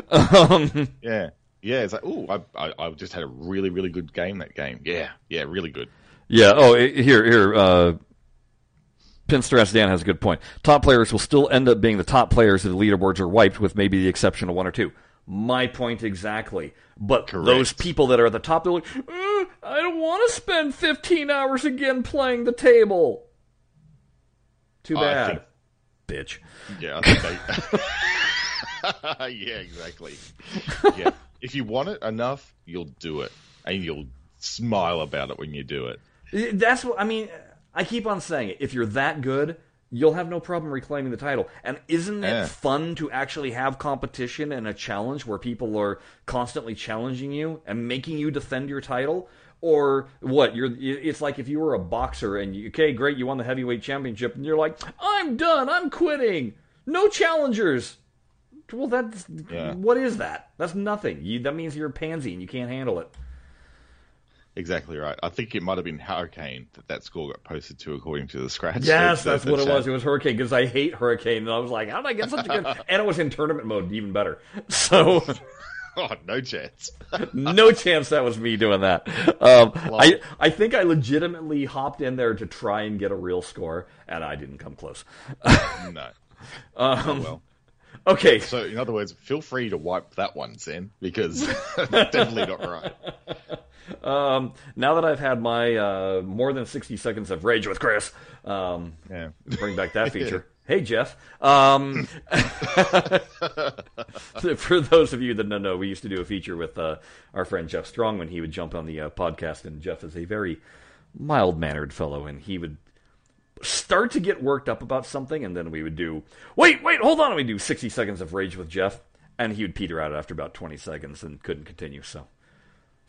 um, 0.09 0.87
Yeah, 1.03 1.29
yeah. 1.61 1.81
It's 1.81 1.93
like, 1.93 2.01
oh, 2.03 2.25
I, 2.27 2.69
I, 2.69 2.73
I 2.79 2.89
just 2.89 3.13
had 3.13 3.21
a 3.21 3.27
really, 3.27 3.69
really 3.69 3.89
good 3.89 4.11
game 4.11 4.39
that 4.39 4.55
game. 4.55 4.81
Yeah, 4.83 5.09
yeah, 5.29 5.43
really 5.43 5.69
good. 5.69 5.89
yeah. 6.27 6.53
Oh, 6.55 6.73
here, 6.73 7.23
here. 7.23 7.53
Uh, 7.53 7.93
Pinstrat 9.27 9.67
Stan 9.67 9.89
has 9.89 10.01
a 10.01 10.05
good 10.05 10.19
point. 10.19 10.41
Top 10.63 10.81
players 10.81 11.11
will 11.11 11.19
still 11.19 11.47
end 11.51 11.69
up 11.69 11.81
being 11.81 11.97
the 11.99 12.03
top 12.03 12.31
players 12.31 12.65
if 12.65 12.71
the 12.71 12.77
leaderboards 12.77 13.19
are 13.19 13.29
wiped, 13.29 13.59
with 13.59 13.75
maybe 13.75 14.01
the 14.01 14.07
exception 14.09 14.49
of 14.49 14.55
one 14.55 14.65
or 14.65 14.71
two. 14.71 14.91
My 15.25 15.67
point 15.67 16.03
exactly. 16.03 16.73
But 16.99 17.27
Correct. 17.27 17.45
those 17.45 17.73
people 17.73 18.07
that 18.07 18.19
are 18.19 18.25
at 18.25 18.31
the 18.33 18.39
top, 18.39 18.63
they're 18.63 18.73
like, 18.73 18.85
"Uh, 18.95 19.45
I 19.63 19.77
don't 19.81 19.99
want 19.99 20.27
to 20.29 20.35
spend 20.35 20.75
15 20.75 21.29
hours 21.29 21.65
again 21.65 22.03
playing 22.03 22.43
the 22.43 22.51
table. 22.51 23.25
Too 24.83 24.95
bad, 24.95 25.27
think- 25.27 25.41
bitch. 26.07 26.39
Yeah, 26.81 26.99
I 29.03 29.27
yeah, 29.37 29.55
exactly. 29.55 30.15
Yeah, 30.97 31.11
if 31.41 31.55
you 31.55 31.63
want 31.63 31.89
it 31.89 32.03
enough, 32.03 32.53
you'll 32.65 32.91
do 32.99 33.21
it, 33.21 33.31
and 33.65 33.83
you'll 33.83 34.05
smile 34.39 35.01
about 35.01 35.31
it 35.31 35.39
when 35.39 35.53
you 35.53 35.63
do 35.63 35.87
it. 35.87 36.59
That's 36.59 36.83
what 36.83 36.99
I 36.99 37.05
mean. 37.05 37.29
I 37.73 37.83
keep 37.85 38.05
on 38.05 38.21
saying 38.21 38.49
it. 38.49 38.57
If 38.59 38.73
you're 38.73 38.85
that 38.87 39.21
good, 39.21 39.57
you'll 39.93 40.13
have 40.13 40.27
no 40.27 40.39
problem 40.39 40.71
reclaiming 40.71 41.11
the 41.11 41.17
title. 41.17 41.47
And 41.63 41.79
isn't 41.87 42.23
it 42.23 42.27
Yeah. 42.29 42.45
fun 42.47 42.95
to 42.95 43.11
actually 43.11 43.51
have 43.51 43.77
competition 43.77 44.51
and 44.51 44.67
a 44.67 44.73
challenge 44.73 45.25
where 45.25 45.37
people 45.37 45.77
are 45.77 45.99
constantly 46.25 46.73
challenging 46.73 47.31
you 47.31 47.61
and 47.67 47.87
making 47.87 48.17
you 48.17 48.31
defend 48.31 48.69
your 48.69 48.81
title? 48.81 49.29
Or 49.61 50.07
what? 50.19 50.55
You're. 50.57 50.69
It's 50.77 51.21
like 51.21 51.39
if 51.39 51.47
you 51.47 51.59
were 51.59 51.73
a 51.75 51.79
boxer 51.79 52.35
and 52.37 52.53
you, 52.53 52.67
okay, 52.67 52.91
great, 52.91 53.17
you 53.17 53.27
won 53.27 53.37
the 53.37 53.45
heavyweight 53.45 53.81
championship, 53.81 54.35
and 54.35 54.45
you're 54.45 54.57
like, 54.57 54.77
I'm 54.99 55.37
done, 55.37 55.69
I'm 55.69 55.89
quitting, 55.89 56.55
no 56.85 57.07
challengers. 57.07 57.95
Well, 58.73 58.87
that's 58.87 59.25
Yeah. 59.49 59.75
what 59.75 59.97
is 59.97 60.17
that? 60.17 60.49
That's 60.57 60.73
nothing. 60.75 61.19
You, 61.21 61.39
that 61.43 61.55
means 61.55 61.75
you're 61.77 61.87
a 61.89 61.91
pansy 61.93 62.33
and 62.33 62.41
you 62.41 62.47
can't 62.47 62.69
handle 62.71 62.99
it. 62.99 63.07
Exactly 64.55 64.97
right. 64.97 65.17
I 65.23 65.29
think 65.29 65.55
it 65.55 65.63
might 65.63 65.77
have 65.79 65.85
been 65.85 65.97
Hurricane 65.97 66.67
that 66.73 66.87
that 66.87 67.03
score 67.03 67.29
got 67.29 67.43
posted 67.43 67.79
to, 67.79 67.95
according 67.95 68.27
to 68.29 68.39
the 68.39 68.49
scratch. 68.49 68.83
Yes, 68.83 69.23
that's 69.23 69.45
what 69.45 69.59
it 69.59 69.67
was. 69.67 69.87
It 69.87 69.91
was 69.91 70.03
Hurricane 70.03 70.37
because 70.37 70.53
I 70.53 70.67
hate 70.67 70.93
Hurricane, 70.93 71.37
and 71.43 71.49
I 71.49 71.57
was 71.57 71.71
like, 71.71 71.89
how 71.89 72.01
did 72.01 72.07
I 72.09 72.13
get 72.13 72.29
such 72.29 72.45
a 72.45 72.49
good? 72.49 72.65
and 72.87 73.01
it 73.01 73.05
was 73.05 73.17
in 73.17 73.31
tournament 73.31 73.67
mode, 73.67 73.91
even 73.91 74.13
better. 74.13 74.39
So 74.69 75.25
Oh, 75.97 76.09
no 76.25 76.41
chance. 76.41 76.91
no 77.33 77.71
chance 77.71 78.09
that 78.09 78.23
was 78.23 78.37
me 78.39 78.57
doing 78.57 78.81
that. 78.81 79.07
Um, 79.41 79.71
I 79.75 80.19
I 80.39 80.49
think 80.49 80.73
I 80.73 80.81
legitimately 80.83 81.65
hopped 81.65 82.01
in 82.01 82.15
there 82.15 82.33
to 82.33 82.45
try 82.47 82.81
and 82.83 82.97
get 82.99 83.11
a 83.11 83.15
real 83.15 83.41
score, 83.43 83.87
and 84.07 84.23
I 84.23 84.35
didn't 84.35 84.57
come 84.57 84.75
close. 84.75 85.03
no. 85.45 86.07
Um, 86.75 86.99
Oh, 87.07 87.21
well. 87.21 87.41
Okay, 88.05 88.39
So, 88.39 88.63
in 88.65 88.77
other 88.77 88.91
words, 88.93 89.13
feel 89.13 89.41
free 89.41 89.69
to 89.69 89.77
wipe 89.77 90.15
that 90.15 90.35
one, 90.35 90.57
Zen, 90.57 90.91
because 90.99 91.45
that's 91.77 92.11
definitely 92.11 92.45
not 92.45 92.65
right. 92.65 92.93
um, 94.03 94.53
now 94.75 94.95
that 94.95 95.05
I've 95.05 95.19
had 95.19 95.41
my 95.41 95.75
uh, 95.75 96.21
more 96.23 96.53
than 96.53 96.65
sixty 96.65 96.97
seconds 96.97 97.31
of 97.31 97.45
rage 97.45 97.67
with 97.67 97.79
Chris, 97.79 98.11
um, 98.45 98.93
Yeah. 99.09 99.29
bring 99.45 99.75
back 99.75 99.93
that 99.93 100.11
feature. 100.13 100.45
Hey 100.65 100.81
Jeff. 100.81 101.17
Um, 101.41 102.07
for 104.57 104.79
those 104.79 105.13
of 105.13 105.21
you 105.21 105.33
that 105.33 105.49
don't 105.49 105.61
know, 105.61 105.77
we 105.77 105.87
used 105.87 106.03
to 106.03 106.09
do 106.09 106.21
a 106.21 106.25
feature 106.25 106.55
with 106.55 106.77
uh, 106.77 106.97
our 107.33 107.45
friend 107.45 107.67
Jeff 107.67 107.85
Strong 107.85 108.17
when 108.17 108.29
he 108.29 108.41
would 108.41 108.51
jump 108.51 108.75
on 108.75 108.85
the 108.85 109.01
uh, 109.01 109.09
podcast, 109.09 109.65
and 109.65 109.81
Jeff 109.81 110.03
is 110.03 110.15
a 110.15 110.25
very 110.25 110.59
mild 111.17 111.59
mannered 111.59 111.93
fellow, 111.93 112.25
and 112.25 112.41
he 112.41 112.57
would 112.57 112.77
start 113.63 114.11
to 114.11 114.19
get 114.19 114.43
worked 114.43 114.69
up 114.69 114.81
about 114.81 115.05
something, 115.05 115.43
and 115.43 115.55
then 115.55 115.71
we 115.71 115.81
would 115.83 115.95
do 115.95 116.23
wait, 116.55 116.83
wait, 116.83 116.99
hold 116.99 117.19
on, 117.19 117.27
and 117.27 117.35
we 117.35 117.43
do 117.43 117.57
sixty 117.59 117.89
seconds 117.89 118.21
of 118.21 118.33
rage 118.33 118.55
with 118.55 118.69
Jeff, 118.69 119.01
and 119.39 119.53
he 119.53 119.63
would 119.63 119.75
peter 119.75 119.99
out 119.99 120.13
after 120.13 120.33
about 120.33 120.53
twenty 120.53 120.77
seconds 120.77 121.23
and 121.23 121.41
couldn't 121.41 121.65
continue. 121.65 122.01
So 122.01 122.27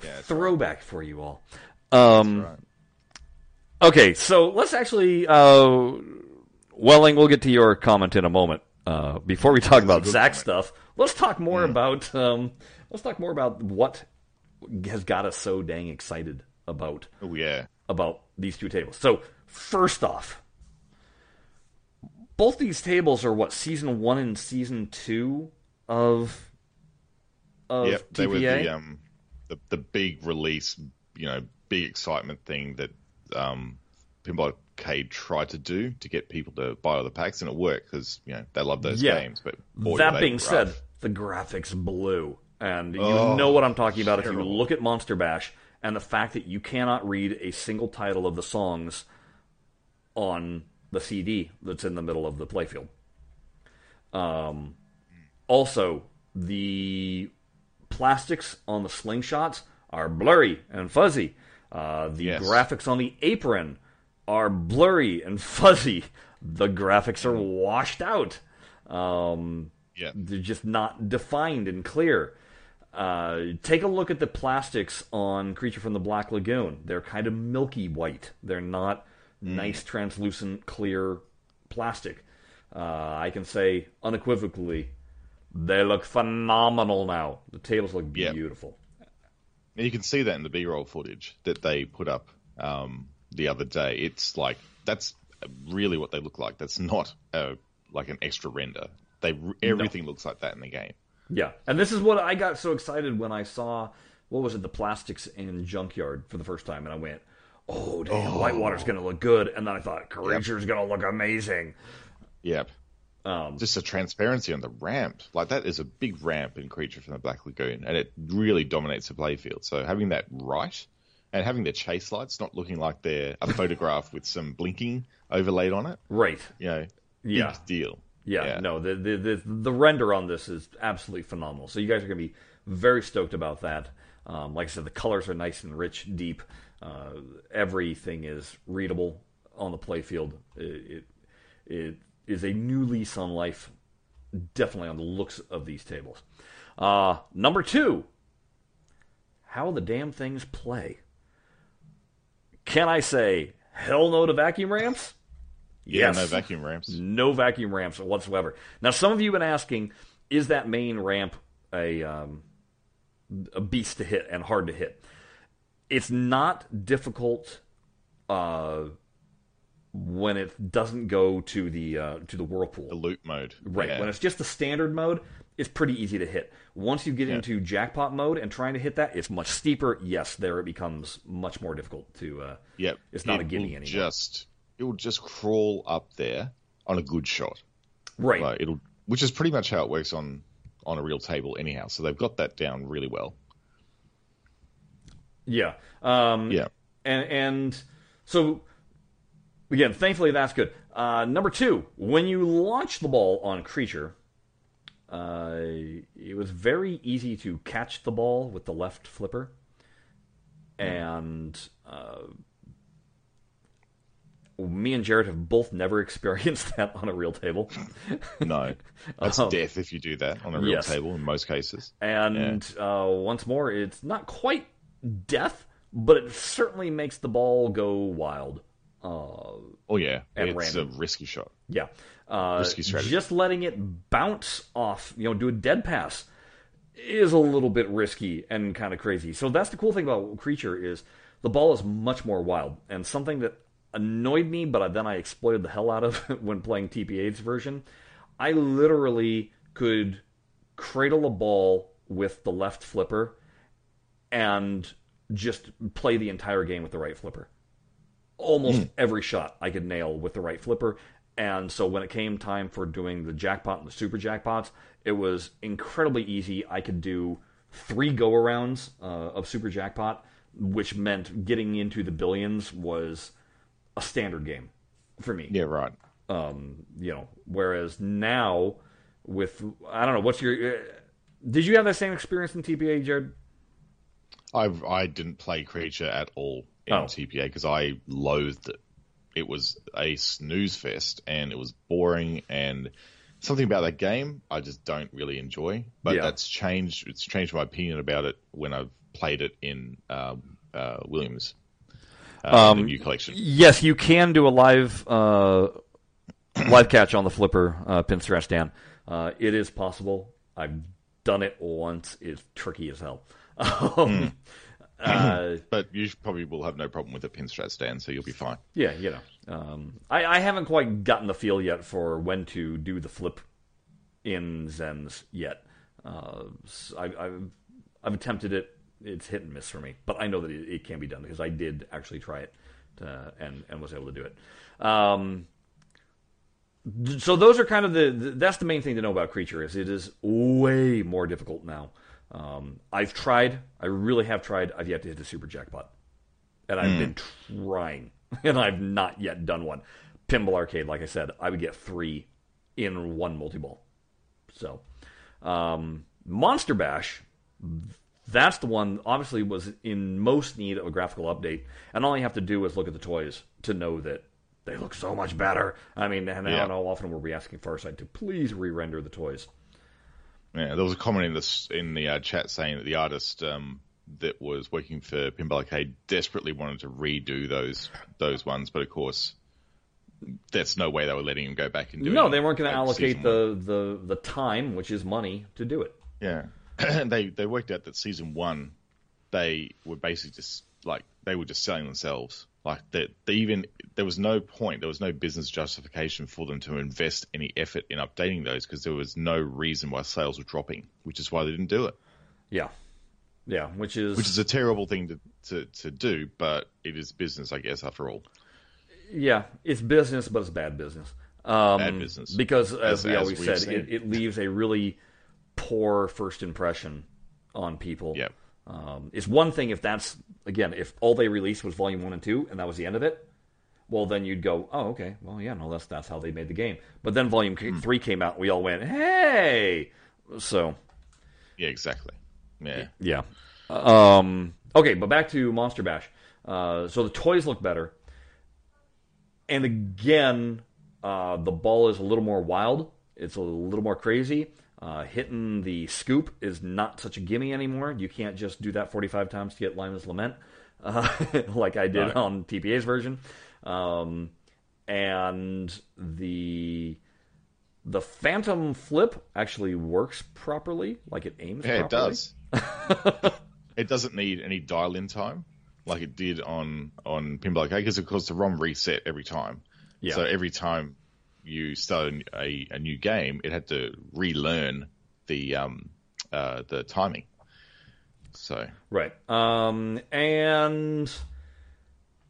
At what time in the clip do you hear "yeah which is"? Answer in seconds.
403.46-404.16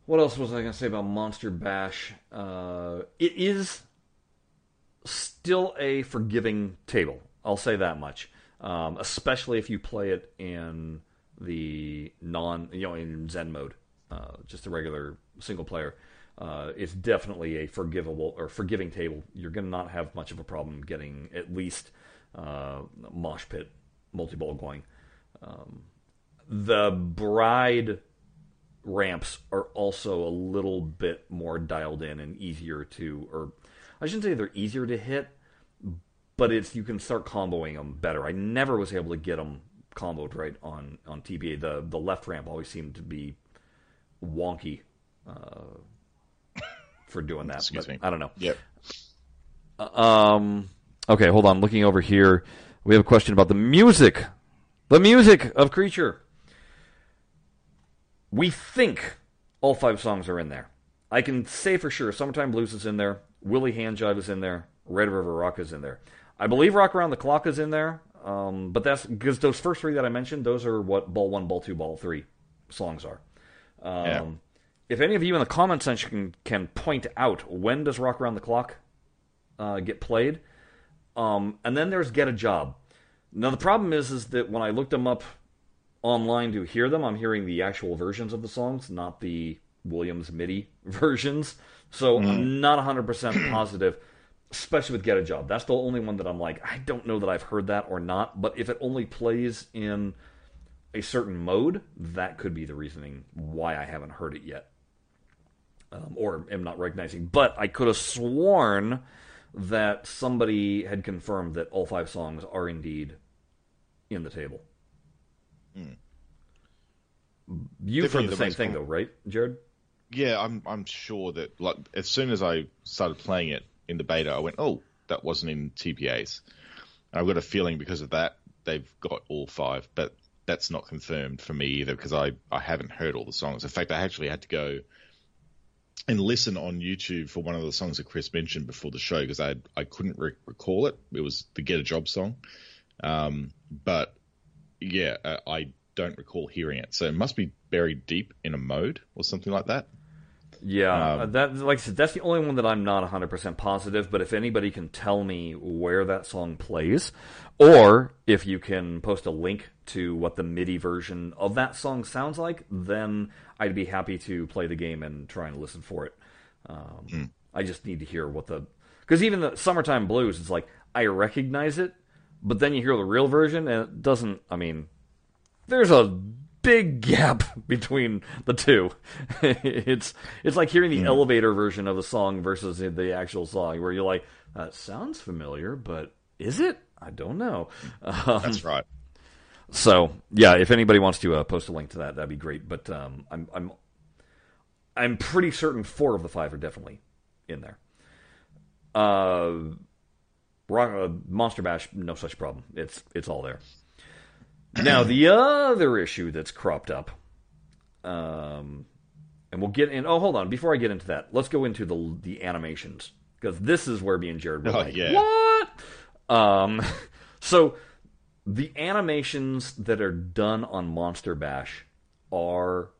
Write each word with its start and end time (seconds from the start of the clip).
what 0.06 0.20
else 0.20 0.36
was 0.36 0.52
I 0.52 0.60
going 0.60 0.72
to 0.72 0.78
say 0.78 0.86
about 0.86 1.02
Monster 1.02 1.50
Bash? 1.50 2.12
Uh, 2.30 3.02
it 3.18 3.32
is 3.36 3.82
still 5.04 5.74
a 5.78 6.02
forgiving 6.02 6.76
table. 6.86 7.20
I'll 7.44 7.56
say 7.56 7.76
that 7.76 7.98
much. 7.98 8.30
Um, 8.60 8.96
especially 8.98 9.58
if 9.58 9.68
you 9.68 9.78
play 9.78 10.10
it 10.10 10.32
in 10.38 11.00
the 11.40 12.12
non, 12.20 12.68
you 12.72 12.82
know, 12.82 12.94
in 12.94 13.28
Zen 13.28 13.52
mode, 13.52 13.74
uh, 14.10 14.36
just 14.46 14.66
a 14.66 14.70
regular 14.70 15.16
single 15.40 15.64
player. 15.64 15.94
Uh, 16.36 16.72
it's 16.76 16.92
definitely 16.92 17.58
a 17.58 17.66
forgivable 17.66 18.34
or 18.36 18.48
forgiving 18.48 18.90
table. 18.90 19.22
You're 19.34 19.50
going 19.50 19.66
to 19.66 19.70
not 19.70 19.90
have 19.90 20.14
much 20.14 20.32
of 20.32 20.38
a 20.38 20.44
problem 20.44 20.82
getting 20.82 21.30
at 21.34 21.54
least 21.54 21.90
uh, 22.34 22.82
mosh 23.12 23.44
pit 23.48 23.70
multi 24.12 24.36
ball 24.36 24.54
going 24.54 24.82
the 26.48 26.90
bride 26.90 27.98
ramps 28.84 29.38
are 29.50 29.64
also 29.74 30.26
a 30.26 30.28
little 30.28 30.80
bit 30.80 31.24
more 31.30 31.58
dialed 31.58 32.02
in 32.02 32.20
and 32.20 32.36
easier 32.36 32.84
to 32.84 33.28
or 33.32 33.52
I 34.00 34.06
shouldn't 34.06 34.24
say 34.24 34.34
they're 34.34 34.50
easier 34.54 34.86
to 34.86 34.98
hit 34.98 35.28
but 36.36 36.52
it's 36.52 36.74
you 36.74 36.82
can 36.82 36.98
start 36.98 37.24
comboing 37.24 37.76
them 37.76 37.96
better. 38.00 38.26
I 38.26 38.32
never 38.32 38.76
was 38.76 38.92
able 38.92 39.10
to 39.10 39.16
get 39.16 39.36
them 39.36 39.62
comboed 39.94 40.34
right 40.34 40.56
on 40.62 40.98
on 41.06 41.22
TPA. 41.22 41.60
The 41.60 41.84
the 41.88 41.98
left 41.98 42.26
ramp 42.26 42.46
always 42.48 42.68
seemed 42.68 42.94
to 42.96 43.02
be 43.02 43.36
wonky 44.22 44.80
uh, 45.26 45.78
for 47.14 47.22
doing 47.22 47.46
that. 47.46 47.58
Excuse 47.58 47.86
but 47.86 47.92
me. 47.92 47.98
I 48.02 48.10
don't 48.10 48.18
know. 48.18 48.30
yep. 48.36 48.58
Um. 49.78 50.68
Okay, 51.08 51.28
hold 51.28 51.46
on. 51.46 51.60
Looking 51.60 51.84
over 51.84 52.00
here, 52.00 52.44
we 52.84 52.94
have 52.94 53.00
a 53.00 53.08
question 53.08 53.32
about 53.32 53.48
the 53.48 53.54
music. 53.54 54.26
The 54.88 55.00
music 55.00 55.52
of 55.56 55.70
Creature. 55.70 56.20
We 58.30 58.50
think 58.50 59.14
all 59.60 59.74
five 59.74 60.00
songs 60.00 60.28
are 60.28 60.38
in 60.38 60.48
there. 60.48 60.68
I 61.10 61.22
can 61.22 61.46
say 61.46 61.76
for 61.76 61.88
sure 61.88 62.10
Summertime 62.12 62.50
Blues 62.50 62.74
is 62.74 62.84
in 62.84 62.96
there. 62.96 63.20
Willie 63.40 63.72
Handjive 63.72 64.18
is 64.18 64.28
in 64.28 64.40
there. 64.40 64.66
Red 64.86 65.08
River 65.08 65.34
Rock 65.34 65.58
is 65.58 65.72
in 65.72 65.80
there. 65.80 66.00
I 66.38 66.48
believe 66.48 66.74
Rock 66.74 66.94
Around 66.94 67.10
the 67.10 67.16
Clock 67.16 67.46
is 67.46 67.58
in 67.58 67.70
there. 67.70 68.02
Um, 68.24 68.72
but 68.72 68.82
that's 68.82 69.06
because 69.06 69.38
those 69.38 69.60
first 69.60 69.80
three 69.82 69.94
that 69.94 70.04
I 70.04 70.08
mentioned, 70.08 70.44
those 70.44 70.66
are 70.66 70.80
what 70.80 71.12
Ball 71.12 71.30
1, 71.30 71.46
Ball 71.46 71.60
2, 71.60 71.74
Ball 71.74 71.96
3 71.96 72.24
songs 72.70 73.04
are. 73.04 73.20
Um, 73.82 74.06
Yeah. 74.06 74.24
If 74.88 75.00
any 75.00 75.14
of 75.14 75.22
you 75.22 75.34
in 75.34 75.40
the 75.40 75.46
comment 75.46 75.82
section 75.82 76.10
can, 76.10 76.34
can 76.44 76.66
point 76.68 77.06
out 77.16 77.50
when 77.50 77.84
does 77.84 77.98
Rock 77.98 78.20
Around 78.20 78.34
the 78.34 78.40
Clock 78.40 78.76
uh, 79.58 79.80
get 79.80 80.00
played, 80.00 80.40
um, 81.16 81.58
and 81.64 81.76
then 81.76 81.90
there's 81.90 82.10
Get 82.10 82.28
a 82.28 82.32
Job. 82.32 82.74
Now 83.32 83.50
the 83.50 83.56
problem 83.56 83.92
is, 83.92 84.10
is 84.10 84.26
that 84.26 84.50
when 84.50 84.62
I 84.62 84.70
looked 84.70 84.90
them 84.90 85.06
up 85.06 85.22
online 86.02 86.52
to 86.52 86.62
hear 86.62 86.88
them, 86.88 87.02
I'm 87.02 87.16
hearing 87.16 87.46
the 87.46 87.62
actual 87.62 87.96
versions 87.96 88.32
of 88.32 88.42
the 88.42 88.48
songs, 88.48 88.90
not 88.90 89.20
the 89.20 89.58
Williams 89.84 90.30
MIDI 90.30 90.68
versions. 90.84 91.56
So 91.90 92.18
I'm 92.18 92.60
not 92.60 92.84
100% 92.84 93.50
positive, 93.50 93.96
especially 94.50 94.96
with 94.96 95.04
Get 95.04 95.16
a 95.16 95.24
Job. 95.24 95.48
That's 95.48 95.64
the 95.64 95.74
only 95.74 96.00
one 96.00 96.16
that 96.18 96.26
I'm 96.26 96.40
like, 96.40 96.64
I 96.64 96.78
don't 96.78 97.06
know 97.06 97.18
that 97.20 97.28
I've 97.28 97.42
heard 97.42 97.68
that 97.68 97.86
or 97.88 98.00
not. 98.00 98.40
But 98.40 98.58
if 98.58 98.68
it 98.68 98.78
only 98.80 99.06
plays 99.06 99.66
in 99.72 100.14
a 100.92 101.00
certain 101.00 101.36
mode, 101.36 101.82
that 101.96 102.38
could 102.38 102.54
be 102.54 102.64
the 102.64 102.74
reasoning 102.74 103.24
why 103.34 103.80
I 103.80 103.84
haven't 103.84 104.10
heard 104.10 104.34
it 104.34 104.42
yet. 104.42 104.70
Um, 105.92 106.14
or 106.16 106.46
am 106.50 106.64
not 106.64 106.78
recognizing. 106.78 107.26
But 107.26 107.54
I 107.56 107.68
could 107.68 107.86
have 107.86 107.96
sworn 107.96 109.00
that 109.54 110.06
somebody 110.06 110.84
had 110.84 111.04
confirmed 111.04 111.54
that 111.54 111.68
all 111.70 111.86
five 111.86 112.08
songs 112.08 112.42
are 112.50 112.68
indeed 112.68 113.14
in 114.10 114.24
the 114.24 114.30
table. 114.30 114.60
You've 117.84 118.04
Definitely 118.04 118.06
heard 118.06 118.24
the, 118.24 118.30
the 118.30 118.36
same 118.36 118.52
thing, 118.52 118.72
though, 118.72 118.80
right, 118.80 119.10
Jared? 119.28 119.58
Yeah, 120.10 120.40
I'm 120.40 120.62
I'm 120.66 120.84
sure 120.84 121.32
that 121.32 121.60
like 121.60 121.76
as 121.92 122.08
soon 122.08 122.30
as 122.30 122.42
I 122.42 122.66
started 122.84 123.18
playing 123.18 123.50
it 123.50 123.64
in 123.86 123.98
the 123.98 124.04
beta, 124.04 124.30
I 124.30 124.38
went, 124.38 124.56
oh, 124.58 124.82
that 125.08 125.24
wasn't 125.24 125.52
in 125.52 125.70
TPAs. 125.70 126.40
And 127.12 127.20
I've 127.20 127.26
got 127.26 127.36
a 127.36 127.42
feeling 127.42 127.78
because 127.78 128.00
of 128.00 128.10
that 128.10 128.38
they've 128.64 128.90
got 129.00 129.22
all 129.28 129.46
five, 129.46 129.88
but 129.94 130.14
that's 130.46 130.70
not 130.70 130.88
confirmed 130.88 131.40
for 131.40 131.54
me 131.54 131.66
either 131.66 131.94
because 131.94 132.12
I 132.12 132.32
I 132.50 132.60
haven't 132.60 132.90
heard 132.90 133.14
all 133.14 133.24
the 133.24 133.32
songs. 133.32 133.64
In 133.64 133.70
fact, 133.70 133.92
I 133.92 134.00
actually 134.00 134.28
had 134.28 134.42
to 134.42 134.48
go 134.48 134.78
and 136.06 136.20
listen 136.20 136.56
on 136.56 136.80
YouTube 136.80 137.30
for 137.30 137.42
one 137.42 137.54
of 137.54 137.62
the 137.62 137.72
songs 137.72 137.96
that 137.96 138.04
Chris 138.04 138.32
mentioned 138.32 138.66
before 138.66 138.90
the 138.90 138.98
show 138.98 139.20
because 139.20 139.40
I 139.40 139.54
I 139.76 139.84
couldn't 139.84 140.18
re- 140.18 140.32
recall 140.46 140.86
it. 140.86 140.98
It 141.12 141.20
was 141.20 141.44
the 141.54 141.62
Get 141.62 141.80
a 141.80 141.82
Job 141.82 142.08
song, 142.08 142.36
um, 143.02 143.50
but 143.84 144.14
yeah, 144.80 145.16
uh, 145.24 145.38
I 145.46 145.68
don't 145.94 146.16
recall 146.18 146.46
hearing 146.46 146.78
it. 146.78 146.94
So 146.94 147.06
it 147.06 147.14
must 147.14 147.36
be 147.36 147.52
buried 147.70 148.06
deep 148.06 148.34
in 148.42 148.54
a 148.54 148.58
mode 148.58 149.00
or 149.14 149.24
something 149.24 149.52
like 149.52 149.66
that. 149.66 149.88
Yeah, 150.66 151.12
Um, 151.14 151.20
uh, 151.20 151.26
that 151.26 151.56
like 151.56 151.78
I 151.78 151.80
said, 151.80 151.96
that's 151.96 152.12
the 152.12 152.20
only 152.20 152.44
one 152.46 152.54
that 152.56 152.64
I'm 152.66 152.84
not 152.84 153.02
100 153.02 153.28
percent 153.28 153.56
positive. 153.56 154.10
But 154.10 154.20
if 154.20 154.32
anybody 154.32 154.70
can 154.70 154.88
tell 154.88 155.22
me 155.24 155.52
where 155.54 156.04
that 156.04 156.26
song 156.26 156.56
plays, 156.56 157.12
or 157.58 158.14
if 158.26 158.46
you 158.46 158.58
can 158.58 159.00
post 159.00 159.26
a 159.26 159.30
link 159.30 159.70
to 159.86 160.14
what 160.14 160.36
the 160.36 160.42
MIDI 160.42 160.78
version 160.78 161.34
of 161.36 161.54
that 161.54 161.76
song 161.76 162.04
sounds 162.04 162.38
like, 162.38 162.64
then 162.70 163.30
I'd 163.58 163.74
be 163.74 163.84
happy 163.84 164.18
to 164.18 164.46
play 164.48 164.66
the 164.66 164.74
game 164.76 165.02
and 165.02 165.28
try 165.28 165.48
and 165.48 165.58
listen 165.58 165.82
for 165.82 166.06
it. 166.06 166.14
Um, 166.68 167.30
I 167.52 167.62
just 167.62 167.84
need 167.86 168.00
to 168.00 168.04
hear 168.04 168.26
what 168.26 168.46
the 168.46 168.66
because 169.00 169.22
even 169.22 169.40
the 169.40 169.54
summertime 169.56 170.06
blues, 170.06 170.40
it's 170.40 170.50
like 170.50 170.66
I 170.94 171.06
recognize 171.06 171.78
it, 171.78 171.94
but 172.42 172.58
then 172.58 172.72
you 172.74 172.82
hear 172.82 172.96
the 172.96 173.04
real 173.04 173.28
version 173.28 173.68
and 173.68 173.82
it 173.84 174.02
doesn't. 174.02 174.40
I 174.50 174.56
mean, 174.56 174.88
there's 175.68 175.90
a 175.90 176.04
big 176.62 177.00
gap 177.02 177.42
between 177.68 178.22
the 178.46 178.54
two. 178.54 178.90
it's 179.42 180.14
it's 180.42 180.56
like 180.56 180.70
hearing 180.70 180.90
the 180.90 181.00
Hmm. 181.00 181.06
elevator 181.06 181.52
version 181.52 181.86
of 181.86 181.96
the 181.96 182.02
song 182.02 182.42
versus 182.42 182.78
the 182.78 183.12
actual 183.12 183.46
song, 183.46 183.80
where 183.80 183.92
you're 183.92 184.02
like, 184.04 184.24
that 184.56 184.74
sounds 184.74 185.20
familiar, 185.20 185.76
but 185.76 186.14
is 186.38 186.60
it? 186.60 186.78
I 187.00 187.10
don't 187.10 187.38
know. 187.38 187.68
Um, 188.02 188.40
That's 188.42 188.64
right. 188.64 188.84
So 189.70 190.12
yeah, 190.32 190.56
if 190.56 190.70
anybody 190.70 190.98
wants 190.98 191.18
to 191.20 191.34
uh, 191.36 191.44
post 191.44 191.68
a 191.68 191.72
link 191.72 191.90
to 191.90 191.98
that, 191.98 192.16
that'd 192.16 192.28
be 192.28 192.36
great. 192.36 192.68
But 192.68 192.88
um, 192.90 193.26
I'm 193.30 193.48
I'm 193.54 193.72
I'm 194.96 195.16
pretty 195.16 195.50
certain 195.50 195.82
four 195.82 196.14
of 196.14 196.22
the 196.22 196.28
five 196.28 196.52
are 196.52 196.56
definitely 196.58 197.00
in 197.48 197.60
there. 197.60 197.78
Uh, 198.94 199.74
Rock, 200.68 200.90
uh, 200.94 201.08
Monster 201.28 201.62
Bash, 201.62 201.88
no 201.92 202.14
such 202.14 202.38
problem. 202.38 202.64
It's 202.74 203.02
it's 203.14 203.28
all 203.28 203.42
there. 203.42 203.58
now 204.82 205.02
the 205.02 205.28
other 205.28 205.98
issue 205.98 206.30
that's 206.30 206.50
cropped 206.50 206.90
up, 206.90 207.10
um, 208.02 208.86
and 209.52 209.60
we'll 209.60 209.70
get 209.70 209.90
in. 209.90 210.06
Oh, 210.06 210.18
hold 210.20 210.36
on. 210.36 210.48
Before 210.48 210.72
I 210.74 210.76
get 210.78 210.90
into 210.90 211.06
that, 211.08 211.28
let's 211.32 211.48
go 211.48 211.64
into 211.64 211.84
the 211.84 212.16
the 212.22 212.42
animations 212.44 213.12
because 213.40 213.58
this 213.58 213.88
is 213.88 214.00
where 214.00 214.16
me 214.18 214.30
and 214.30 214.40
Jared 214.40 214.64
were 214.64 214.70
Oh, 214.70 214.78
like, 214.78 214.96
yeah. 214.96 215.12
what? 215.12 215.68
Um, 216.34 216.80
so 217.40 217.76
the 218.46 218.72
animations 218.76 219.72
that 219.74 220.00
are 220.00 220.12
done 220.12 220.64
on 220.64 220.88
Monster 220.88 221.34
Bash 221.34 221.84
are 222.32 222.90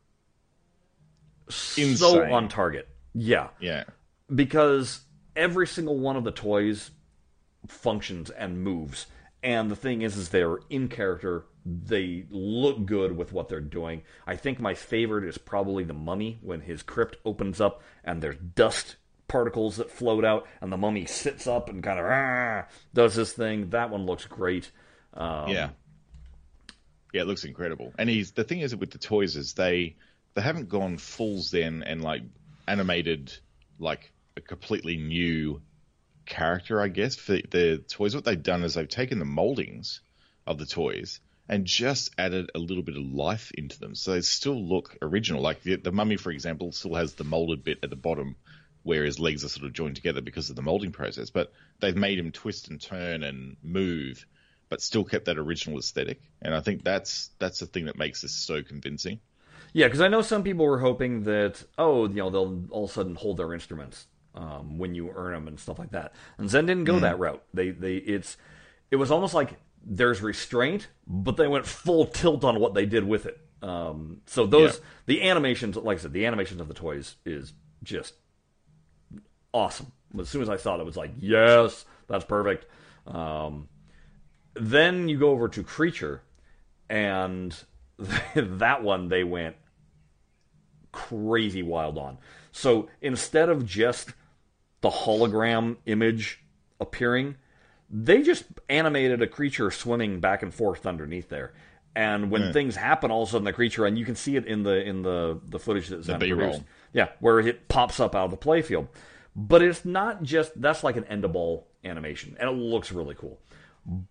so 1.48 2.24
on 2.32 2.48
target. 2.48 2.88
Yeah, 3.14 3.48
Yeah. 3.60 3.84
because 4.34 5.00
every 5.36 5.66
single 5.66 5.98
one 5.98 6.16
of 6.16 6.24
the 6.24 6.30
toys 6.32 6.90
functions 7.68 8.30
and 8.30 8.62
moves. 8.62 9.06
And 9.42 9.70
the 9.70 9.76
thing 9.76 10.02
is, 10.02 10.16
is 10.16 10.30
they're 10.30 10.58
in 10.70 10.88
character. 10.88 11.44
They 11.66 12.24
look 12.30 12.86
good 12.86 13.16
with 13.16 13.32
what 13.32 13.48
they're 13.48 13.60
doing. 13.60 14.02
I 14.26 14.36
think 14.36 14.58
my 14.58 14.74
favorite 14.74 15.24
is 15.24 15.38
probably 15.38 15.84
the 15.84 15.92
mummy 15.94 16.38
when 16.42 16.62
his 16.62 16.82
crypt 16.82 17.16
opens 17.24 17.60
up 17.60 17.82
and 18.02 18.22
there's 18.22 18.36
dust 18.36 18.96
particles 19.28 19.76
that 19.76 19.90
float 19.90 20.24
out, 20.24 20.46
and 20.60 20.70
the 20.70 20.76
mummy 20.76 21.06
sits 21.06 21.46
up 21.46 21.68
and 21.68 21.82
kind 21.82 21.98
of 21.98 22.66
does 22.92 23.14
this 23.14 23.32
thing. 23.32 23.70
That 23.70 23.90
one 23.90 24.06
looks 24.06 24.26
great. 24.26 24.70
Um, 25.14 25.48
Yeah. 25.48 25.70
Yeah, 27.12 27.22
it 27.22 27.26
looks 27.26 27.44
incredible. 27.44 27.92
And 27.96 28.10
he's 28.10 28.32
the 28.32 28.42
thing 28.44 28.60
is 28.60 28.74
with 28.74 28.90
the 28.90 28.98
toys 28.98 29.36
is 29.36 29.54
they 29.54 29.94
they 30.34 30.42
haven't 30.42 30.68
gone 30.68 30.98
full 30.98 31.40
zen 31.40 31.84
and 31.84 32.02
like 32.02 32.22
animated 32.66 33.32
like 33.78 34.10
a 34.36 34.40
completely 34.40 34.96
new 34.96 35.62
character, 36.26 36.80
I 36.80 36.88
guess, 36.88 37.14
for 37.14 37.34
the 37.34 37.84
toys. 37.88 38.14
What 38.14 38.24
they've 38.24 38.42
done 38.42 38.64
is 38.64 38.74
they've 38.74 38.88
taken 38.88 39.18
the 39.20 39.24
moldings 39.24 40.00
of 40.46 40.58
the 40.58 40.66
toys 40.66 41.20
and 41.48 41.66
just 41.66 42.10
added 42.18 42.50
a 42.54 42.58
little 42.58 42.82
bit 42.82 42.96
of 42.96 43.04
life 43.04 43.52
into 43.52 43.78
them. 43.78 43.94
So 43.94 44.12
they 44.12 44.22
still 44.22 44.60
look 44.60 44.96
original. 45.02 45.42
Like 45.42 45.62
the, 45.62 45.76
the 45.76 45.92
mummy, 45.92 46.16
for 46.16 46.30
example, 46.30 46.72
still 46.72 46.94
has 46.94 47.14
the 47.14 47.24
molded 47.24 47.62
bit 47.62 47.78
at 47.82 47.90
the 47.90 47.96
bottom 47.96 48.36
where 48.82 49.04
his 49.04 49.18
legs 49.20 49.44
are 49.44 49.48
sort 49.48 49.66
of 49.66 49.72
joined 49.72 49.96
together 49.96 50.20
because 50.20 50.50
of 50.50 50.56
the 50.56 50.62
molding 50.62 50.92
process. 50.92 51.30
But 51.30 51.52
they've 51.80 51.96
made 51.96 52.18
him 52.18 52.32
twist 52.32 52.68
and 52.68 52.80
turn 52.80 53.22
and 53.22 53.56
move, 53.62 54.26
but 54.74 54.82
still 54.82 55.04
kept 55.04 55.26
that 55.26 55.38
original 55.38 55.78
aesthetic. 55.78 56.20
And 56.42 56.52
I 56.52 56.58
think 56.58 56.82
that's 56.82 57.30
that's 57.38 57.60
the 57.60 57.66
thing 57.66 57.84
that 57.84 57.96
makes 57.96 58.22
this 58.22 58.32
so 58.32 58.60
convincing. 58.60 59.20
Yeah, 59.72 59.86
because 59.86 60.00
I 60.00 60.08
know 60.08 60.20
some 60.20 60.42
people 60.42 60.66
were 60.66 60.80
hoping 60.80 61.22
that 61.24 61.62
oh, 61.78 62.08
you 62.08 62.16
know, 62.16 62.28
they'll 62.28 62.64
all 62.70 62.84
of 62.86 62.90
a 62.90 62.92
sudden 62.92 63.14
hold 63.14 63.36
their 63.36 63.54
instruments 63.54 64.08
um, 64.34 64.76
when 64.78 64.96
you 64.96 65.12
earn 65.14 65.32
them 65.32 65.46
and 65.46 65.60
stuff 65.60 65.78
like 65.78 65.92
that. 65.92 66.12
And 66.38 66.50
Zen 66.50 66.66
didn't 66.66 66.86
go 66.86 66.98
that 66.98 67.20
route. 67.20 67.40
They 67.54 67.70
they 67.70 67.98
it's 67.98 68.36
it 68.90 68.96
was 68.96 69.12
almost 69.12 69.32
like 69.32 69.50
there's 69.86 70.20
restraint, 70.20 70.88
but 71.06 71.36
they 71.36 71.46
went 71.46 71.66
full 71.66 72.06
tilt 72.06 72.42
on 72.42 72.58
what 72.58 72.74
they 72.74 72.84
did 72.84 73.04
with 73.04 73.26
it. 73.26 73.38
Um, 73.62 74.22
so 74.26 74.44
those 74.44 74.74
Yeah. 74.78 74.80
the 75.06 75.22
animations, 75.22 75.76
like 75.76 75.98
I 75.98 76.00
said, 76.00 76.12
the 76.12 76.26
animations 76.26 76.60
of 76.60 76.66
the 76.66 76.74
toys 76.74 77.14
is 77.24 77.52
just 77.84 78.14
awesome. 79.52 79.92
As 80.18 80.28
soon 80.28 80.42
as 80.42 80.48
I 80.48 80.56
saw 80.56 80.74
it, 80.76 80.80
it 80.80 80.84
was 80.84 80.96
like, 80.96 81.12
yes, 81.20 81.84
that's 82.08 82.24
perfect. 82.24 82.66
Um, 83.06 83.68
then 84.54 85.08
you 85.08 85.18
go 85.18 85.30
over 85.30 85.48
to 85.48 85.62
Creature, 85.62 86.22
and 86.88 87.56
that 88.34 88.82
one 88.82 89.08
they 89.08 89.24
went 89.24 89.56
crazy 90.92 91.62
wild 91.62 91.98
on. 91.98 92.18
So 92.52 92.88
instead 93.00 93.48
of 93.48 93.66
just 93.66 94.12
the 94.80 94.90
hologram 94.90 95.76
image 95.86 96.44
appearing, 96.80 97.36
they 97.90 98.22
just 98.22 98.44
animated 98.68 99.22
a 99.22 99.26
creature 99.26 99.70
swimming 99.70 100.20
back 100.20 100.42
and 100.42 100.54
forth 100.54 100.86
underneath 100.86 101.28
there. 101.28 101.52
And 101.96 102.30
when 102.30 102.52
things 102.52 102.74
happen, 102.74 103.12
all 103.12 103.22
of 103.22 103.28
a 103.28 103.32
sudden 103.32 103.44
the 103.44 103.52
creature, 103.52 103.86
and 103.86 103.96
you 103.96 104.04
can 104.04 104.16
see 104.16 104.34
it 104.34 104.46
in 104.46 104.64
the 104.64 104.82
in 104.82 105.02
the 105.02 105.40
the 105.46 105.60
footage 105.60 105.88
that's 105.88 106.06
B-roll. 106.06 106.40
produced. 106.40 106.62
Yeah, 106.92 107.08
where 107.20 107.38
it 107.38 107.68
pops 107.68 108.00
up 108.00 108.16
out 108.16 108.24
of 108.24 108.30
the 108.32 108.36
playfield. 108.36 108.88
But 109.36 109.62
it's 109.62 109.84
not 109.84 110.22
just 110.22 110.60
that's 110.60 110.82
like 110.82 110.96
an 110.96 111.04
end 111.04 111.24
of 111.24 111.32
ball 111.32 111.68
animation, 111.84 112.36
and 112.40 112.50
it 112.50 112.52
looks 112.52 112.90
really 112.90 113.14
cool. 113.14 113.40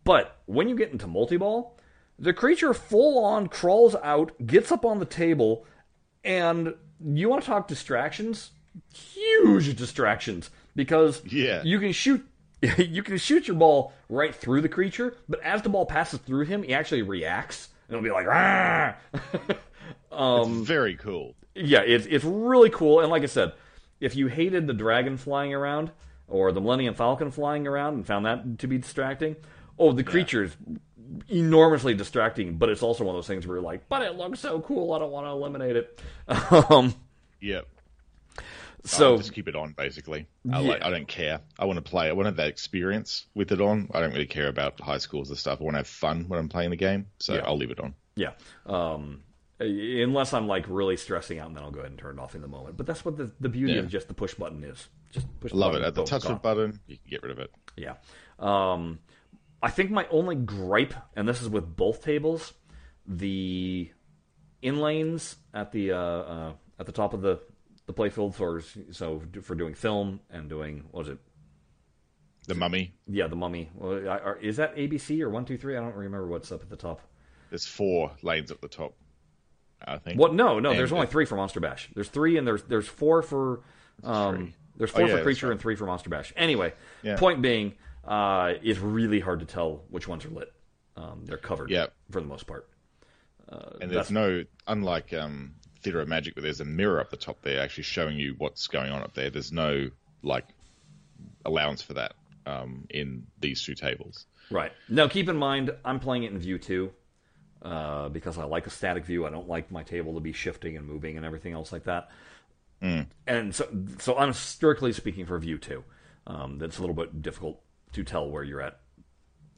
But 0.03 0.37
when 0.45 0.69
you 0.69 0.75
get 0.75 0.91
into 0.91 1.07
multi 1.07 1.37
ball, 1.37 1.77
the 2.19 2.33
creature 2.33 2.73
full 2.73 3.23
on 3.23 3.47
crawls 3.47 3.95
out, 4.03 4.31
gets 4.45 4.71
up 4.71 4.85
on 4.85 4.99
the 4.99 5.05
table, 5.05 5.65
and 6.23 6.75
you 7.03 7.27
want 7.29 7.41
to 7.41 7.47
talk 7.47 7.67
distractions? 7.67 8.51
Huge 8.93 9.75
distractions 9.75 10.49
because 10.75 11.21
Yeah. 11.25 11.61
you 11.63 11.79
can 11.79 11.91
shoot 11.91 12.25
you 12.77 13.03
can 13.03 13.17
shoot 13.17 13.47
your 13.47 13.57
ball 13.57 13.93
right 14.09 14.33
through 14.33 14.61
the 14.61 14.69
creature, 14.69 15.15
but 15.27 15.41
as 15.41 15.61
the 15.63 15.69
ball 15.69 15.85
passes 15.85 16.19
through 16.19 16.45
him, 16.45 16.63
he 16.63 16.73
actually 16.73 17.01
reacts 17.01 17.69
and 17.87 17.97
it'll 17.97 18.03
be 18.03 18.11
like 18.11 18.27
ah. 18.29 18.95
Um, 20.11 20.59
it's 20.59 20.67
very 20.67 20.95
cool. 20.95 21.35
yeah, 21.55 21.81
it's 21.81 22.05
it's 22.05 22.23
really 22.23 22.69
cool. 22.69 22.99
And 22.99 23.09
like 23.09 23.23
I 23.23 23.27
said, 23.27 23.53
if 23.99 24.15
you 24.15 24.27
hated 24.27 24.67
the 24.67 24.73
dragon 24.73 25.17
flying 25.17 25.53
around 25.53 25.91
or 26.27 26.51
the 26.51 26.61
Millennium 26.61 26.93
Falcon 26.93 27.31
flying 27.31 27.67
around 27.67 27.95
and 27.95 28.05
found 28.05 28.25
that 28.25 28.59
to 28.59 28.67
be 28.67 28.77
distracting, 28.77 29.35
oh, 29.79 29.91
the 29.91 30.03
creature 30.03 30.43
is 30.43 30.55
enormously 31.29 31.93
distracting. 31.93 32.57
But 32.57 32.69
it's 32.69 32.83
also 32.83 33.03
one 33.03 33.15
of 33.15 33.17
those 33.17 33.27
things 33.27 33.45
where 33.47 33.57
you're 33.57 33.63
like, 33.63 33.87
but 33.89 34.01
it 34.01 34.15
looks 34.15 34.39
so 34.39 34.59
cool, 34.61 34.93
I 34.93 34.99
don't 34.99 35.11
want 35.11 35.25
to 35.27 35.31
eliminate 35.31 35.75
it. 35.75 36.01
um, 36.71 36.93
Yep. 37.41 37.67
so 38.85 39.11
I'll 39.11 39.17
just 39.17 39.33
keep 39.33 39.47
it 39.47 39.55
on 39.55 39.73
basically. 39.73 40.27
I, 40.51 40.61
Yeah. 40.61 40.69
like, 40.69 40.81
I 40.83 40.89
don't 40.89 41.07
care. 41.07 41.41
I 41.59 41.65
want 41.65 41.77
to 41.77 41.81
play. 41.81 42.07
I 42.07 42.13
want 42.13 42.25
to 42.25 42.29
have 42.29 42.37
that 42.37 42.47
experience 42.47 43.25
with 43.35 43.51
it 43.51 43.61
on. 43.61 43.89
I 43.93 43.99
don't 43.99 44.11
really 44.11 44.25
care 44.25 44.47
about 44.47 44.79
high 44.79 44.97
schools 44.97 45.29
and 45.29 45.37
stuff. 45.37 45.59
I 45.61 45.63
want 45.63 45.73
to 45.75 45.79
have 45.79 45.87
fun 45.87 46.25
when 46.27 46.39
I'm 46.39 46.49
playing 46.49 46.69
the 46.71 46.77
game, 46.77 47.07
so 47.19 47.35
Yeah. 47.35 47.41
I'll 47.45 47.57
leave 47.57 47.71
it 47.71 47.79
on. 47.79 47.93
yeah, 48.15 48.31
um, 48.65 49.23
unless 49.59 50.33
I'm 50.33 50.47
like 50.47 50.65
really 50.67 50.97
stressing 50.97 51.39
out, 51.39 51.47
and 51.47 51.55
then 51.57 51.63
I'll 51.63 51.71
go 51.71 51.79
ahead 51.79 51.91
and 51.91 51.99
turn 51.99 52.17
it 52.17 52.21
off 52.21 52.35
in 52.35 52.41
the 52.41 52.47
moment. 52.47 52.77
But 52.77 52.85
that's 52.85 53.03
what 53.05 53.17
the 53.17 53.31
the 53.39 53.49
beauty 53.49 53.73
Yeah. 53.73 53.79
of 53.79 53.89
just 53.89 54.07
the 54.07 54.13
push 54.13 54.33
button 54.35 54.63
is. 54.63 54.87
Just 55.11 55.27
push. 55.39 55.51
the 55.51 55.57
Love 55.57 55.75
it. 55.75 55.81
At 55.83 55.95
the 55.95 56.03
touch 56.05 56.25
of 56.25 56.41
button, 56.41 56.79
you 56.87 56.97
can 56.97 57.09
get 57.09 57.23
rid 57.23 57.31
of 57.31 57.39
it. 57.39 57.51
Yeah. 57.75 57.95
Um, 58.39 58.99
I 59.63 59.69
think 59.69 59.89
my 59.89 60.05
only 60.11 60.35
gripe, 60.35 60.93
and 61.15 61.27
this 61.27 61.41
is 61.41 61.49
with 61.49 61.75
both 61.75 62.03
tables, 62.03 62.53
the 63.07 63.89
inlanes 64.61 65.35
at 65.53 65.71
the 65.71 65.91
uh, 65.93 65.97
uh, 65.97 66.53
at 66.79 66.85
the 66.85 66.91
top 66.91 67.13
of 67.13 67.21
the 67.21 67.39
the 67.85 67.93
playfield 67.93 68.35
for 68.35 68.61
so 68.91 69.21
for 69.41 69.55
doing 69.55 69.73
film 69.73 70.19
and 70.29 70.49
doing 70.49 70.83
what 70.91 71.05
was 71.05 71.09
it? 71.09 71.19
The 72.47 72.55
mummy. 72.55 72.93
Yeah, 73.07 73.27
the 73.27 73.35
mummy. 73.37 73.69
Well, 73.73 73.93
I- 74.09 74.19
are- 74.19 74.37
Is 74.37 74.57
that 74.57 74.75
ABC 74.75 75.21
or 75.21 75.29
one 75.29 75.45
two 75.45 75.57
three? 75.57 75.77
I 75.77 75.79
don't 75.79 75.95
remember 75.95 76.27
what's 76.27 76.51
up 76.51 76.61
at 76.61 76.69
the 76.69 76.75
top. 76.75 77.01
There's 77.49 77.65
four 77.65 78.11
lanes 78.21 78.51
at 78.51 78.61
the 78.61 78.67
top. 78.67 78.93
I 79.85 79.97
think. 79.97 80.19
What? 80.19 80.33
No, 80.33 80.59
no. 80.59 80.71
And 80.71 80.79
There's 80.79 80.91
only 80.93 81.07
three 81.07 81.25
for 81.25 81.35
Monster 81.35 81.59
Bash. 81.59 81.89
There's 81.93 82.09
three, 82.09 82.37
and 82.37 82.45
there's 82.47 82.63
there's 82.63 82.87
four 82.87 83.21
for 83.21 83.61
um, 84.03 84.53
there's 84.75 84.91
Oh, 84.91 84.97
four 84.99 85.07
yeah, 85.07 85.17
for 85.17 85.23
Creature 85.23 85.47
right. 85.47 85.51
and 85.53 85.61
three 85.61 85.75
for 85.75 85.85
Monster 85.85 86.09
Bash. 86.09 86.33
Anyway, 86.35 86.73
Yeah. 87.01 87.15
point 87.17 87.41
being, 87.41 87.75
uh, 88.05 88.53
it's 88.61 88.79
really 88.79 89.19
hard 89.19 89.39
to 89.39 89.45
tell 89.45 89.83
which 89.89 90.07
ones 90.07 90.25
are 90.25 90.29
lit. 90.29 90.51
Um, 90.95 91.21
they're 91.25 91.37
covered, 91.37 91.69
Yeah. 91.71 91.87
for 92.11 92.21
the 92.21 92.27
most 92.27 92.45
part. 92.47 92.67
And 93.81 93.91
there's 93.91 94.09
no, 94.11 94.43
unlike 94.67 95.13
um, 95.13 95.53
Theatre 95.81 96.01
of 96.01 96.07
Magic, 96.07 96.35
where 96.35 96.41
there's 96.43 96.59
a 96.61 96.65
mirror 96.65 96.99
up 96.99 97.11
the 97.11 97.17
top 97.17 97.41
there 97.43 97.61
actually 97.61 97.83
showing 97.83 98.17
you 98.17 98.33
what's 98.39 98.67
going 98.67 98.91
on 98.91 99.03
up 99.03 99.13
there. 99.13 99.29
There's 99.29 99.51
no 99.51 99.89
like 100.23 100.45
allowance 101.45 101.81
for 101.81 101.93
that 101.93 102.13
um, 102.47 102.85
in 102.89 103.27
these 103.39 103.61
two 103.61 103.75
tables. 103.75 104.25
Right. 104.49 104.71
Now, 104.89 105.07
keep 105.07 105.29
in 105.29 105.37
mind, 105.37 105.71
I'm 105.85 105.99
playing 105.99 106.23
it 106.23 106.31
in 106.31 106.39
view 106.39 106.57
two 106.57 106.91
uh, 107.61 108.09
because 108.09 108.37
I 108.39 108.43
like 108.45 108.65
a 108.65 108.71
static 108.71 109.05
view. 109.05 109.25
I 109.25 109.29
don't 109.29 109.47
like 109.47 109.69
my 109.71 109.83
table 109.83 110.15
to 110.15 110.19
be 110.19 110.33
shifting 110.33 110.75
and 110.75 110.87
moving 110.87 111.17
and 111.17 111.25
everything 111.25 111.53
else 111.53 111.71
like 111.71 111.83
that. 111.83 112.09
And 112.81 113.55
so, 113.55 113.65
so 113.99 114.17
I'm 114.17 114.33
strictly 114.33 114.91
speaking 114.91 115.25
for 115.25 115.39
view 115.39 115.57
two. 115.57 115.83
Um, 116.27 116.57
that's 116.57 116.77
a 116.79 116.81
little 116.81 116.95
bit 116.95 117.21
difficult 117.21 117.61
to 117.93 118.03
tell 118.03 118.29
where 118.29 118.43
you're 118.43 118.61
at. 118.61 118.79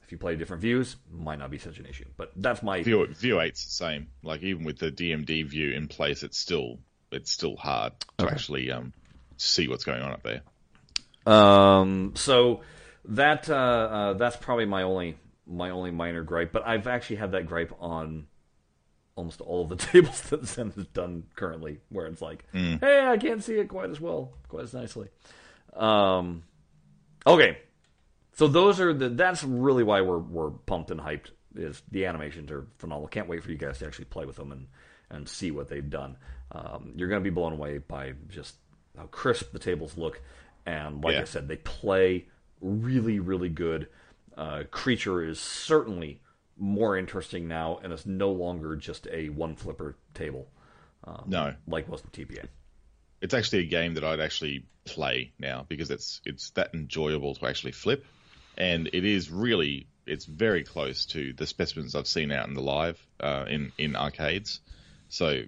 If 0.02 0.12
you 0.12 0.18
play 0.18 0.36
different 0.36 0.62
views, 0.62 0.96
might 1.10 1.40
not 1.40 1.50
be 1.50 1.58
such 1.58 1.78
an 1.78 1.86
issue. 1.86 2.04
But 2.16 2.30
that's 2.36 2.62
my 2.62 2.82
View 2.82 3.06
View 3.08 3.40
eight's 3.40 3.64
the 3.64 3.72
same. 3.72 4.06
Like 4.22 4.42
even 4.42 4.64
with 4.64 4.78
the 4.78 4.92
DMD 4.92 5.44
view 5.46 5.72
in 5.72 5.88
place, 5.88 6.22
it's 6.22 6.38
still 6.38 6.78
it's 7.10 7.30
still 7.30 7.56
hard 7.56 7.92
to 8.18 8.28
actually 8.30 8.70
um, 8.70 8.92
see 9.36 9.66
what's 9.66 9.84
going 9.84 10.02
on 10.02 10.12
up 10.12 10.22
there. 10.22 10.42
Um, 11.26 12.12
so 12.14 12.60
that 13.06 13.50
uh, 13.50 13.54
uh, 13.54 14.12
that's 14.14 14.36
probably 14.36 14.66
my 14.66 14.82
only 14.82 15.16
my 15.46 15.70
only 15.70 15.90
minor 15.90 16.22
gripe. 16.22 16.52
But 16.52 16.66
I've 16.66 16.86
actually 16.86 17.16
had 17.16 17.32
that 17.32 17.46
gripe 17.46 17.72
on 17.80 18.26
almost 19.16 19.40
all 19.40 19.62
of 19.62 19.70
the 19.70 19.76
tables 19.86 20.20
that 20.30 20.46
Zen 20.46 20.70
has 20.76 20.86
done 20.88 21.24
currently, 21.34 21.80
where 21.88 22.06
it's 22.06 22.22
like, 22.22 22.44
hey, 22.78 23.06
I 23.06 23.16
can't 23.16 23.42
see 23.42 23.54
it 23.54 23.68
quite 23.68 23.90
as 23.90 24.00
well, 24.00 24.34
quite 24.48 24.64
as 24.64 24.74
nicely. 24.74 25.08
Um, 25.74 26.44
okay, 27.26 27.58
so 28.36 28.46
those 28.46 28.78
are 28.80 28.92
the. 28.94 29.08
That's 29.08 29.42
really 29.44 29.82
why 29.82 30.00
we're 30.02 30.18
we're 30.18 30.50
pumped 30.50 30.90
and 30.90 31.00
hyped. 31.00 31.30
Is 31.56 31.82
the 31.90 32.06
animations 32.06 32.50
are 32.50 32.66
phenomenal. 32.78 33.08
Can't 33.08 33.28
wait 33.28 33.42
for 33.42 33.50
you 33.50 33.56
guys 33.56 33.78
to 33.78 33.86
actually 33.86 34.04
play 34.06 34.24
with 34.26 34.36
them 34.36 34.52
and 34.52 34.68
and 35.10 35.28
see 35.28 35.50
what 35.50 35.68
they've 35.68 35.88
done. 35.90 36.16
Um, 36.52 36.92
you're 36.96 37.08
going 37.08 37.20
to 37.22 37.24
be 37.28 37.34
blown 37.34 37.52
away 37.52 37.78
by 37.78 38.12
just 38.28 38.54
how 38.96 39.06
crisp 39.06 39.52
the 39.52 39.58
tables 39.58 39.96
look, 39.96 40.20
and 40.66 41.02
like 41.02 41.14
Yeah. 41.14 41.22
I 41.22 41.24
said, 41.24 41.48
they 41.48 41.56
play 41.56 42.26
really 42.60 43.18
really 43.20 43.48
good. 43.48 43.88
Uh, 44.36 44.64
creature 44.70 45.24
is 45.24 45.40
certainly 45.40 46.20
more 46.58 46.96
interesting 46.96 47.48
now, 47.48 47.78
and 47.82 47.92
it's 47.92 48.06
no 48.06 48.30
longer 48.32 48.76
just 48.76 49.06
a 49.10 49.28
one 49.30 49.56
flipper 49.56 49.96
table 50.14 50.46
No, 51.26 51.54
like 51.66 51.88
was 51.88 52.02
the 52.02 52.08
TPA. 52.10 52.46
it's 53.22 53.32
actually 53.34 53.60
a 53.60 53.66
game 53.66 53.94
that 53.94 54.04
I'd 54.04 54.20
actually 54.20 54.66
play 54.84 55.32
now 55.38 55.64
because 55.68 55.90
it's 55.90 56.20
it's 56.26 56.50
that 56.50 56.74
enjoyable 56.74 57.34
to 57.36 57.46
actually 57.46 57.72
flip, 57.72 58.04
and 58.56 58.88
it 58.92 59.04
is 59.04 59.30
really 59.30 59.88
it's 60.06 60.24
very 60.24 60.62
close 60.62 61.06
to 61.06 61.32
the 61.32 61.46
specimens 61.46 61.94
I've 61.94 62.06
seen 62.06 62.30
out 62.30 62.46
in 62.48 62.54
the 62.54 62.62
live 62.62 63.00
uh, 63.20 63.44
in 63.48 63.72
in 63.78 63.96
arcades. 63.96 64.60
So 65.08 65.42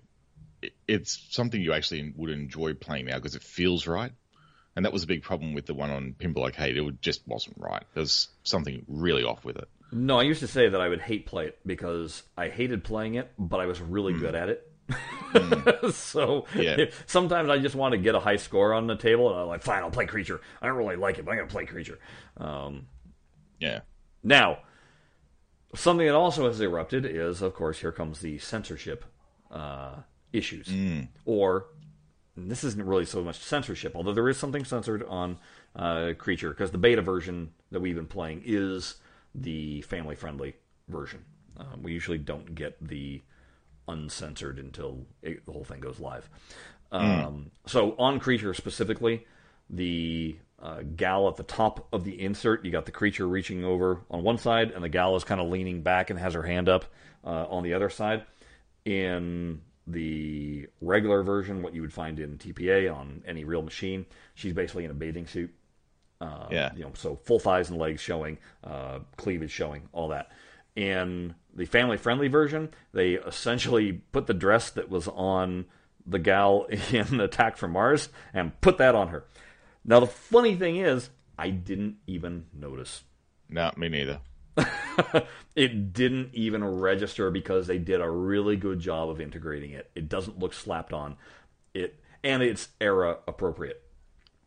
it, 0.63 0.73
it's 0.87 1.27
something 1.31 1.61
you 1.61 1.73
actually 1.73 2.13
would 2.17 2.31
enjoy 2.31 2.75
playing 2.75 3.07
now 3.07 3.17
because 3.17 3.35
it 3.35 3.43
feels 3.43 3.87
right. 3.87 4.13
And 4.77 4.85
that 4.85 4.93
was 4.93 5.03
a 5.03 5.07
big 5.09 5.23
problem 5.23 5.55
with 5.55 5.67
the 5.67 5.75
one 5.75 5.91
on 5.91 6.15
Pinball 6.17 6.45
Arcade. 6.45 6.77
It 6.77 7.01
just 7.03 7.27
wasn't 7.27 7.57
right. 7.59 7.83
There's 7.95 8.29
something 8.45 8.85
really 8.87 9.25
off 9.25 9.45
with 9.45 9.57
it. 9.57 9.69
No, 9.91 10.21
I 10.21 10.23
used 10.23 10.41
to 10.41 10.47
say 10.47 10.69
that 10.69 10.81
I 10.81 10.89
would 10.89 11.01
hate 11.01 11.27
play 11.27 11.47
it 11.47 11.59
because 11.67 12.23
I 12.37 12.49
hated 12.49 12.85
playing 12.85 13.15
it, 13.15 13.33
but 13.39 13.59
I 13.59 13.67
was 13.67 13.81
really 13.81 14.13
good 14.13 14.35
at 14.37 14.49
it. 14.51 14.71
so 15.93 16.47
Yeah. 16.55 16.87
sometimes 17.07 17.49
I 17.51 17.59
just 17.59 17.75
want 17.75 17.93
to 17.93 17.99
get 17.99 18.15
a 18.15 18.21
high 18.21 18.37
score 18.37 18.73
on 18.73 18.87
the 18.87 18.97
table, 18.97 19.31
and 19.31 19.41
I'm 19.41 19.47
like, 19.49 19.63
fine, 19.63 19.83
I'll 19.83 19.91
play 19.91 20.07
creature. 20.07 20.41
I 20.63 20.67
don't 20.67 20.77
really 20.77 20.97
like 20.97 21.19
it, 21.19 21.25
but 21.25 21.33
I'm 21.33 21.39
gonna 21.39 21.51
play 21.51 21.67
creature. 21.67 21.99
Um, 22.37 22.87
Yeah. 23.61 23.81
now, 24.23 24.59
something 25.75 26.07
that 26.07 26.15
also 26.15 26.47
has 26.47 26.61
erupted 26.61 27.05
is, 27.05 27.43
of 27.43 27.55
course, 27.55 27.81
here 27.81 27.93
comes 27.93 28.21
the 28.21 28.39
censorship 28.39 29.05
uh, 29.51 29.97
issues, 30.33 30.69
or 31.25 31.67
this 32.37 32.63
isn't 32.65 32.87
really 32.87 33.05
so 33.05 33.23
much 33.23 33.39
censorship, 33.39 33.97
although 33.97 34.13
there 34.15 34.29
is 34.29 34.37
something 34.37 34.65
censored 34.65 35.03
on 35.09 35.39
uh, 35.75 36.13
Creature 36.17 36.51
because 36.51 36.71
the 36.71 36.79
beta 36.79 37.03
version 37.03 37.51
that 37.71 37.81
we've 37.81 37.97
been 37.97 38.07
playing 38.07 38.43
is 38.45 38.97
the 39.35 39.83
family-friendly 39.83 40.55
version. 40.89 41.25
Um, 41.57 41.83
we 41.83 41.93
usually 41.93 42.19
don't 42.19 42.55
get 42.55 42.77
the 42.81 43.23
uncensored 43.89 44.59
until 44.59 45.07
it, 45.23 45.45
the 45.47 45.53
whole 45.53 45.65
thing 45.65 45.81
goes 45.81 45.99
live. 45.99 46.29
Um, 46.93 47.51
So 47.67 47.95
on 47.99 48.21
Creature 48.21 48.55
specifically, 48.55 49.27
the 49.69 50.39
uh, 50.61 50.83
gal 50.97 51.29
at 51.29 51.37
the 51.37 51.43
top 51.45 51.87
of 51.93 52.05
the 52.05 52.21
insert, 52.21 52.65
you 52.65 52.71
got 52.71 52.85
the 52.87 52.93
creature 52.93 53.27
reaching 53.29 53.65
over 53.65 54.01
on 54.11 54.23
one 54.23 54.39
side, 54.39 54.71
and 54.73 54.83
the 54.83 54.89
gal 54.89 55.15
is 55.17 55.25
kind 55.25 55.41
of 55.41 55.49
leaning 55.49 55.83
back 55.83 56.11
and 56.11 56.19
has 56.19 56.35
her 56.35 56.43
hand 56.43 56.69
up 56.69 56.85
uh, 57.25 57.47
on 57.49 57.63
the 57.63 57.75
other 57.75 57.91
side. 57.91 58.25
In 58.85 59.61
the 59.87 60.67
regular 60.81 61.23
version, 61.23 61.63
what 61.63 61.75
you 61.75 61.81
would 61.83 61.93
find 61.93 62.19
in 62.19 62.39
TPA 62.39 62.95
on 62.95 63.23
any 63.27 63.45
real 63.45 63.63
machine, 63.63 64.07
she's 64.35 64.53
basically 64.53 64.85
in 64.85 64.91
a 64.91 64.95
bathing 64.95 65.27
suit. 65.27 65.53
Uh, 66.21 66.47
Yeah. 66.51 66.71
You 66.75 66.85
know, 66.85 66.93
so 66.95 67.17
full 67.17 67.39
thighs 67.39 67.71
and 67.71 67.79
legs 67.79 68.01
showing, 68.01 68.39
uh, 68.65 69.01
cleavage 69.17 69.53
showing, 69.53 69.89
all 69.93 70.09
that. 70.09 70.31
In 70.75 71.35
the 71.55 71.65
family-friendly 71.65 72.29
version, 72.29 72.71
they 72.93 73.13
essentially 73.15 73.93
put 74.13 74.27
the 74.27 74.35
dress 74.35 74.71
that 74.71 74.89
was 74.89 75.09
on 75.09 75.67
the 76.07 76.19
gal 76.19 76.65
in 76.91 77.21
Attack 77.21 77.57
from 77.57 77.73
Mars 77.73 78.09
and 78.35 78.59
put 78.61 78.79
that 78.79 78.95
on 78.95 79.09
her. 79.09 79.25
Now 79.85 80.01
the 80.01 80.07
funny 80.07 80.55
thing 80.55 80.77
is, 80.77 81.11
I 81.39 81.51
didn't 81.51 81.97
even 82.07 82.47
notice. 82.53 83.05
No, 83.49 83.71
me 83.77 83.89
neither. 83.89 84.21
it 85.57 85.93
didn't 85.93 86.31
even 86.33 86.65
register 86.65 87.31
because 87.31 87.67
they 87.67 87.79
did 87.79 88.01
a 88.01 88.11
really 88.11 88.57
good 88.57 88.81
job 88.81 89.09
of 89.09 89.21
integrating 89.21 89.71
it. 89.71 89.91
It 89.95 90.09
doesn't 90.09 90.39
look 90.39 90.53
slapped 90.53 90.93
on. 90.93 91.17
It 91.75 92.01
and 92.25 92.43
it's 92.43 92.69
era 92.81 93.19
appropriate. 93.29 93.83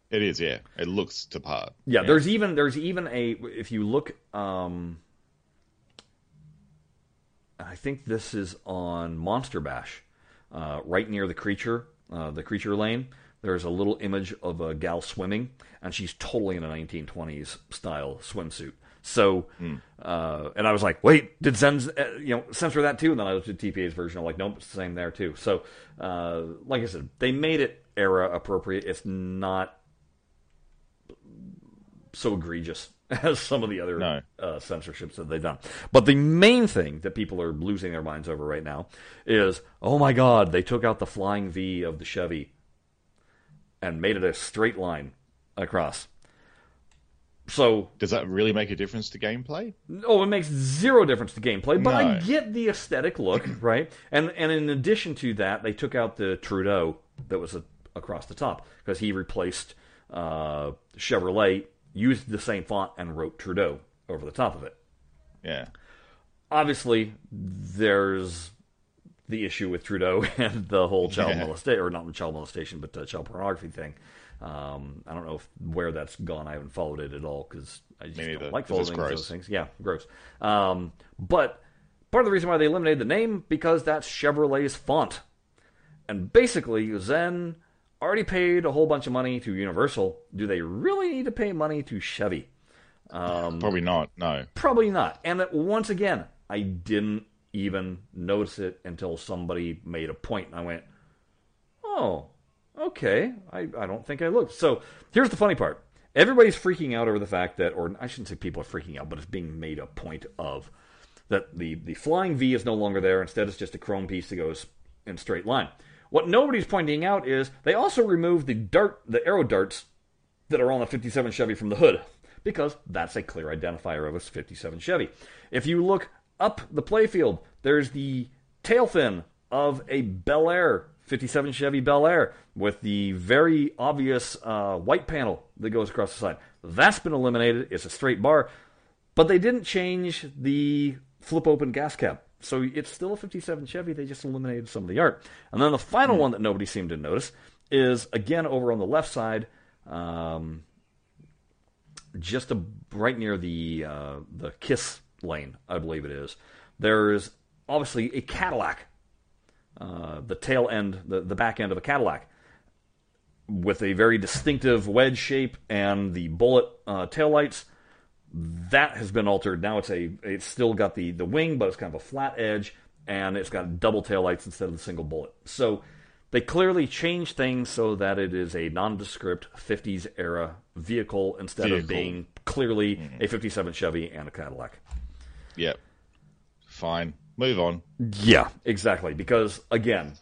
It 0.09 0.21
is, 0.21 0.41
yeah. 0.41 0.59
It 0.77 0.89
looks 0.89 1.25
to 1.27 1.39
part. 1.39 1.73
Yeah, 1.85 2.03
there's 2.03 2.27
even 2.27 2.55
there's 2.55 2.77
even 2.77 3.07
a 3.07 3.31
if 3.31 3.71
you 3.71 3.87
look 3.87 4.15
um 4.35 4.99
I 7.57 7.75
think 7.75 8.05
this 8.05 8.33
is 8.33 8.55
on 8.65 9.17
Monster 9.17 9.59
Bash, 9.59 10.03
uh, 10.51 10.81
right 10.83 11.09
near 11.09 11.27
the 11.27 11.33
creature, 11.33 11.87
uh, 12.11 12.31
the 12.31 12.43
creature 12.43 12.75
lane. 12.75 13.07
There's 13.41 13.63
a 13.63 13.69
little 13.69 13.97
image 14.01 14.33
of 14.43 14.61
a 14.61 14.73
gal 14.75 15.01
swimming, 15.01 15.49
and 15.81 15.93
she's 15.93 16.13
totally 16.13 16.57
in 16.57 16.63
a 16.63 16.69
1920s 16.69 17.57
style 17.71 18.19
swimsuit. 18.21 18.73
So, 19.03 19.47
uh, 19.99 20.49
and 20.55 20.67
I 20.67 20.71
was 20.71 20.83
like, 20.83 21.03
wait, 21.03 21.41
did 21.41 21.57
Zen, 21.57 21.81
uh, 21.97 22.17
you 22.19 22.35
know, 22.35 22.43
censor 22.51 22.83
that 22.83 22.99
too? 22.99 23.09
And 23.11 23.19
then 23.19 23.25
I 23.25 23.33
looked 23.33 23.49
at 23.49 23.57
TPA's 23.57 23.93
version. 23.95 24.19
I'm 24.19 24.25
like, 24.25 24.37
nope, 24.37 24.57
it's 24.57 24.67
the 24.67 24.75
same 24.77 24.93
there 24.93 25.09
too. 25.09 25.33
So, 25.37 25.63
uh, 25.99 26.43
like 26.67 26.83
I 26.83 26.85
said, 26.85 27.09
they 27.17 27.31
made 27.31 27.61
it 27.61 27.83
era 27.97 28.29
appropriate. 28.31 28.83
It's 28.83 29.03
not 29.05 29.75
so 32.13 32.35
egregious 32.35 32.89
as 33.09 33.39
some 33.39 33.63
of 33.63 33.69
the 33.69 33.79
other 33.79 33.97
No. 33.97 34.21
uh, 34.39 34.59
censorships 34.59 35.15
that 35.15 35.29
they've 35.29 35.41
done. 35.41 35.57
But 35.91 36.05
the 36.05 36.15
main 36.15 36.67
thing 36.67 36.99
that 36.99 37.15
people 37.15 37.41
are 37.41 37.51
losing 37.53 37.91
their 37.91 38.03
minds 38.03 38.29
over 38.29 38.45
right 38.45 38.63
now 38.63 38.87
is, 39.25 39.61
oh 39.81 39.97
my 39.97 40.13
God, 40.13 40.51
they 40.51 40.61
took 40.61 40.83
out 40.83 40.99
the 40.99 41.05
flying 41.07 41.49
V 41.49 41.81
of 41.83 41.99
the 41.99 42.05
Chevy 42.05 42.51
and 43.81 44.01
made 44.01 44.15
it 44.17 44.23
a 44.23 44.33
straight 44.33 44.77
line 44.77 45.11
across. 45.57 46.07
So, 47.47 47.89
Does 47.99 48.11
that 48.11 48.29
really 48.29 48.53
make 48.53 48.71
a 48.71 48.75
difference 48.77 49.09
to 49.09 49.19
gameplay? 49.19 49.73
oh, 50.05 50.23
it 50.23 50.27
makes 50.27 50.47
zero 50.47 51.03
difference 51.03 51.33
to 51.33 51.41
gameplay, 51.41 51.83
but 51.83 51.93
I 51.93 52.19
get 52.19 52.53
the 52.53 52.69
aesthetic 52.69 53.19
look, 53.19 53.45
right? 53.61 53.91
And 54.11 54.31
and 54.37 54.51
in 54.51 54.69
addition 54.69 55.15
to 55.15 55.33
that, 55.33 55.61
they 55.63 55.73
took 55.73 55.93
out 55.93 56.15
the 56.15 56.37
Trudeau 56.37 56.97
that 57.27 57.39
was 57.39 57.53
a, 57.55 57.63
across 57.95 58.25
the 58.27 58.35
top 58.35 58.65
because 58.85 58.99
he 58.99 59.11
replaced 59.11 59.73
uh, 60.13 60.71
Chevrolet, 60.97 61.65
used 61.93 62.29
the 62.29 62.39
same 62.39 62.63
font, 62.63 62.91
and 62.97 63.17
wrote 63.17 63.37
Trudeau 63.37 63.79
over 64.07 64.23
the 64.25 64.31
top 64.31 64.55
of 64.55 64.63
it. 64.63 64.75
Yeah. 65.43 65.65
obviously 66.51 67.13
there's 67.31 68.51
the 69.29 69.45
issue 69.45 69.69
with 69.69 69.83
Trudeau 69.83 70.23
and 70.37 70.67
the 70.67 70.87
whole 70.87 71.09
child 71.09 71.31
Yeah. 71.35 71.43
molestation, 71.45 71.81
or 71.81 71.89
not 71.89 72.11
child 72.13 72.33
molestation, 72.33 72.79
but 72.79 72.95
uh, 72.97 73.05
child 73.05 73.25
pornography 73.25 73.69
thing. 73.69 73.93
Um, 74.41 75.03
I 75.05 75.13
don't 75.13 75.25
know 75.25 75.35
if, 75.35 75.47
where 75.63 75.91
that's 75.91 76.15
gone. 76.15 76.47
I 76.47 76.53
haven't 76.53 76.73
followed 76.73 76.99
it 76.99 77.13
at 77.13 77.23
all 77.23 77.47
because 77.49 77.81
I 78.01 78.07
just 78.07 78.17
don't 78.17 78.51
like 78.51 78.67
following 78.67 78.97
those 78.97 79.27
things. 79.27 79.47
Yeah, 79.47 79.67
gross. 79.81 80.07
Um, 80.41 80.93
but 81.19 81.61
part 82.09 82.23
of 82.23 82.25
the 82.25 82.31
reason 82.31 82.49
why 82.49 82.57
they 82.57 82.65
eliminated 82.65 82.99
the 82.99 83.05
name 83.05 83.43
because 83.49 83.83
that's 83.83 84.07
Chevrolet's 84.07 84.75
font, 84.75 85.21
and 86.09 86.33
basically 86.33 86.97
Zen 86.97 87.55
already 88.01 88.23
paid 88.23 88.65
a 88.65 88.71
whole 88.71 88.87
bunch 88.87 89.05
of 89.05 89.13
money 89.13 89.39
to 89.41 89.53
Universal. 89.53 90.17
Do 90.35 90.47
they 90.47 90.61
really 90.61 91.11
need 91.11 91.25
to 91.25 91.31
pay 91.31 91.53
money 91.53 91.83
to 91.83 91.99
Chevy? 91.99 92.49
Probably 93.11 93.81
not. 93.81 94.09
No. 94.17 94.45
Probably 94.55 94.89
not. 94.89 95.19
And 95.23 95.45
once 95.51 95.89
again, 95.91 96.25
I 96.49 96.61
didn't 96.61 97.25
even 97.53 97.99
notice 98.13 98.59
it 98.59 98.79
until 98.85 99.17
somebody 99.17 99.81
made 99.85 100.09
a 100.09 100.13
point, 100.13 100.47
and 100.47 100.55
I 100.55 100.63
went, 100.63 100.83
"Oh, 101.83 102.27
okay. 102.79 103.33
I, 103.51 103.67
I 103.77 103.85
don't 103.85 104.05
think 104.05 104.21
I 104.21 104.27
looked." 104.27 104.53
So 104.53 104.81
here's 105.11 105.29
the 105.29 105.37
funny 105.37 105.55
part: 105.55 105.83
everybody's 106.15 106.57
freaking 106.57 106.95
out 106.95 107.07
over 107.07 107.19
the 107.19 107.25
fact 107.25 107.57
that, 107.57 107.73
or 107.73 107.95
I 107.99 108.07
shouldn't 108.07 108.29
say 108.29 108.35
people 108.35 108.61
are 108.61 108.65
freaking 108.65 108.99
out, 108.99 109.09
but 109.09 109.17
it's 109.17 109.25
being 109.25 109.59
made 109.59 109.79
a 109.79 109.87
point 109.87 110.25
of 110.37 110.71
that 111.29 111.57
the 111.57 111.75
the 111.75 111.93
flying 111.93 112.35
V 112.35 112.53
is 112.53 112.65
no 112.65 112.73
longer 112.73 113.01
there. 113.01 113.21
Instead, 113.21 113.47
it's 113.47 113.57
just 113.57 113.75
a 113.75 113.79
chrome 113.79 114.07
piece 114.07 114.29
that 114.29 114.35
goes 114.35 114.65
in 115.05 115.17
straight 115.17 115.45
line. 115.45 115.69
What 116.09 116.27
nobody's 116.27 116.65
pointing 116.65 117.05
out 117.05 117.27
is 117.27 117.51
they 117.63 117.73
also 117.73 118.03
removed 118.03 118.47
the 118.47 118.53
dart, 118.53 119.01
the 119.07 119.25
arrow 119.25 119.43
darts 119.43 119.85
that 120.49 120.59
are 120.59 120.71
on 120.71 120.81
the 120.81 120.85
57 120.85 121.31
Chevy 121.31 121.55
from 121.55 121.69
the 121.69 121.77
hood 121.77 122.01
because 122.43 122.75
that's 122.87 123.15
a 123.15 123.23
clear 123.23 123.47
identifier 123.47 124.07
of 124.07 124.15
a 124.15 124.19
57 124.19 124.79
Chevy. 124.79 125.09
If 125.51 125.65
you 125.65 125.83
look 125.85 126.09
up 126.41 126.61
the 126.71 126.83
playfield, 126.83 127.39
there's 127.61 127.91
the 127.91 128.27
tail 128.63 128.87
fin 128.87 129.23
of 129.51 129.81
a 129.87 130.01
Bel 130.01 130.49
Air 130.49 130.87
57 131.03 131.51
Chevy 131.51 131.79
Bel 131.79 132.07
Air 132.07 132.33
with 132.55 132.81
the 132.81 133.11
very 133.13 133.73
obvious 133.77 134.37
uh, 134.43 134.77
white 134.77 135.07
panel 135.07 135.43
that 135.59 135.69
goes 135.69 135.89
across 135.89 136.13
the 136.13 136.19
side. 136.19 136.37
That's 136.63 136.99
been 136.99 137.13
eliminated. 137.13 137.67
It's 137.71 137.85
a 137.85 137.89
straight 137.89 138.21
bar, 138.21 138.49
but 139.15 139.27
they 139.27 139.39
didn't 139.39 139.63
change 139.63 140.27
the 140.37 140.97
flip 141.19 141.47
open 141.47 141.71
gas 141.71 141.95
cap. 141.95 142.23
So 142.39 142.63
it's 142.73 142.89
still 142.89 143.13
a 143.13 143.17
57 143.17 143.65
Chevy. 143.65 143.93
They 143.93 144.05
just 144.05 144.25
eliminated 144.25 144.67
some 144.67 144.83
of 144.83 144.89
the 144.89 144.99
art. 144.99 145.23
And 145.51 145.61
then 145.61 145.71
the 145.71 145.77
final 145.77 146.17
one 146.17 146.31
that 146.31 146.41
nobody 146.41 146.65
seemed 146.65 146.89
to 146.89 146.97
notice 146.97 147.31
is 147.69 148.07
again 148.13 148.47
over 148.47 148.71
on 148.71 148.79
the 148.79 148.85
left 148.85 149.11
side. 149.11 149.47
Um, 149.87 150.63
just 152.19 152.51
a, 152.51 152.59
right 152.91 153.17
near 153.17 153.37
the 153.37 153.85
uh, 153.85 154.15
the 154.35 154.51
kiss 154.59 155.01
lane, 155.23 155.57
I 155.67 155.79
believe 155.79 156.05
it 156.05 156.11
is. 156.11 156.35
There 156.79 157.13
is 157.13 157.31
obviously 157.67 158.15
a 158.15 158.21
Cadillac 158.21 158.87
uh, 159.79 160.21
the 160.25 160.35
tail 160.35 160.69
end, 160.69 160.99
the, 161.07 161.21
the 161.21 161.35
back 161.35 161.59
end 161.59 161.71
of 161.71 161.77
a 161.77 161.81
Cadillac, 161.81 162.29
with 163.47 163.81
a 163.81 163.93
very 163.93 164.17
distinctive 164.17 164.87
wedge 164.87 165.17
shape 165.17 165.57
and 165.69 166.13
the 166.13 166.27
bullet 166.27 166.65
uh, 166.85 167.05
tail 167.07 167.29
lights. 167.29 167.65
That 168.33 168.97
has 168.97 169.11
been 169.11 169.27
altered. 169.27 169.61
Now 169.61 169.77
it's 169.79 169.89
a 169.89 170.09
it's 170.23 170.45
still 170.45 170.73
got 170.73 170.95
the 170.95 171.11
the 171.11 171.25
wing, 171.25 171.57
but 171.57 171.67
it's 171.67 171.77
kind 171.77 171.93
of 171.93 172.01
a 172.01 172.03
flat 172.03 172.39
edge, 172.39 172.73
and 173.07 173.35
it's 173.35 173.49
got 173.49 173.79
double 173.79 174.01
tail 174.03 174.21
lights 174.21 174.45
instead 174.45 174.65
of 174.65 174.73
the 174.73 174.77
single 174.77 175.03
bullet. 175.03 175.33
So 175.45 175.83
they 176.29 176.39
clearly 176.39 176.87
changed 176.87 177.35
things 177.35 177.67
so 177.67 177.95
that 177.95 178.19
it 178.19 178.33
is 178.33 178.55
a 178.55 178.69
nondescript 178.69 179.47
50s 179.57 180.07
era 180.17 180.55
vehicle 180.77 181.35
instead 181.37 181.67
Vehicle. 181.67 181.79
of 181.79 181.87
being 181.87 182.27
clearly 182.45 183.01
a 183.19 183.27
57 183.27 183.73
Chevy 183.73 184.09
and 184.11 184.29
a 184.29 184.31
Cadillac. 184.31 184.79
Yep. 185.55 185.79
Fine. 186.65 187.13
Move 187.37 187.59
on. 187.59 187.81
Yeah, 188.21 188.49
exactly. 188.65 189.13
Because 189.13 189.61
again, 189.71 190.13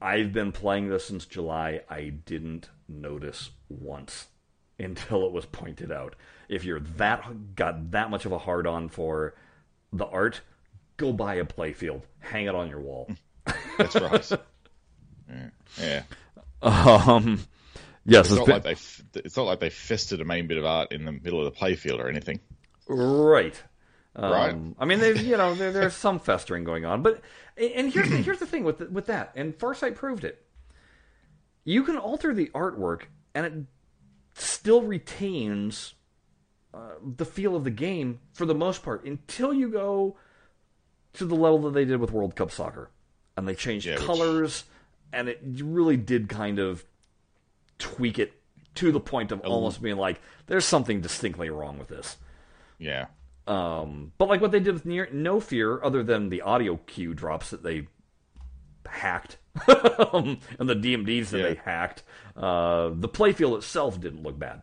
I've 0.00 0.32
been 0.32 0.52
playing 0.52 0.88
this 0.88 1.06
since 1.06 1.26
July. 1.26 1.80
I 1.88 2.10
didn't 2.10 2.68
notice 2.88 3.50
once 3.68 4.26
until 4.78 5.26
it 5.26 5.32
was 5.32 5.46
pointed 5.46 5.92
out. 5.92 6.16
If 6.48 6.64
you're 6.64 6.80
that 6.80 7.54
got 7.54 7.92
that 7.92 8.10
much 8.10 8.24
of 8.26 8.32
a 8.32 8.38
hard 8.38 8.66
on 8.66 8.88
for 8.88 9.34
the 9.92 10.06
art, 10.06 10.40
go 10.96 11.12
buy 11.12 11.36
a 11.36 11.44
playfield, 11.44 12.02
hang 12.18 12.46
it 12.46 12.54
on 12.54 12.68
your 12.68 12.80
wall. 12.80 13.10
That's 13.78 13.96
right. 13.96 14.30
yeah. 15.80 16.02
Um, 16.62 17.40
yes, 18.04 18.30
It's 18.30 18.36
not 18.36 18.48
like 18.48 18.62
they. 18.64 19.20
It's 19.20 19.36
not 19.36 19.44
like 19.44 19.60
they 19.60 19.70
fested 19.70 20.20
a 20.20 20.24
main 20.24 20.46
bit 20.46 20.58
of 20.58 20.64
art 20.64 20.92
in 20.92 21.04
the 21.04 21.12
middle 21.12 21.44
of 21.44 21.52
the 21.52 21.58
playfield 21.58 21.98
or 21.98 22.08
anything. 22.08 22.40
Right. 22.88 23.60
Um, 24.16 24.32
Right. 24.32 24.56
I 24.78 24.84
mean, 24.84 24.98
they've, 24.98 25.20
you 25.22 25.36
know, 25.36 25.54
there, 25.54 25.72
there's 25.72 25.94
some 25.94 26.18
festering 26.18 26.64
going 26.64 26.84
on, 26.84 27.02
but 27.02 27.20
and 27.56 27.92
here's 27.92 28.08
the, 28.10 28.16
here's 28.22 28.38
the 28.40 28.46
thing 28.46 28.64
with 28.64 28.78
the, 28.78 28.86
with 28.86 29.06
that, 29.06 29.32
and 29.36 29.56
Farsight 29.56 29.94
proved 29.94 30.24
it. 30.24 30.44
You 31.64 31.84
can 31.84 31.96
alter 31.96 32.34
the 32.34 32.46
artwork, 32.54 33.02
and 33.34 33.46
it 33.46 33.52
still 34.34 34.82
retains 34.82 35.94
uh, 36.74 36.78
the 37.16 37.24
feel 37.24 37.54
of 37.54 37.64
the 37.64 37.70
game 37.70 38.18
for 38.32 38.46
the 38.46 38.54
most 38.54 38.82
part 38.82 39.04
until 39.04 39.52
you 39.54 39.68
go 39.68 40.16
to 41.12 41.24
the 41.24 41.34
level 41.36 41.58
that 41.62 41.72
they 41.74 41.84
did 41.84 42.00
with 42.00 42.10
World 42.12 42.34
Cup 42.34 42.50
Soccer, 42.50 42.90
and 43.36 43.46
they 43.46 43.54
changed 43.54 43.86
Yeah, 43.86 43.94
which- 43.96 44.04
colors, 44.04 44.64
and 45.12 45.28
it 45.28 45.40
really 45.60 45.96
did 45.96 46.28
kind 46.28 46.58
of 46.58 46.84
tweak 47.78 48.18
it 48.18 48.32
to 48.76 48.90
the 48.92 49.00
point 49.00 49.32
of 49.32 49.40
almost 49.40 49.82
being 49.82 49.96
like, 49.96 50.20
"There's 50.46 50.64
something 50.64 51.00
distinctly 51.00 51.50
wrong 51.50 51.78
with 51.78 51.88
this." 51.88 52.16
Yeah. 52.78 53.06
Um, 53.50 54.12
but 54.16 54.28
like 54.28 54.40
what 54.40 54.52
they 54.52 54.60
did 54.60 54.74
with 54.74 54.86
Near, 54.86 55.08
No 55.12 55.40
Fear, 55.40 55.82
other 55.82 56.04
than 56.04 56.28
the 56.28 56.42
audio 56.42 56.76
cue 56.76 57.14
drops 57.14 57.50
that 57.50 57.64
they 57.64 57.88
hacked 58.86 59.38
and 59.66 60.38
the 60.58 60.76
DMDs 60.76 61.30
that 61.30 61.38
Yeah. 61.38 61.48
they 61.48 61.54
hacked, 61.56 62.04
uh, 62.36 62.90
the 62.94 63.08
playfield 63.08 63.56
itself 63.56 64.00
didn't 64.00 64.22
look 64.22 64.38
bad 64.38 64.62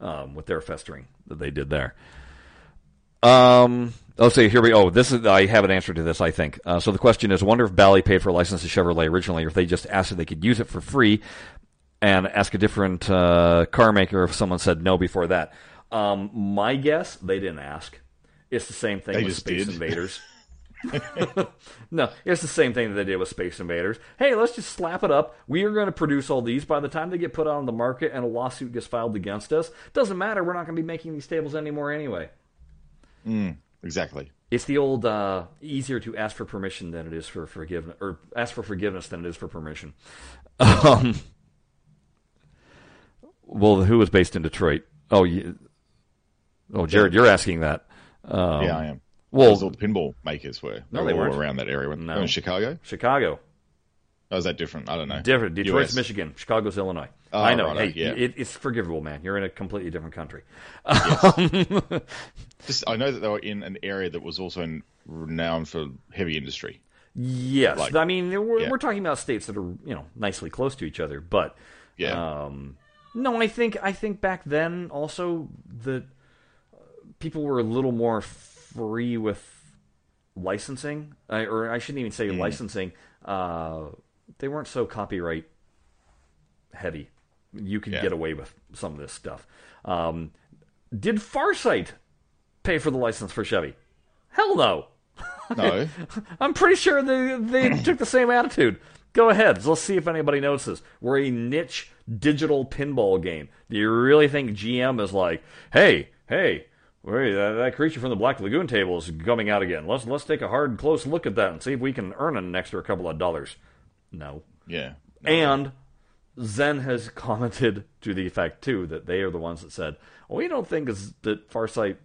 um, 0.00 0.34
with 0.34 0.46
their 0.46 0.62
festering 0.62 1.06
that 1.26 1.38
they 1.38 1.50
did 1.50 1.68
there. 1.68 1.94
Um, 3.22 3.92
oh, 4.18 4.28
so 4.30 4.48
here 4.48 4.62
we. 4.62 4.72
Oh, 4.72 4.88
this 4.90 5.12
is. 5.12 5.26
I 5.26 5.46
have 5.46 5.64
an 5.64 5.70
answer 5.70 5.92
to 5.92 6.02
this. 6.02 6.20
I 6.20 6.30
think. 6.30 6.60
Uh, 6.64 6.78
so 6.80 6.92
the 6.92 6.98
question 6.98 7.32
is: 7.32 7.42
wonder 7.42 7.64
if 7.64 7.74
Bally 7.74 8.00
paid 8.00 8.22
for 8.22 8.28
a 8.28 8.32
license 8.32 8.62
to 8.62 8.68
Chevrolet 8.68 9.10
originally, 9.10 9.44
or 9.44 9.48
if 9.48 9.54
they 9.54 9.66
just 9.66 9.86
asked 9.86 10.12
if 10.12 10.16
they 10.18 10.24
could 10.24 10.44
use 10.44 10.60
it 10.60 10.68
for 10.68 10.80
free, 10.80 11.20
and 12.00 12.28
ask 12.28 12.54
a 12.54 12.58
different 12.58 13.10
uh, 13.10 13.66
car 13.72 13.92
maker 13.92 14.22
if 14.22 14.34
someone 14.34 14.60
said 14.60 14.82
no 14.82 14.96
before 14.96 15.26
that. 15.26 15.52
Um, 15.90 16.30
my 16.34 16.76
guess, 16.76 17.16
they 17.16 17.38
didn't 17.40 17.60
ask. 17.60 17.98
It's 18.50 18.66
the 18.66 18.72
same 18.72 19.00
thing 19.00 19.14
They 19.14 19.24
with 19.24 19.36
Space 19.36 19.66
did. 19.66 19.74
Invaders. 19.74 20.20
no, 21.90 22.10
it's 22.24 22.40
the 22.40 22.48
same 22.48 22.72
thing 22.72 22.90
that 22.90 22.94
they 22.94 23.04
did 23.04 23.16
with 23.16 23.28
Space 23.28 23.58
Invaders. 23.60 23.98
Hey, 24.18 24.34
let's 24.34 24.54
just 24.54 24.70
slap 24.70 25.02
it 25.02 25.10
up. 25.10 25.36
We 25.46 25.64
are 25.64 25.72
going 25.72 25.86
to 25.86 25.92
produce 25.92 26.30
all 26.30 26.40
these. 26.42 26.64
By 26.64 26.80
the 26.80 26.88
time 26.88 27.10
they 27.10 27.18
get 27.18 27.32
put 27.32 27.46
on 27.46 27.66
the 27.66 27.72
market 27.72 28.12
and 28.14 28.24
a 28.24 28.28
lawsuit 28.28 28.72
gets 28.72 28.86
filed 28.86 29.16
against 29.16 29.52
us, 29.52 29.70
doesn't 29.92 30.16
matter. 30.16 30.44
We're 30.44 30.52
not 30.52 30.66
going 30.66 30.76
to 30.76 30.82
be 30.82 30.86
making 30.86 31.14
these 31.14 31.26
tables 31.26 31.54
anymore 31.54 31.90
anyway. 31.92 32.30
Mm, 33.26 33.56
Exactly. 33.82 34.30
It's 34.50 34.64
the 34.64 34.78
old 34.78 35.04
uh, 35.04 35.44
easier 35.60 36.00
to 36.00 36.16
ask 36.16 36.34
for 36.34 36.44
permission 36.46 36.90
than 36.90 37.06
it 37.06 37.12
is 37.12 37.26
for 37.28 37.46
forgiveness, 37.46 37.96
or 38.00 38.18
ask 38.34 38.54
for 38.54 38.62
forgiveness 38.62 39.06
than 39.08 39.24
it 39.24 39.28
is 39.28 39.36
for 39.36 39.48
permission. 39.48 39.94
Um, 40.60 41.14
well, 43.44 43.84
who 43.84 43.98
was 43.98 44.10
based 44.10 44.34
in 44.36 44.42
Detroit? 44.42 44.82
Oh, 45.10 45.24
oh, 46.74 46.86
Jared, 46.86 47.14
you're 47.14 47.26
asking 47.26 47.60
that. 47.60 47.86
Um, 48.24 48.62
yeah, 48.64 48.76
I 48.76 48.84
am. 48.86 49.00
well- 49.30 49.50
all 49.50 49.56
the 49.70 49.76
pinball 49.76 50.14
makers 50.24 50.62
were. 50.62 50.82
No, 50.92 51.04
they 51.04 51.12
they 51.12 51.18
were 51.18 51.30
around 51.30 51.56
that 51.56 51.68
area. 51.68 51.88
No. 51.96 52.14
No. 52.14 52.20
in 52.20 52.26
Chicago? 52.26 52.78
Chicago, 52.82 53.40
Oh, 54.30 54.36
is 54.36 54.44
that 54.44 54.58
different? 54.58 54.90
I 54.90 54.96
don't 54.96 55.08
know. 55.08 55.20
different. 55.22 55.54
Detroit's 55.54 55.90
US. 55.92 55.96
Michigan, 55.96 56.34
Chicago's 56.36 56.76
Illinois. 56.76 57.08
Oh, 57.32 57.40
I 57.42 57.54
know. 57.54 57.68
righto, 57.68 57.80
hey, 57.80 57.92
yeah. 57.96 58.08
it, 58.10 58.34
it's 58.36 58.52
forgivable, 58.52 59.00
man. 59.00 59.20
You're 59.22 59.38
in 59.38 59.44
a 59.44 59.48
completely 59.48 59.90
different 59.90 60.14
country. 60.14 60.42
Just, 62.66 62.84
I 62.86 62.96
know 62.96 63.10
that 63.10 63.20
they 63.20 63.28
were 63.28 63.38
in 63.38 63.62
an 63.62 63.78
area 63.82 64.10
that 64.10 64.22
was 64.22 64.38
also 64.38 64.62
in, 64.62 64.82
renowned 65.06 65.68
for 65.68 65.86
heavy 66.12 66.36
industry. 66.36 66.80
Yes, 67.14 67.78
Like- 67.78 67.94
I 67.96 68.04
mean 68.04 68.30
we're, 68.30 68.60
yeah. 68.60 68.70
we're 68.70 68.78
talking 68.78 69.00
about 69.00 69.18
states 69.18 69.46
that 69.46 69.56
are 69.56 69.62
you 69.84 69.94
know 69.94 70.04
nicely 70.14 70.50
close 70.50 70.76
to 70.76 70.84
each 70.84 71.00
other, 71.00 71.20
but 71.20 71.56
Yeah. 71.96 72.44
Um, 72.44 72.76
no, 73.14 73.40
I 73.40 73.48
think 73.48 73.76
I 73.82 73.92
think 73.92 74.20
back 74.20 74.42
then 74.44 74.88
also 74.92 75.48
uh, 75.86 76.00
people 77.18 77.42
were 77.42 77.58
a 77.58 77.62
little 77.64 77.92
more 77.92 78.20
free 78.20 79.16
with 79.16 79.74
licensing, 80.36 81.14
I, 81.28 81.40
or 81.46 81.70
I 81.70 81.78
shouldn't 81.78 82.00
even 82.00 82.12
say 82.12 82.28
Mm. 82.28 82.38
licensing. 82.38 82.92
Uh, 83.24 83.86
they 84.38 84.48
weren't 84.48 84.68
so 84.68 84.86
copyright 84.86 85.46
heavy. 86.74 87.10
You 87.52 87.80
could 87.80 87.92
Yeah. 87.94 88.02
get 88.02 88.12
away 88.12 88.34
with 88.34 88.54
some 88.72 88.92
of 88.92 88.98
this 88.98 89.12
stuff. 89.12 89.46
Um, 89.84 90.32
did 90.96 91.16
Farsight 91.16 91.88
pay 92.62 92.78
for 92.78 92.90
the 92.90 92.98
license 92.98 93.32
for 93.32 93.44
Chevy? 93.44 93.74
Hell 94.30 94.56
no. 94.56 94.88
No. 95.56 95.88
I'm 96.40 96.54
pretty 96.54 96.76
sure 96.76 97.02
they 97.02 97.36
they 97.38 97.70
took 97.82 97.98
the 97.98 98.06
same 98.06 98.30
attitude. 98.30 98.78
Go 99.14 99.30
ahead. 99.30 99.64
Let's 99.64 99.80
see 99.80 99.96
if 99.96 100.06
anybody 100.06 100.38
notices. 100.38 100.82
We're 101.00 101.18
a 101.18 101.30
niche 101.30 101.90
digital 102.18 102.64
pinball 102.64 103.20
game. 103.20 103.48
Do 103.70 103.76
you 103.76 103.90
really 103.90 104.28
think 104.28 104.52
GM 104.52 105.00
is 105.00 105.12
like, 105.12 105.42
hey, 105.72 106.10
hey, 106.28 106.66
wait, 107.08 107.32
that, 107.32 107.52
that 107.52 107.76
creature 107.76 108.00
from 108.00 108.10
the 108.10 108.16
Black 108.16 108.40
Lagoon 108.40 108.66
table 108.66 108.98
is 108.98 109.10
coming 109.24 109.50
out 109.50 109.62
again. 109.62 109.86
Let's 109.86 110.06
let's 110.06 110.24
take 110.24 110.42
a 110.42 110.48
hard, 110.48 110.78
close 110.78 111.06
look 111.06 111.26
at 111.26 111.34
that 111.36 111.52
and 111.52 111.62
see 111.62 111.72
if 111.72 111.80
we 111.80 111.92
can 111.92 112.12
earn 112.18 112.36
an 112.36 112.54
extra 112.54 112.82
couple 112.82 113.08
of 113.08 113.18
dollars. 113.18 113.56
No. 114.12 114.42
yeah. 114.66 114.94
And 115.24 115.72
Zen 116.40 116.80
has 116.80 117.08
commented 117.14 117.84
to 118.02 118.14
the 118.14 118.26
effect 118.26 118.62
too 118.62 118.86
that 118.86 119.06
they 119.06 119.20
are 119.20 119.30
the 119.30 119.38
ones 119.38 119.62
that 119.62 119.72
said, 119.72 119.96
"We 120.28 120.48
don't 120.48 120.66
think 120.66 120.88
is 120.88 121.12
that 121.22 121.50
Farsight 121.50 121.96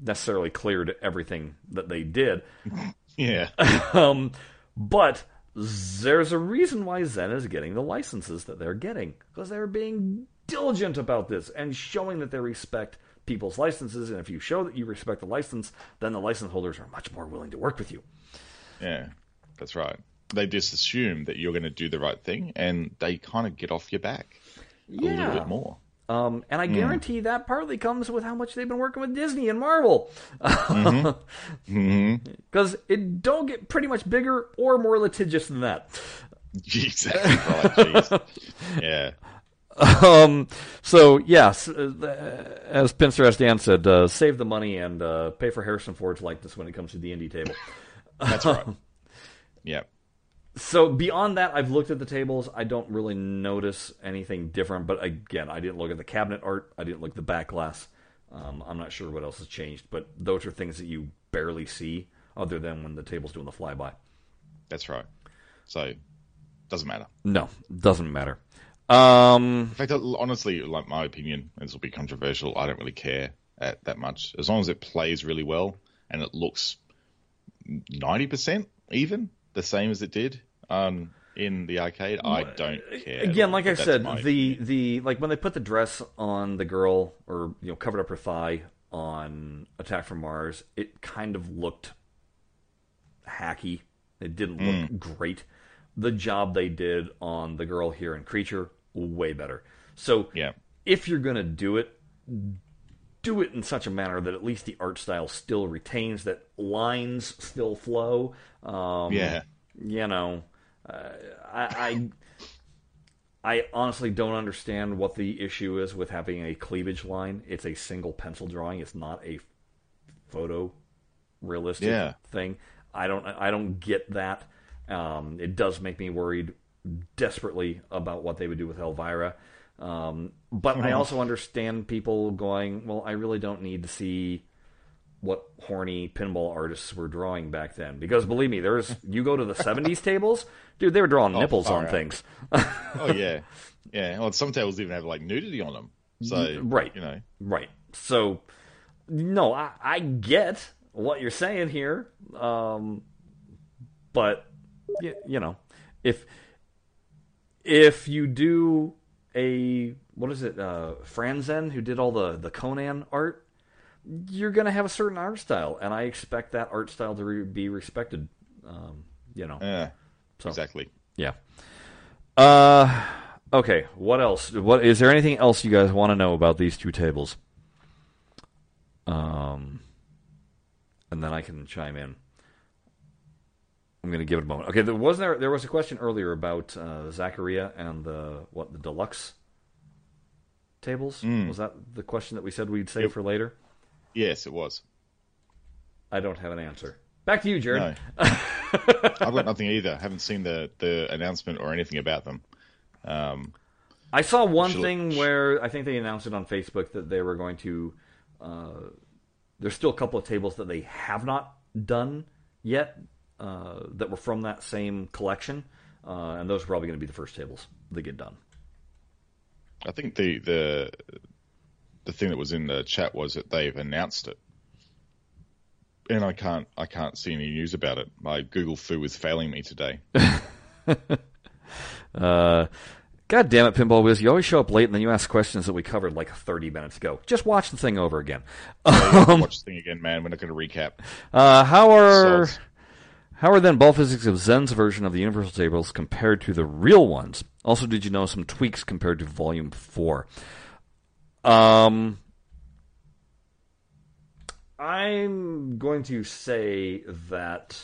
necessarily 0.00 0.50
cleared 0.50 0.94
everything 1.02 1.56
that 1.70 1.88
they 1.88 2.02
did." 2.02 2.42
Yeah. 3.18 3.48
Um, 3.92 4.32
but 4.76 5.24
there's 5.56 6.30
a 6.30 6.38
reason 6.38 6.84
why 6.84 7.02
Zen 7.02 7.32
is 7.32 7.48
getting 7.48 7.74
the 7.74 7.82
licenses 7.82 8.44
that 8.44 8.60
they're 8.60 8.74
getting 8.74 9.14
because 9.34 9.48
they're 9.48 9.66
being 9.66 10.28
diligent 10.46 10.96
about 10.96 11.26
this 11.28 11.48
and 11.48 11.74
showing 11.74 12.20
that 12.20 12.30
they 12.30 12.38
respect 12.38 12.96
people's 13.28 13.58
licenses. 13.58 14.10
And 14.10 14.18
if 14.18 14.28
you 14.28 14.40
show 14.40 14.64
that 14.64 14.76
you 14.76 14.84
respect 14.86 15.20
the 15.20 15.26
license, 15.26 15.72
then 16.00 16.12
the 16.12 16.20
license 16.20 16.50
holders 16.50 16.80
are 16.80 16.88
much 16.88 17.12
more 17.12 17.26
willing 17.26 17.50
to 17.52 17.58
work 17.58 17.78
with 17.78 17.92
you. 17.92 18.02
Yeah. 18.80 19.08
That's 19.58 19.76
right. 19.76 19.96
They 20.34 20.46
just 20.46 20.72
assume 20.72 21.26
that 21.26 21.36
you're 21.36 21.52
going 21.52 21.62
to 21.62 21.70
do 21.70 21.88
the 21.88 21.98
right 21.98 22.22
thing 22.22 22.52
and 22.56 22.94
they 22.98 23.18
kind 23.18 23.46
of 23.46 23.56
get 23.56 23.70
off 23.70 23.92
your 23.92 24.00
back 24.00 24.40
a 24.90 25.00
little 25.00 25.32
bit 25.32 25.46
more. 25.46 25.76
Um, 26.08 26.42
and 26.48 26.60
I 26.60 26.66
hmm. 26.66 26.74
guarantee 26.74 27.20
that 27.20 27.46
partly 27.46 27.76
comes 27.76 28.10
with 28.10 28.24
how 28.24 28.34
much 28.34 28.54
they've 28.54 28.66
been 28.66 28.78
working 28.78 29.02
with 29.02 29.14
Disney 29.14 29.48
and 29.48 29.60
Marvel. 29.60 30.10
Mm-hmm. 30.40 31.08
Mm-hmm. 31.70 32.32
Because 32.50 32.76
it 32.88 33.22
don't 33.22 33.46
get 33.46 33.68
pretty 33.68 33.86
much 33.86 34.08
bigger 34.08 34.46
or 34.56 34.78
more 34.78 34.98
litigious 34.98 35.48
than 35.48 35.60
that. 35.60 36.00
Exactly 36.64 37.92
right. 37.92 38.22
Yeah. 38.82 39.10
Um, 40.02 40.48
so 40.82 41.18
yes, 41.18 41.68
uh, 41.68 42.60
as 42.68 42.92
Pinstrat 42.92 43.34
Stan 43.34 43.58
said, 43.58 43.86
uh, 43.86 44.08
save 44.08 44.38
the 44.38 44.44
money 44.44 44.76
and 44.76 45.02
uh, 45.02 45.30
pay 45.30 45.50
for 45.50 45.62
Harrison 45.62 45.94
Ford's 45.94 46.20
likeness 46.20 46.56
when 46.56 46.68
it 46.68 46.72
comes 46.72 46.92
to 46.92 46.98
the 46.98 47.12
Indy 47.12 47.28
table. 47.28 47.54
That's 48.20 48.46
right. 48.46 48.66
Yeah. 49.62 49.82
So 50.56 50.90
beyond 50.90 51.38
that, 51.38 51.54
I've 51.54 51.70
looked 51.70 51.90
at 51.90 51.98
the 51.98 52.04
tables. 52.04 52.48
I 52.54 52.64
don't 52.64 52.88
really 52.90 53.14
notice 53.14 53.92
anything 54.02 54.48
different. 54.48 54.86
But 54.86 55.02
again, 55.02 55.48
I 55.48 55.60
didn't 55.60 55.78
look 55.78 55.90
at 55.90 55.96
the 55.96 56.04
cabinet 56.04 56.40
art. 56.42 56.72
I 56.76 56.84
didn't 56.84 57.00
look 57.00 57.10
at 57.10 57.16
the 57.16 57.22
back 57.22 57.48
glass. 57.48 57.86
Um, 58.32 58.64
I'm 58.66 58.78
not 58.78 58.92
sure 58.92 59.10
what 59.10 59.22
else 59.22 59.38
has 59.38 59.46
changed. 59.46 59.86
But 59.90 60.08
those 60.18 60.44
are 60.46 60.50
things 60.50 60.78
that 60.78 60.86
you 60.86 61.08
barely 61.30 61.66
see, 61.66 62.08
other 62.36 62.58
than 62.58 62.82
when 62.82 62.94
the 62.96 63.02
table's 63.02 63.32
doing 63.32 63.46
the 63.46 63.52
flyby. 63.52 63.92
That's 64.68 64.88
right. 64.88 65.04
So, 65.66 65.92
doesn't 66.68 66.88
matter. 66.88 67.06
No, 67.24 67.48
doesn't 67.74 68.10
matter. 68.12 68.38
Um, 68.88 69.60
In 69.62 69.74
fact, 69.74 69.92
honestly, 69.92 70.62
like 70.62 70.88
my 70.88 71.04
opinion, 71.04 71.50
this 71.58 71.72
will 71.72 71.80
be 71.80 71.90
controversial. 71.90 72.56
I 72.56 72.66
don't 72.66 72.78
really 72.78 72.92
care 72.92 73.30
at 73.58 73.82
that 73.84 73.98
much 73.98 74.34
as 74.38 74.48
long 74.48 74.60
as 74.60 74.68
it 74.68 74.80
plays 74.80 75.24
really 75.24 75.42
well 75.42 75.76
and 76.10 76.22
it 76.22 76.32
looks 76.32 76.76
ninety 77.90 78.26
percent 78.26 78.68
even. 78.90 79.30
the 79.54 79.62
same 79.62 79.90
as 79.90 80.00
it 80.00 80.10
did 80.12 80.40
um, 80.70 81.10
in 81.34 81.66
the 81.66 81.80
arcade, 81.80 82.20
I 82.24 82.44
don't 82.44 82.80
care. 83.04 83.20
Again, 83.22 83.50
like 83.50 83.66
I 83.66 83.74
said, 83.74 84.04
the 84.04 84.10
opinion. 84.52 84.64
the 84.64 85.00
like 85.00 85.20
when 85.20 85.28
they 85.30 85.36
put 85.36 85.54
the 85.54 85.60
dress 85.60 86.00
on 86.16 86.56
the 86.56 86.64
girl 86.64 87.14
or 87.26 87.54
you 87.60 87.68
know 87.68 87.76
covered 87.76 88.00
up 88.00 88.08
her 88.08 88.16
thigh 88.16 88.62
on 88.92 89.66
Attack 89.78 90.04
from 90.06 90.20
Mars, 90.20 90.64
it 90.76 91.00
kind 91.02 91.36
of 91.36 91.50
looked 91.50 91.92
hacky. 93.28 93.82
It 94.20 94.34
didn't 94.36 94.56
look 94.58 94.90
Mm. 94.90 94.98
great. 94.98 95.44
The 95.96 96.10
job 96.12 96.54
they 96.54 96.68
did 96.68 97.08
on 97.20 97.56
the 97.56 97.66
girl 97.66 97.90
here 97.90 98.14
in 98.14 98.24
Creature, 98.24 98.70
way 99.06 99.32
better. 99.32 99.64
So 99.94 100.30
yeah, 100.32 100.52
if 100.86 101.08
you're 101.08 101.18
gonna 101.18 101.42
do 101.42 101.76
it, 101.76 101.98
do 103.22 103.40
it 103.40 103.52
in 103.52 103.62
such 103.62 103.86
a 103.86 103.90
manner 103.90 104.20
that 104.20 104.34
at 104.34 104.44
least 104.44 104.64
the 104.64 104.76
art 104.80 104.98
style 104.98 105.28
still 105.28 105.66
retains, 105.66 106.24
that 106.24 106.46
lines 106.56 107.34
still 107.38 107.74
flow. 107.76 108.34
Um, 108.62 109.12
yeah, 109.12 109.42
you 109.80 110.06
know, 110.06 110.44
uh, 110.88 111.10
I, 111.52 112.08
I 113.44 113.54
I 113.58 113.66
honestly 113.72 114.10
don't 114.10 114.34
understand 114.34 114.98
what 114.98 115.14
the 115.14 115.40
issue 115.40 115.78
is 115.80 115.94
with 115.94 116.10
having 116.10 116.44
a 116.44 116.54
cleavage 116.54 117.04
line. 117.04 117.42
It's 117.46 117.64
a 117.64 117.74
single 117.74 118.12
pencil 118.12 118.46
drawing. 118.46 118.80
It's 118.80 118.94
not 118.94 119.24
a 119.24 119.38
photo 120.28 120.72
realistic 121.40 121.86
Yeah. 121.86 122.14
thing. 122.30 122.56
I 122.92 123.06
don't 123.06 123.26
I 123.26 123.50
don't 123.50 123.78
get 123.80 124.10
that. 124.12 124.44
Um, 124.88 125.38
it 125.40 125.54
does 125.56 125.80
make 125.80 125.98
me 125.98 126.10
worried 126.10 126.54
desperately 127.16 127.80
about 127.90 128.22
what 128.22 128.36
they 128.36 128.46
would 128.46 128.58
do 128.58 128.66
with 128.66 128.78
Elvira. 128.78 129.34
Um, 129.78 130.32
but 130.50 130.78
I 130.78 130.92
also 130.92 131.20
understand 131.20 131.86
people 131.86 132.32
going, 132.32 132.86
well, 132.86 133.02
I 133.06 133.12
really 133.12 133.38
don't 133.38 133.62
need 133.62 133.82
to 133.82 133.88
see 133.88 134.44
what 135.20 135.44
horny 135.60 136.08
pinball 136.08 136.54
artists 136.54 136.94
were 136.94 137.08
drawing 137.08 137.50
back 137.50 137.76
then. 137.76 137.98
Because 137.98 138.24
believe 138.24 138.50
me, 138.50 138.60
there's 138.60 138.94
you 139.08 139.22
go 139.24 139.36
to 139.36 139.44
the 139.44 139.54
'70s 139.54 140.02
tables, 140.02 140.46
dude, 140.78 140.94
they 140.94 141.00
were 141.00 141.06
drawing 141.06 141.32
nipples 141.32 141.68
on 141.68 141.86
things. 141.88 142.22
oh 142.52 143.12
yeah, 143.14 143.40
yeah. 143.92 144.18
Well, 144.18 144.32
some 144.32 144.52
tables 144.52 144.80
even 144.80 144.92
have 144.92 145.04
like 145.04 145.20
nudity 145.20 145.60
on 145.60 145.72
them. 145.72 145.90
So 146.22 146.60
right. 146.62 146.92
you 146.94 147.00
know, 147.00 147.20
Right. 147.40 147.68
So, 147.92 148.40
no, 149.08 149.52
I, 149.52 149.70
I 149.82 150.00
get 150.00 150.72
what 150.92 151.20
you're 151.20 151.30
saying 151.30 151.68
here, 151.68 152.08
um, 152.38 153.02
but 154.12 154.44
you, 155.00 155.14
you 155.26 155.40
know, 155.40 155.56
if 156.02 156.26
if 157.68 158.08
you 158.08 158.26
do 158.26 158.94
a 159.34 159.94
what 160.14 160.32
is 160.32 160.42
it, 160.42 160.58
uh, 160.58 160.94
Franzen, 161.04 161.70
who 161.70 161.80
did 161.80 161.98
all 161.98 162.10
the 162.10 162.36
the 162.36 162.50
Conan 162.50 163.04
art, 163.12 163.46
you're 164.30 164.50
gonna 164.50 164.70
have 164.70 164.86
a 164.86 164.88
certain 164.88 165.18
art 165.18 165.38
style, 165.38 165.78
and 165.80 165.92
I 165.92 166.02
expect 166.02 166.52
that 166.52 166.70
art 166.72 166.90
style 166.90 167.14
to 167.14 167.24
re- 167.24 167.44
be 167.44 167.68
respected. 167.68 168.28
Um, 168.66 169.04
you 169.34 169.46
know, 169.46 169.58
yeah, 169.60 169.90
so 170.38 170.48
exactly. 170.48 170.88
yeah. 171.16 171.32
Uh, 172.36 173.04
okay. 173.52 173.86
What 173.94 174.20
else? 174.20 174.52
What 174.52 174.84
is 174.84 174.98
there? 174.98 175.10
Anything 175.10 175.38
else 175.38 175.64
you 175.64 175.70
guys 175.70 175.92
want 175.92 176.10
to 176.10 176.16
know 176.16 176.34
about 176.34 176.56
these 176.58 176.76
two 176.76 176.90
tables? 176.90 177.36
Um, 179.06 179.80
and 181.10 181.22
then 181.22 181.32
I 181.32 181.42
can 181.42 181.66
chime 181.66 181.96
in. 181.96 182.16
I'm 184.02 184.10
going 184.10 184.20
to 184.20 184.24
give 184.24 184.38
it 184.38 184.42
a 184.42 184.46
moment. 184.46 184.68
Okay, 184.70 184.82
there 184.82 184.94
was 184.94 185.18
there 185.18 185.36
there 185.38 185.50
was 185.50 185.64
a 185.64 185.68
question 185.68 185.98
earlier 185.98 186.32
about 186.32 186.76
uh, 186.76 187.10
Zaccaria 187.10 187.72
and 187.76 188.04
the 188.04 188.46
what 188.52 188.72
the 188.72 188.78
deluxe 188.78 189.32
tables. 190.80 191.22
Was 191.24 191.56
that 191.56 191.72
the 191.94 192.02
question 192.02 192.36
that 192.36 192.42
we 192.42 192.50
said 192.50 192.70
we'd 192.70 192.88
save 192.88 193.12
for 193.12 193.22
later? 193.22 193.54
Yes, 194.14 194.46
it 194.46 194.52
was. 194.52 194.82
I 196.10 196.20
don't 196.20 196.38
have 196.38 196.52
an 196.52 196.58
answer. 196.58 196.96
Back 197.24 197.42
to 197.42 197.50
you, 197.50 197.60
Jared. 197.60 197.98
No, 198.18 198.24
I've 198.24 199.34
got 199.34 199.44
nothing 199.44 199.66
either. 199.66 199.96
Haven't 199.96 200.20
seen 200.20 200.42
the 200.42 200.70
the 200.78 201.12
announcement 201.12 201.60
or 201.60 201.72
anything 201.72 201.98
about 201.98 202.24
them. 202.24 202.40
Um, 203.04 203.52
I 204.12 204.22
saw 204.22 204.44
one 204.44 204.70
thing 204.70 205.16
where 205.16 205.62
I 205.62 205.68
think 205.68 205.84
they 205.84 205.98
announced 205.98 206.26
it 206.26 206.34
on 206.34 206.46
Facebook 206.46 206.92
that 206.92 207.10
they 207.10 207.20
were 207.20 207.34
going 207.34 207.56
to. 207.58 207.94
Uh, 208.40 208.70
there's 209.60 209.74
still 209.74 209.90
a 209.90 209.94
couple 209.94 210.18
of 210.18 210.24
tables 210.24 210.56
that 210.56 210.68
they 210.68 210.82
have 210.82 211.26
not 211.26 211.52
done 211.84 212.24
yet 212.62 212.96
uh, 213.40 213.80
that 213.94 214.10
were 214.10 214.16
from 214.16 214.42
that 214.42 214.62
same 214.62 215.08
collection, 215.08 215.64
uh, 216.06 216.36
and 216.38 216.48
those 216.48 216.64
are 216.64 216.66
probably 216.66 216.88
going 216.88 216.98
to 216.98 217.00
be 217.00 217.06
the 217.06 217.12
first 217.12 217.36
tables 217.36 217.66
that 217.92 218.02
get 218.02 218.16
done. 218.16 218.36
I 219.86 219.92
think 219.92 220.14
the 220.14 220.38
the 220.38 220.90
the 222.04 222.12
thing 222.12 222.30
that 222.30 222.38
was 222.38 222.52
in 222.52 222.66
the 222.66 222.82
chat 222.82 223.14
was 223.14 223.34
that 223.34 223.50
they've 223.50 223.76
announced 223.76 224.28
it, 224.28 224.38
and 226.10 226.24
I 226.24 226.32
can't 226.32 226.66
I 226.76 226.86
can't 226.86 227.16
see 227.16 227.32
any 227.32 227.50
news 227.50 227.74
about 227.74 227.98
it. 227.98 228.10
My 228.20 228.42
Google 228.42 228.76
Foo 228.76 229.02
is 229.04 229.16
failing 229.16 229.50
me 229.50 229.62
today. 229.62 230.00
Uh, 232.14 232.66
God 233.28 233.50
damn 233.50 233.66
it, 233.66 233.74
Pinball 233.74 234.02
Wiz! 234.02 234.22
You 234.22 234.30
always 234.30 234.46
show 234.46 234.58
up 234.58 234.70
late 234.70 234.84
and 234.84 234.94
then 234.94 235.02
you 235.02 235.10
ask 235.10 235.28
questions 235.28 235.66
that 235.66 235.74
we 235.74 235.82
covered 235.82 236.14
like 236.14 236.30
30 236.34 236.70
minutes 236.70 236.96
ago. 236.96 237.20
Just 237.26 237.44
watch 237.44 237.70
the 237.70 237.76
thing 237.76 237.98
over 237.98 238.18
again. 238.18 238.42
Watch 238.86 239.58
the 239.58 239.64
thing 239.66 239.76
again, 239.76 240.00
man. 240.00 240.22
We're 240.22 240.30
not 240.30 240.38
going 240.38 240.48
to 240.48 240.54
recap. 240.54 240.92
Uh, 241.32 241.62
how 241.62 241.90
are. 241.90 242.48
How 243.38 243.52
are 243.52 243.60
then 243.60 243.76
ball 243.76 243.92
physics 243.92 244.26
of 244.26 244.38
Zen's 244.38 244.72
version 244.72 245.06
of 245.06 245.12
the 245.12 245.20
universal 245.20 245.52
tables 245.52 245.92
compared 245.92 246.40
to 246.40 246.52
the 246.52 246.64
real 246.64 247.06
ones? 247.06 247.44
Also, 247.64 247.86
did 247.86 248.04
you 248.04 248.10
know 248.10 248.26
some 248.26 248.42
tweaks 248.42 248.82
compared 248.82 249.20
to 249.20 249.24
Volume 249.24 249.70
Four? 249.70 250.26
Um, 251.44 252.18
I'm 254.76 255.78
going 255.78 256.02
to 256.04 256.24
say 256.24 257.04
that 257.30 257.80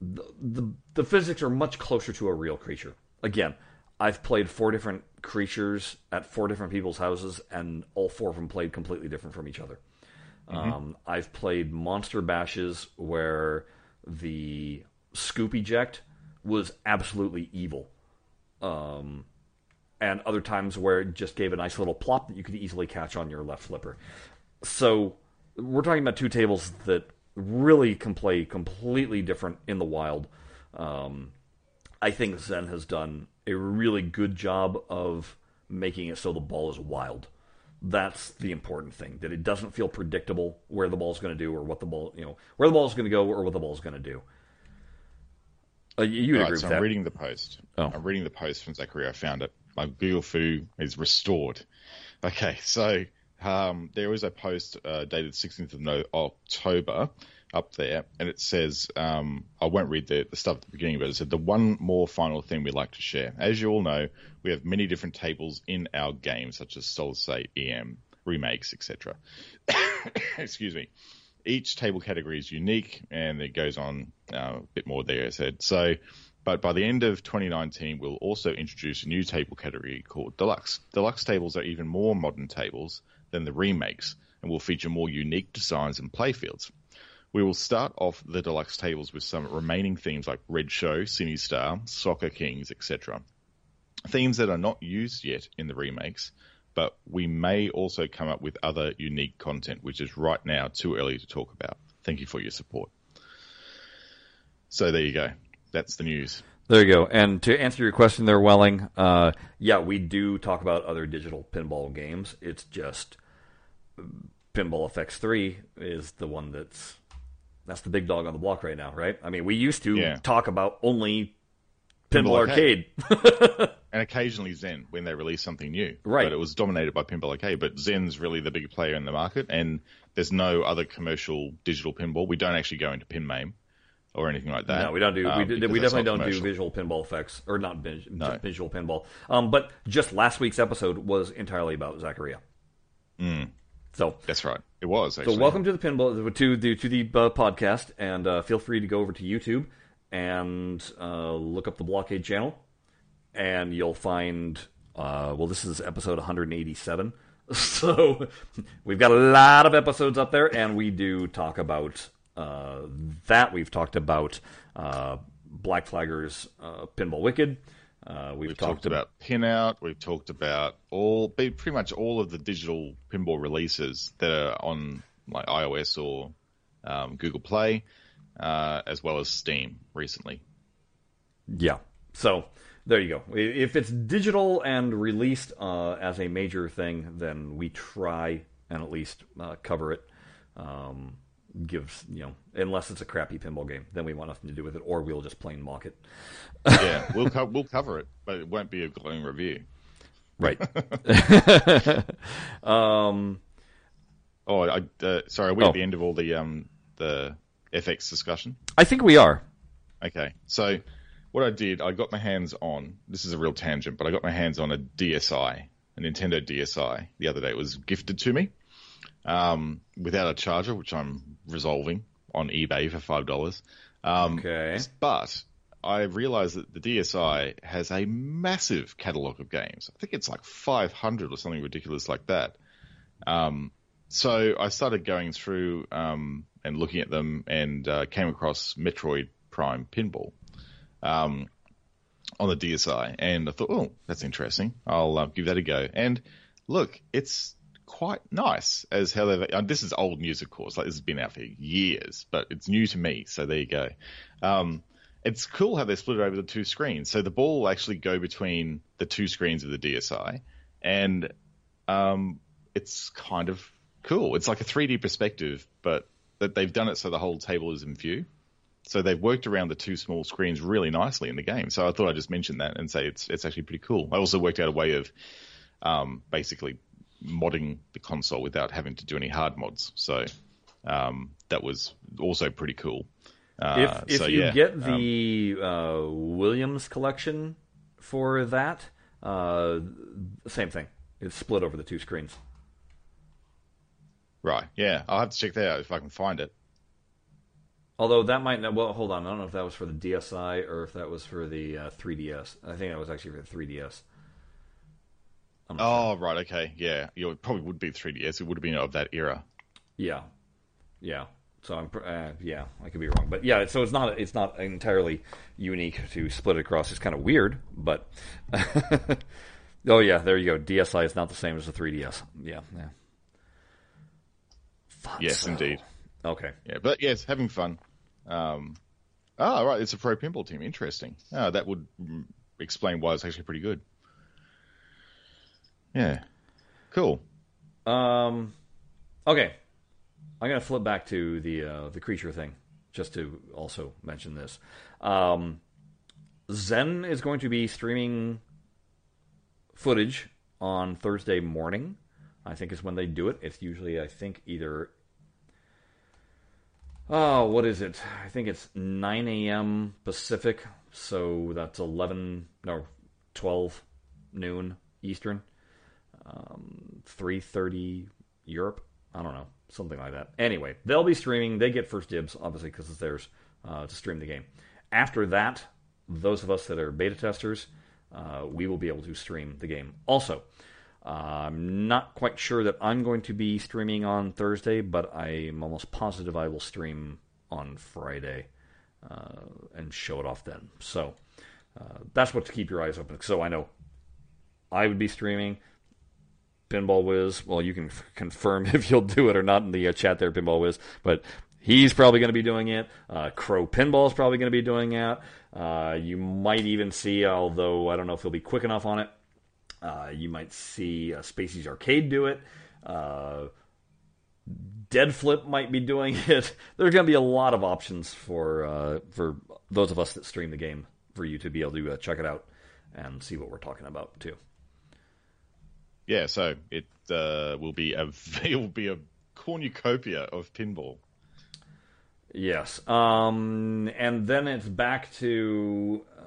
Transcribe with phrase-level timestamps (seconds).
[0.00, 2.94] the, the the physics are much closer to a real creature.
[3.22, 3.54] Again,
[4.00, 8.48] I've played four different creatures at four different people's houses, and all four of them
[8.48, 9.78] played completely different from each other.
[10.48, 13.66] Um, I've played monster bashes where
[14.06, 14.82] the
[15.12, 16.02] scoop eject
[16.44, 17.88] was absolutely evil,
[18.60, 19.24] um,
[20.00, 22.86] and other times where it just gave a nice little plop that you could easily
[22.86, 23.96] catch on your left flipper.
[24.62, 25.14] So
[25.56, 30.26] we're talking about two tables that really can play completely different in the wild.
[30.74, 31.32] Um,
[32.00, 35.36] I think Zen has done a really good job of
[35.68, 37.28] making it so the ball is wild.
[37.84, 39.18] That's the important thing.
[39.22, 42.14] That it doesn't feel predictable where the ball's going to do or what the ball,
[42.16, 44.22] you know, where the ball's going to go or what the ball's going to do.
[45.98, 46.80] Uh, you Right, agree so I'm that?
[46.80, 47.60] reading the post.
[47.76, 47.90] Oh.
[47.92, 49.06] I'm reading the post from Zachary.
[49.08, 49.52] I found it.
[49.76, 51.60] My Google Foo is restored.
[52.24, 53.04] Okay, so
[53.42, 57.10] um, there was a post uh, dated 16th of no- October
[57.52, 60.98] up there, and it says, um, I won't read the, the stuff at the beginning,
[60.98, 63.34] but it said, the one more final thing we'd like to share.
[63.38, 64.08] As you all know,
[64.42, 69.16] we have many different tables in our game, such as Solid State, EM, remakes, etc.
[70.38, 70.88] Excuse me
[71.44, 75.30] each table category is unique and it goes on uh, a bit more there, I
[75.30, 75.62] said.
[75.62, 75.94] So,
[76.44, 80.80] but by the end of 2019, we'll also introduce a new table category called Deluxe.
[80.92, 85.52] Deluxe tables are even more modern tables than the remakes and will feature more unique
[85.52, 86.70] designs and playfields.
[87.32, 91.38] We will start off the deluxe tables with some remaining themes like Red Show, Cine
[91.38, 93.22] Star, Soccer Kings, etc.
[94.08, 96.32] Themes that are not used yet in the remakes,
[96.74, 100.96] but we may also come up with other unique content, which is right now too
[100.96, 101.78] early to talk about.
[102.04, 102.90] Thank you for your support.
[104.68, 105.30] So there you go.
[105.70, 106.42] That's the news.
[106.68, 107.06] There you go.
[107.06, 111.46] And to answer your question there, Welling, uh, yeah, we do talk about other digital
[111.50, 112.36] pinball games.
[112.40, 113.16] It's just
[114.54, 116.96] Pinball FX3 is the one that's
[117.66, 119.18] that's the big dog on the block right now, right?
[119.22, 120.16] I mean, we used to Yeah.
[120.22, 121.34] talk about only
[122.10, 122.86] Pinball, Pinball Arcade.
[123.92, 125.96] and occasionally Zen when they release something new.
[126.04, 126.24] Right.
[126.24, 127.60] But it was dominated by Pinball Arcade.
[127.60, 129.80] But Zen's really the big player in the market, and
[130.14, 132.26] there's no other commercial digital pinball.
[132.28, 133.52] We don't actually go into PinMame
[134.14, 134.82] or anything like that.
[134.84, 135.26] No, we don't do.
[135.26, 138.38] um, we, do, we definitely don't do visual pinball effects, or not vis- No.
[138.42, 139.06] visual pinball.
[139.30, 142.36] Um, but just last week's episode was entirely about Zaccaria.
[143.18, 143.48] Mm,
[143.94, 144.60] So, that's right.
[144.80, 148.42] It was so welcome to the pinball to the to the uh, podcast, and uh,
[148.42, 149.66] feel free to go over to YouTube
[150.10, 152.58] and uh, look up the Blockade channel,
[153.34, 154.58] and you'll find.
[154.94, 157.12] Uh, well, this is episode 187,
[157.52, 158.26] so
[158.84, 162.80] we've got a lot of episodes up there, and we do talk about uh,
[163.26, 163.52] that.
[163.52, 164.40] We've talked about
[164.74, 167.56] uh, Black Flaggers, uh, Pinball Wicked.
[168.06, 169.76] Uh, we've, We've talked about Pinout.
[169.80, 175.02] We've talked about all, pretty much all of the digital pinball releases that are on
[175.28, 176.32] like iOS or
[176.84, 177.84] um, Google Play,
[178.38, 180.40] uh, as well as Steam recently.
[181.46, 181.78] Yeah.
[182.12, 182.46] So
[182.86, 183.22] there you go.
[183.36, 188.90] If it's digital and released uh, as a major thing, then we try and at
[188.90, 190.02] least uh, cover it.
[190.56, 191.16] Um,
[191.66, 194.64] gives you know, unless it's a crappy pinball game, then we want nothing to do
[194.64, 195.96] with it, or we'll just plain mock it.
[196.66, 199.62] Yeah, we'll co- we'll cover it, but it won't be a glowing review.
[200.38, 200.60] Right.
[202.62, 203.40] um.
[204.46, 205.68] Oh, I, uh, sorry, are we Oh.
[205.68, 207.36] at the end of all the um the
[207.72, 208.56] FX discussion?
[208.76, 209.42] I think we are.
[210.04, 210.78] Okay, so
[211.30, 212.96] what I did, I got my hands on.
[213.08, 215.64] This is a real tangent, but I got my hands on a DSi,
[215.96, 217.50] a Nintendo DSi, the other day.
[217.50, 218.50] It was gifted to me
[219.24, 222.04] um, without a charger, which I'm resolving
[222.34, 223.62] on eBay for five dollars.
[224.04, 224.78] Um, Okay.
[225.00, 225.42] But
[225.84, 229.90] I realized that the DSi has a massive catalog of games.
[229.94, 232.56] I think it's like 500 or something ridiculous like that.
[233.26, 233.72] Um,
[234.08, 239.28] so I started going through um, and looking at them and uh, came across Metroid
[239.50, 240.32] Prime Pinball
[241.02, 241.46] um,
[242.38, 244.74] on the DSi, and I thought, oh, that's interesting.
[244.86, 245.88] I'll uh, give that a go.
[245.92, 246.20] And
[246.68, 247.56] look, it's
[247.92, 249.28] quite nice as how.
[249.28, 250.78] And this is old news, of course.
[250.78, 253.26] Like this has been out for years, but it's new to me.
[253.28, 253.88] So there you go.
[254.42, 254.82] Um,
[255.22, 257.10] it's cool how they split it over the two screens.
[257.10, 260.40] So the ball will actually go between the two screens of the DSi,
[260.80, 261.32] and
[261.86, 262.40] um,
[262.74, 263.62] it's kind of
[264.02, 264.36] cool.
[264.36, 267.82] It's like a 3D perspective, but that they've done it so the whole table is
[267.82, 268.24] in view.
[268.84, 271.68] So they've worked around the two small screens really nicely in the game.
[271.68, 274.08] So I thought I'd just mention that and say it's it's actually pretty cool.
[274.10, 275.12] I also worked out a way of
[275.82, 276.78] um, basically
[277.24, 279.92] modding the console without having to do any hard mods.
[279.94, 280.24] So
[280.84, 283.06] um, that was also pretty cool.
[283.58, 287.56] Uh, If if so, you yeah, get um, the uh, Williams collection
[288.00, 288.90] for that,
[289.22, 289.80] uh,
[290.48, 290.88] same thing.
[291.20, 292.38] It's split over the two screens.
[294.42, 296.52] right, yeah, I'll have to check that out if I can find it.
[297.98, 298.74] Although that might not.
[298.74, 299.26] Well, hold on.
[299.26, 301.78] I don't know if that was for the DSi or if that was for the
[301.78, 302.56] uh, 3DS.
[302.64, 304.02] I think that was actually for the 3DS.
[305.70, 305.86] Not sure.
[305.86, 308.40] Oh, right, okay, yeah, know, it probably would be 3DS.
[308.40, 309.44] It would have been of that era.
[309.96, 310.22] Yeah,
[311.00, 311.26] yeah.
[311.62, 311.90] So I'm.
[312.04, 313.66] Uh, yeah, I could be wrong, but yeah.
[313.66, 314.18] So it's not.
[314.18, 315.22] It's not entirely
[315.56, 316.90] unique to split it across.
[316.90, 318.08] It's kind of weird, but.
[319.88, 320.58] oh yeah, there you go.
[320.58, 322.22] DSi is not the same as the 3DS.
[322.42, 322.88] Yeah, yeah.
[324.90, 325.50] Thought Yes, so.
[325.50, 325.80] indeed.
[326.24, 326.50] Okay.
[326.66, 327.78] Yeah, but yes, having fun.
[328.26, 328.74] Um,
[329.38, 330.62] ah, right, it's a pro pinball team.
[330.62, 331.16] Interesting.
[331.32, 332.24] Ah, that would mm,
[332.58, 333.80] explain why it's actually pretty good.
[335.94, 336.20] Yeah,
[336.90, 337.20] cool.
[337.86, 338.54] Um,
[339.26, 339.54] okay,
[340.40, 342.54] I'm gonna flip back to the uh, the creature thing,
[342.92, 344.58] just to also mention this.
[345.00, 345.60] Um,
[346.50, 348.40] Zen is going to be streaming
[349.74, 350.28] footage
[350.60, 351.96] on Thursday morning.
[352.44, 353.38] I think is when they do it.
[353.42, 354.90] It's usually I think either.
[357.10, 358.00] Oh, what is it?
[358.24, 359.94] I think it's 9 a.m.
[360.04, 362.86] Pacific, so that's 11 no
[363.34, 363.82] 12
[364.32, 365.42] noon Eastern
[366.26, 368.08] um, 3.30
[368.44, 368.84] Europe.
[369.14, 370.30] I don't know, something like that.
[370.38, 371.58] Anyway, they'll be streaming.
[371.58, 373.28] They get first dibs, obviously, because it's theirs
[373.64, 374.44] uh, to stream the game.
[374.90, 375.64] After that,
[376.08, 377.66] those of us that are beta testers,
[378.14, 379.94] uh, we will be able to stream the game.
[380.06, 380.42] Also,
[381.04, 381.08] uh,
[381.46, 385.90] I'm not quite sure that I'm going to be streaming on Thursday, but I'm almost
[385.90, 387.18] positive I will stream
[387.50, 388.46] on Friday
[389.08, 389.42] uh,
[389.74, 390.68] and show it off then.
[390.78, 391.14] So
[391.78, 393.20] uh, that's what to keep your eyes open.
[393.20, 393.68] So I know
[394.70, 395.58] I would be streaming.
[396.72, 397.46] Pinball Wiz.
[397.46, 400.18] Well, you can f- confirm if you'll do it or not in the uh, chat
[400.18, 400.78] there, Pinball Wiz.
[401.02, 401.22] But
[401.60, 402.88] he's probably going to be doing it.
[403.08, 405.18] Uh, Crow Pinball is probably going to be doing it.
[405.52, 409.00] Uh, you might even see, although I don't know if he'll be quick enough on
[409.00, 409.10] it.
[409.82, 412.40] Uh, you might see uh, Spacey's Arcade do it.
[412.84, 413.48] Uh,
[414.90, 416.54] Dead Flip might be doing it.
[416.76, 419.36] There's going to be a lot of options for for
[419.70, 422.26] those of us that stream the game for you to be able to check it
[422.26, 422.44] out
[422.94, 424.36] and see what we're talking about too.
[426.06, 428.08] Yeah, so it uh, will be a
[428.44, 428.98] it will be a
[429.34, 430.98] cornucopia of pinball.
[432.34, 436.22] Yes, um, and then it's back to uh,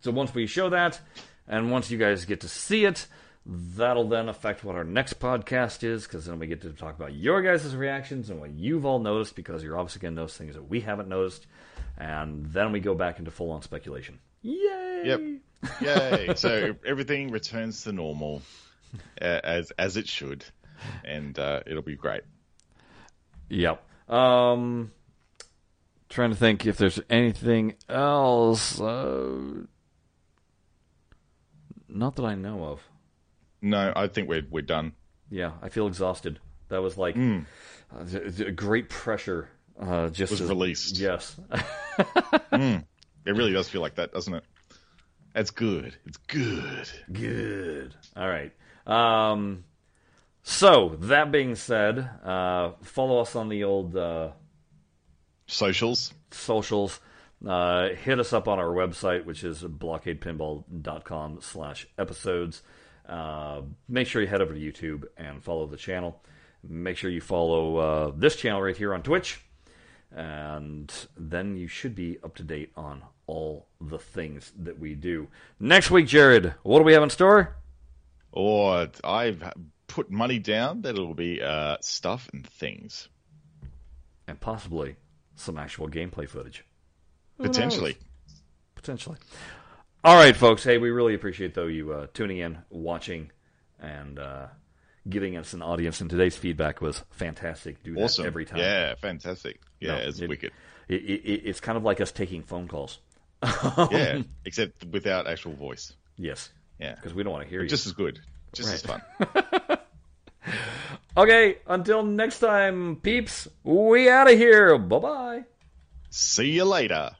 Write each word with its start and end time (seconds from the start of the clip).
so 0.00 0.10
once 0.10 0.34
we 0.34 0.46
show 0.46 0.70
that, 0.70 1.00
and 1.46 1.70
once 1.70 1.90
you 1.90 1.98
guys 1.98 2.24
get 2.24 2.40
to 2.40 2.48
see 2.48 2.84
it, 2.86 3.06
that'll 3.46 4.08
then 4.08 4.28
affect 4.28 4.64
what 4.64 4.74
our 4.74 4.84
next 4.84 5.20
podcast 5.20 5.84
is 5.84 6.04
because 6.04 6.24
then 6.24 6.38
we 6.38 6.46
get 6.46 6.62
to 6.62 6.70
talk 6.70 6.96
about 6.96 7.12
your 7.12 7.42
guys' 7.42 7.76
reactions 7.76 8.30
and 8.30 8.40
what 8.40 8.50
you've 8.50 8.86
all 8.86 8.98
noticed 8.98 9.36
because 9.36 9.62
you're 9.62 9.78
obviously 9.78 10.00
going 10.00 10.14
to 10.14 10.20
notice 10.22 10.36
things 10.36 10.54
that 10.54 10.68
we 10.68 10.80
haven't 10.80 11.08
noticed, 11.08 11.46
and 11.98 12.46
then 12.46 12.72
we 12.72 12.80
go 12.80 12.94
back 12.94 13.18
into 13.18 13.30
full 13.30 13.50
on 13.50 13.60
speculation. 13.62 14.18
Yay! 14.42 15.02
Yep. 15.04 15.20
Yay! 15.82 16.34
so 16.36 16.74
everything 16.86 17.30
returns 17.30 17.84
to 17.84 17.92
normal 17.92 18.42
as 19.18 19.70
as 19.78 19.96
it 19.96 20.08
should, 20.08 20.44
and 21.04 21.38
uh, 21.38 21.60
it'll 21.66 21.82
be 21.82 21.96
great. 21.96 22.22
Yep. 23.48 23.82
Um, 24.10 24.90
trying 26.08 26.30
to 26.30 26.36
think 26.36 26.66
if 26.66 26.76
there's 26.76 27.00
anything 27.10 27.74
else. 27.88 28.80
Uh, 28.80 29.64
not 31.88 32.16
that 32.16 32.24
I 32.24 32.34
know 32.34 32.64
of. 32.64 32.80
No, 33.62 33.92
I 33.94 34.08
think 34.08 34.28
we're 34.28 34.46
we're 34.50 34.62
done. 34.62 34.92
Yeah, 35.30 35.52
I 35.62 35.68
feel 35.68 35.86
exhausted. 35.86 36.38
That 36.68 36.82
was 36.82 36.96
like 36.98 37.14
Mm. 37.14 37.44
uh, 37.94 38.50
great 38.54 38.88
pressure. 38.88 39.48
Uh, 39.78 40.08
just 40.08 40.30
Was 40.32 40.40
as- 40.42 40.48
released. 40.48 40.98
Yes. 40.98 41.36
It 43.26 43.34
really 43.34 43.54
does 43.54 43.70
feel 43.70 43.80
like 43.80 43.94
that, 43.94 44.12
doesn't 44.12 44.34
it? 44.34 44.44
That's 45.32 45.50
good. 45.50 45.96
It's 46.04 46.18
good. 46.18 46.90
Good. 47.10 47.94
All 48.14 48.28
right. 48.28 48.52
Um, 48.86 49.64
so 50.42 50.96
that 51.00 51.32
being 51.32 51.54
said, 51.54 51.98
uh, 52.24 52.72
follow 52.82 53.20
us 53.20 53.34
on 53.34 53.48
the 53.48 53.64
old 53.64 53.96
uh, 53.96 54.30
Socials. 55.46 56.12
socials. 56.30 57.00
Uh, 57.46 57.90
hit 57.90 58.18
us 58.18 58.32
up 58.32 58.48
on 58.48 58.58
our 58.58 58.68
website, 58.68 59.24
which 59.24 59.44
is 59.44 59.62
blockadepinball.com 59.62 61.38
slash 61.42 61.86
episodes. 61.98 62.62
Uh, 63.06 63.60
make 63.88 64.06
sure 64.06 64.22
you 64.22 64.28
head 64.28 64.40
over 64.40 64.54
to 64.54 64.60
YouTube 64.60 65.04
and 65.18 65.42
follow 65.42 65.66
the 65.66 65.76
channel. 65.76 66.22
Make 66.66 66.96
sure 66.96 67.10
you 67.10 67.20
follow 67.20 67.76
uh, 67.76 68.12
this 68.16 68.36
channel 68.36 68.62
right 68.62 68.76
here 68.76 68.94
on 68.94 69.02
Twitch. 69.02 69.40
And 70.10 70.92
then 71.16 71.56
you 71.56 71.66
should 71.68 71.94
be 71.94 72.18
up 72.24 72.34
to 72.36 72.42
date 72.42 72.72
on 72.76 73.02
all 73.26 73.66
the 73.80 73.98
things 73.98 74.52
that 74.58 74.78
we 74.78 74.94
do. 74.94 75.28
Next 75.60 75.90
week, 75.90 76.06
Jared, 76.06 76.54
what 76.62 76.78
do 76.78 76.84
we 76.84 76.92
have 76.94 77.02
in 77.02 77.10
store? 77.10 77.56
Or 78.36 78.88
I've 79.04 79.42
put 79.86 80.10
money 80.10 80.40
down 80.40 80.82
that 80.82 80.96
it'll 80.96 81.14
be 81.14 81.40
uh, 81.40 81.76
stuff 81.80 82.28
and 82.32 82.44
things. 82.46 83.08
And 84.26 84.40
possibly 84.40 84.96
some 85.36 85.56
actual 85.56 85.88
gameplay 85.88 86.28
footage. 86.28 86.64
Potentially. 87.38 87.96
Potentially. 88.74 89.18
All 90.02 90.16
right, 90.16 90.34
folks. 90.34 90.64
Hey, 90.64 90.78
we 90.78 90.90
really 90.90 91.14
appreciate 91.14 91.54
though 91.54 91.66
you 91.68 91.92
uh, 91.92 92.06
tuning 92.12 92.38
in, 92.38 92.58
watching, 92.70 93.30
and 93.80 94.18
uh, 94.18 94.46
giving 95.08 95.36
us 95.36 95.52
an 95.52 95.62
audience. 95.62 96.00
And 96.00 96.10
today's 96.10 96.36
feedback 96.36 96.80
was 96.80 97.02
fantastic. 97.10 97.82
Do 97.84 97.94
that 97.94 98.02
Awesome. 98.02 98.26
every 98.26 98.44
time. 98.46 98.58
Yeah, 98.58 98.94
fantastic. 98.96 99.60
Yeah, 99.80 99.92
No, 99.92 99.96
it's 100.08 100.20
it- 100.20 100.28
wicked. 100.28 100.52
It, 100.88 100.96
it, 101.02 101.42
it's 101.46 101.60
kind 101.60 101.78
of 101.78 101.84
like 101.84 102.00
us 102.02 102.12
taking 102.12 102.42
phone 102.42 102.68
calls. 102.68 102.98
Yeah, 103.42 104.22
except 104.44 104.84
without 104.84 105.26
actual 105.26 105.52
voice. 105.54 105.94
Yes, 106.18 106.50
Yeah. 106.78 106.94
because 106.94 107.14
we 107.14 107.22
don't 107.22 107.32
want 107.32 107.44
to 107.44 107.50
hear 107.50 107.62
you. 107.62 107.68
Just 107.68 107.86
as 107.86 107.92
good. 107.92 108.20
Just 108.52 108.72
as 108.72 108.82
fun. 108.82 109.02
Okay, 111.16 111.58
until 111.68 112.02
next 112.02 112.40
time, 112.40 112.96
peeps. 112.96 113.46
We 113.62 114.10
out 114.10 114.28
of 114.30 114.36
here. 114.36 114.76
Bye 114.78 114.98
bye. 114.98 115.44
See 116.10 116.50
you 116.50 116.64
later. 116.64 117.12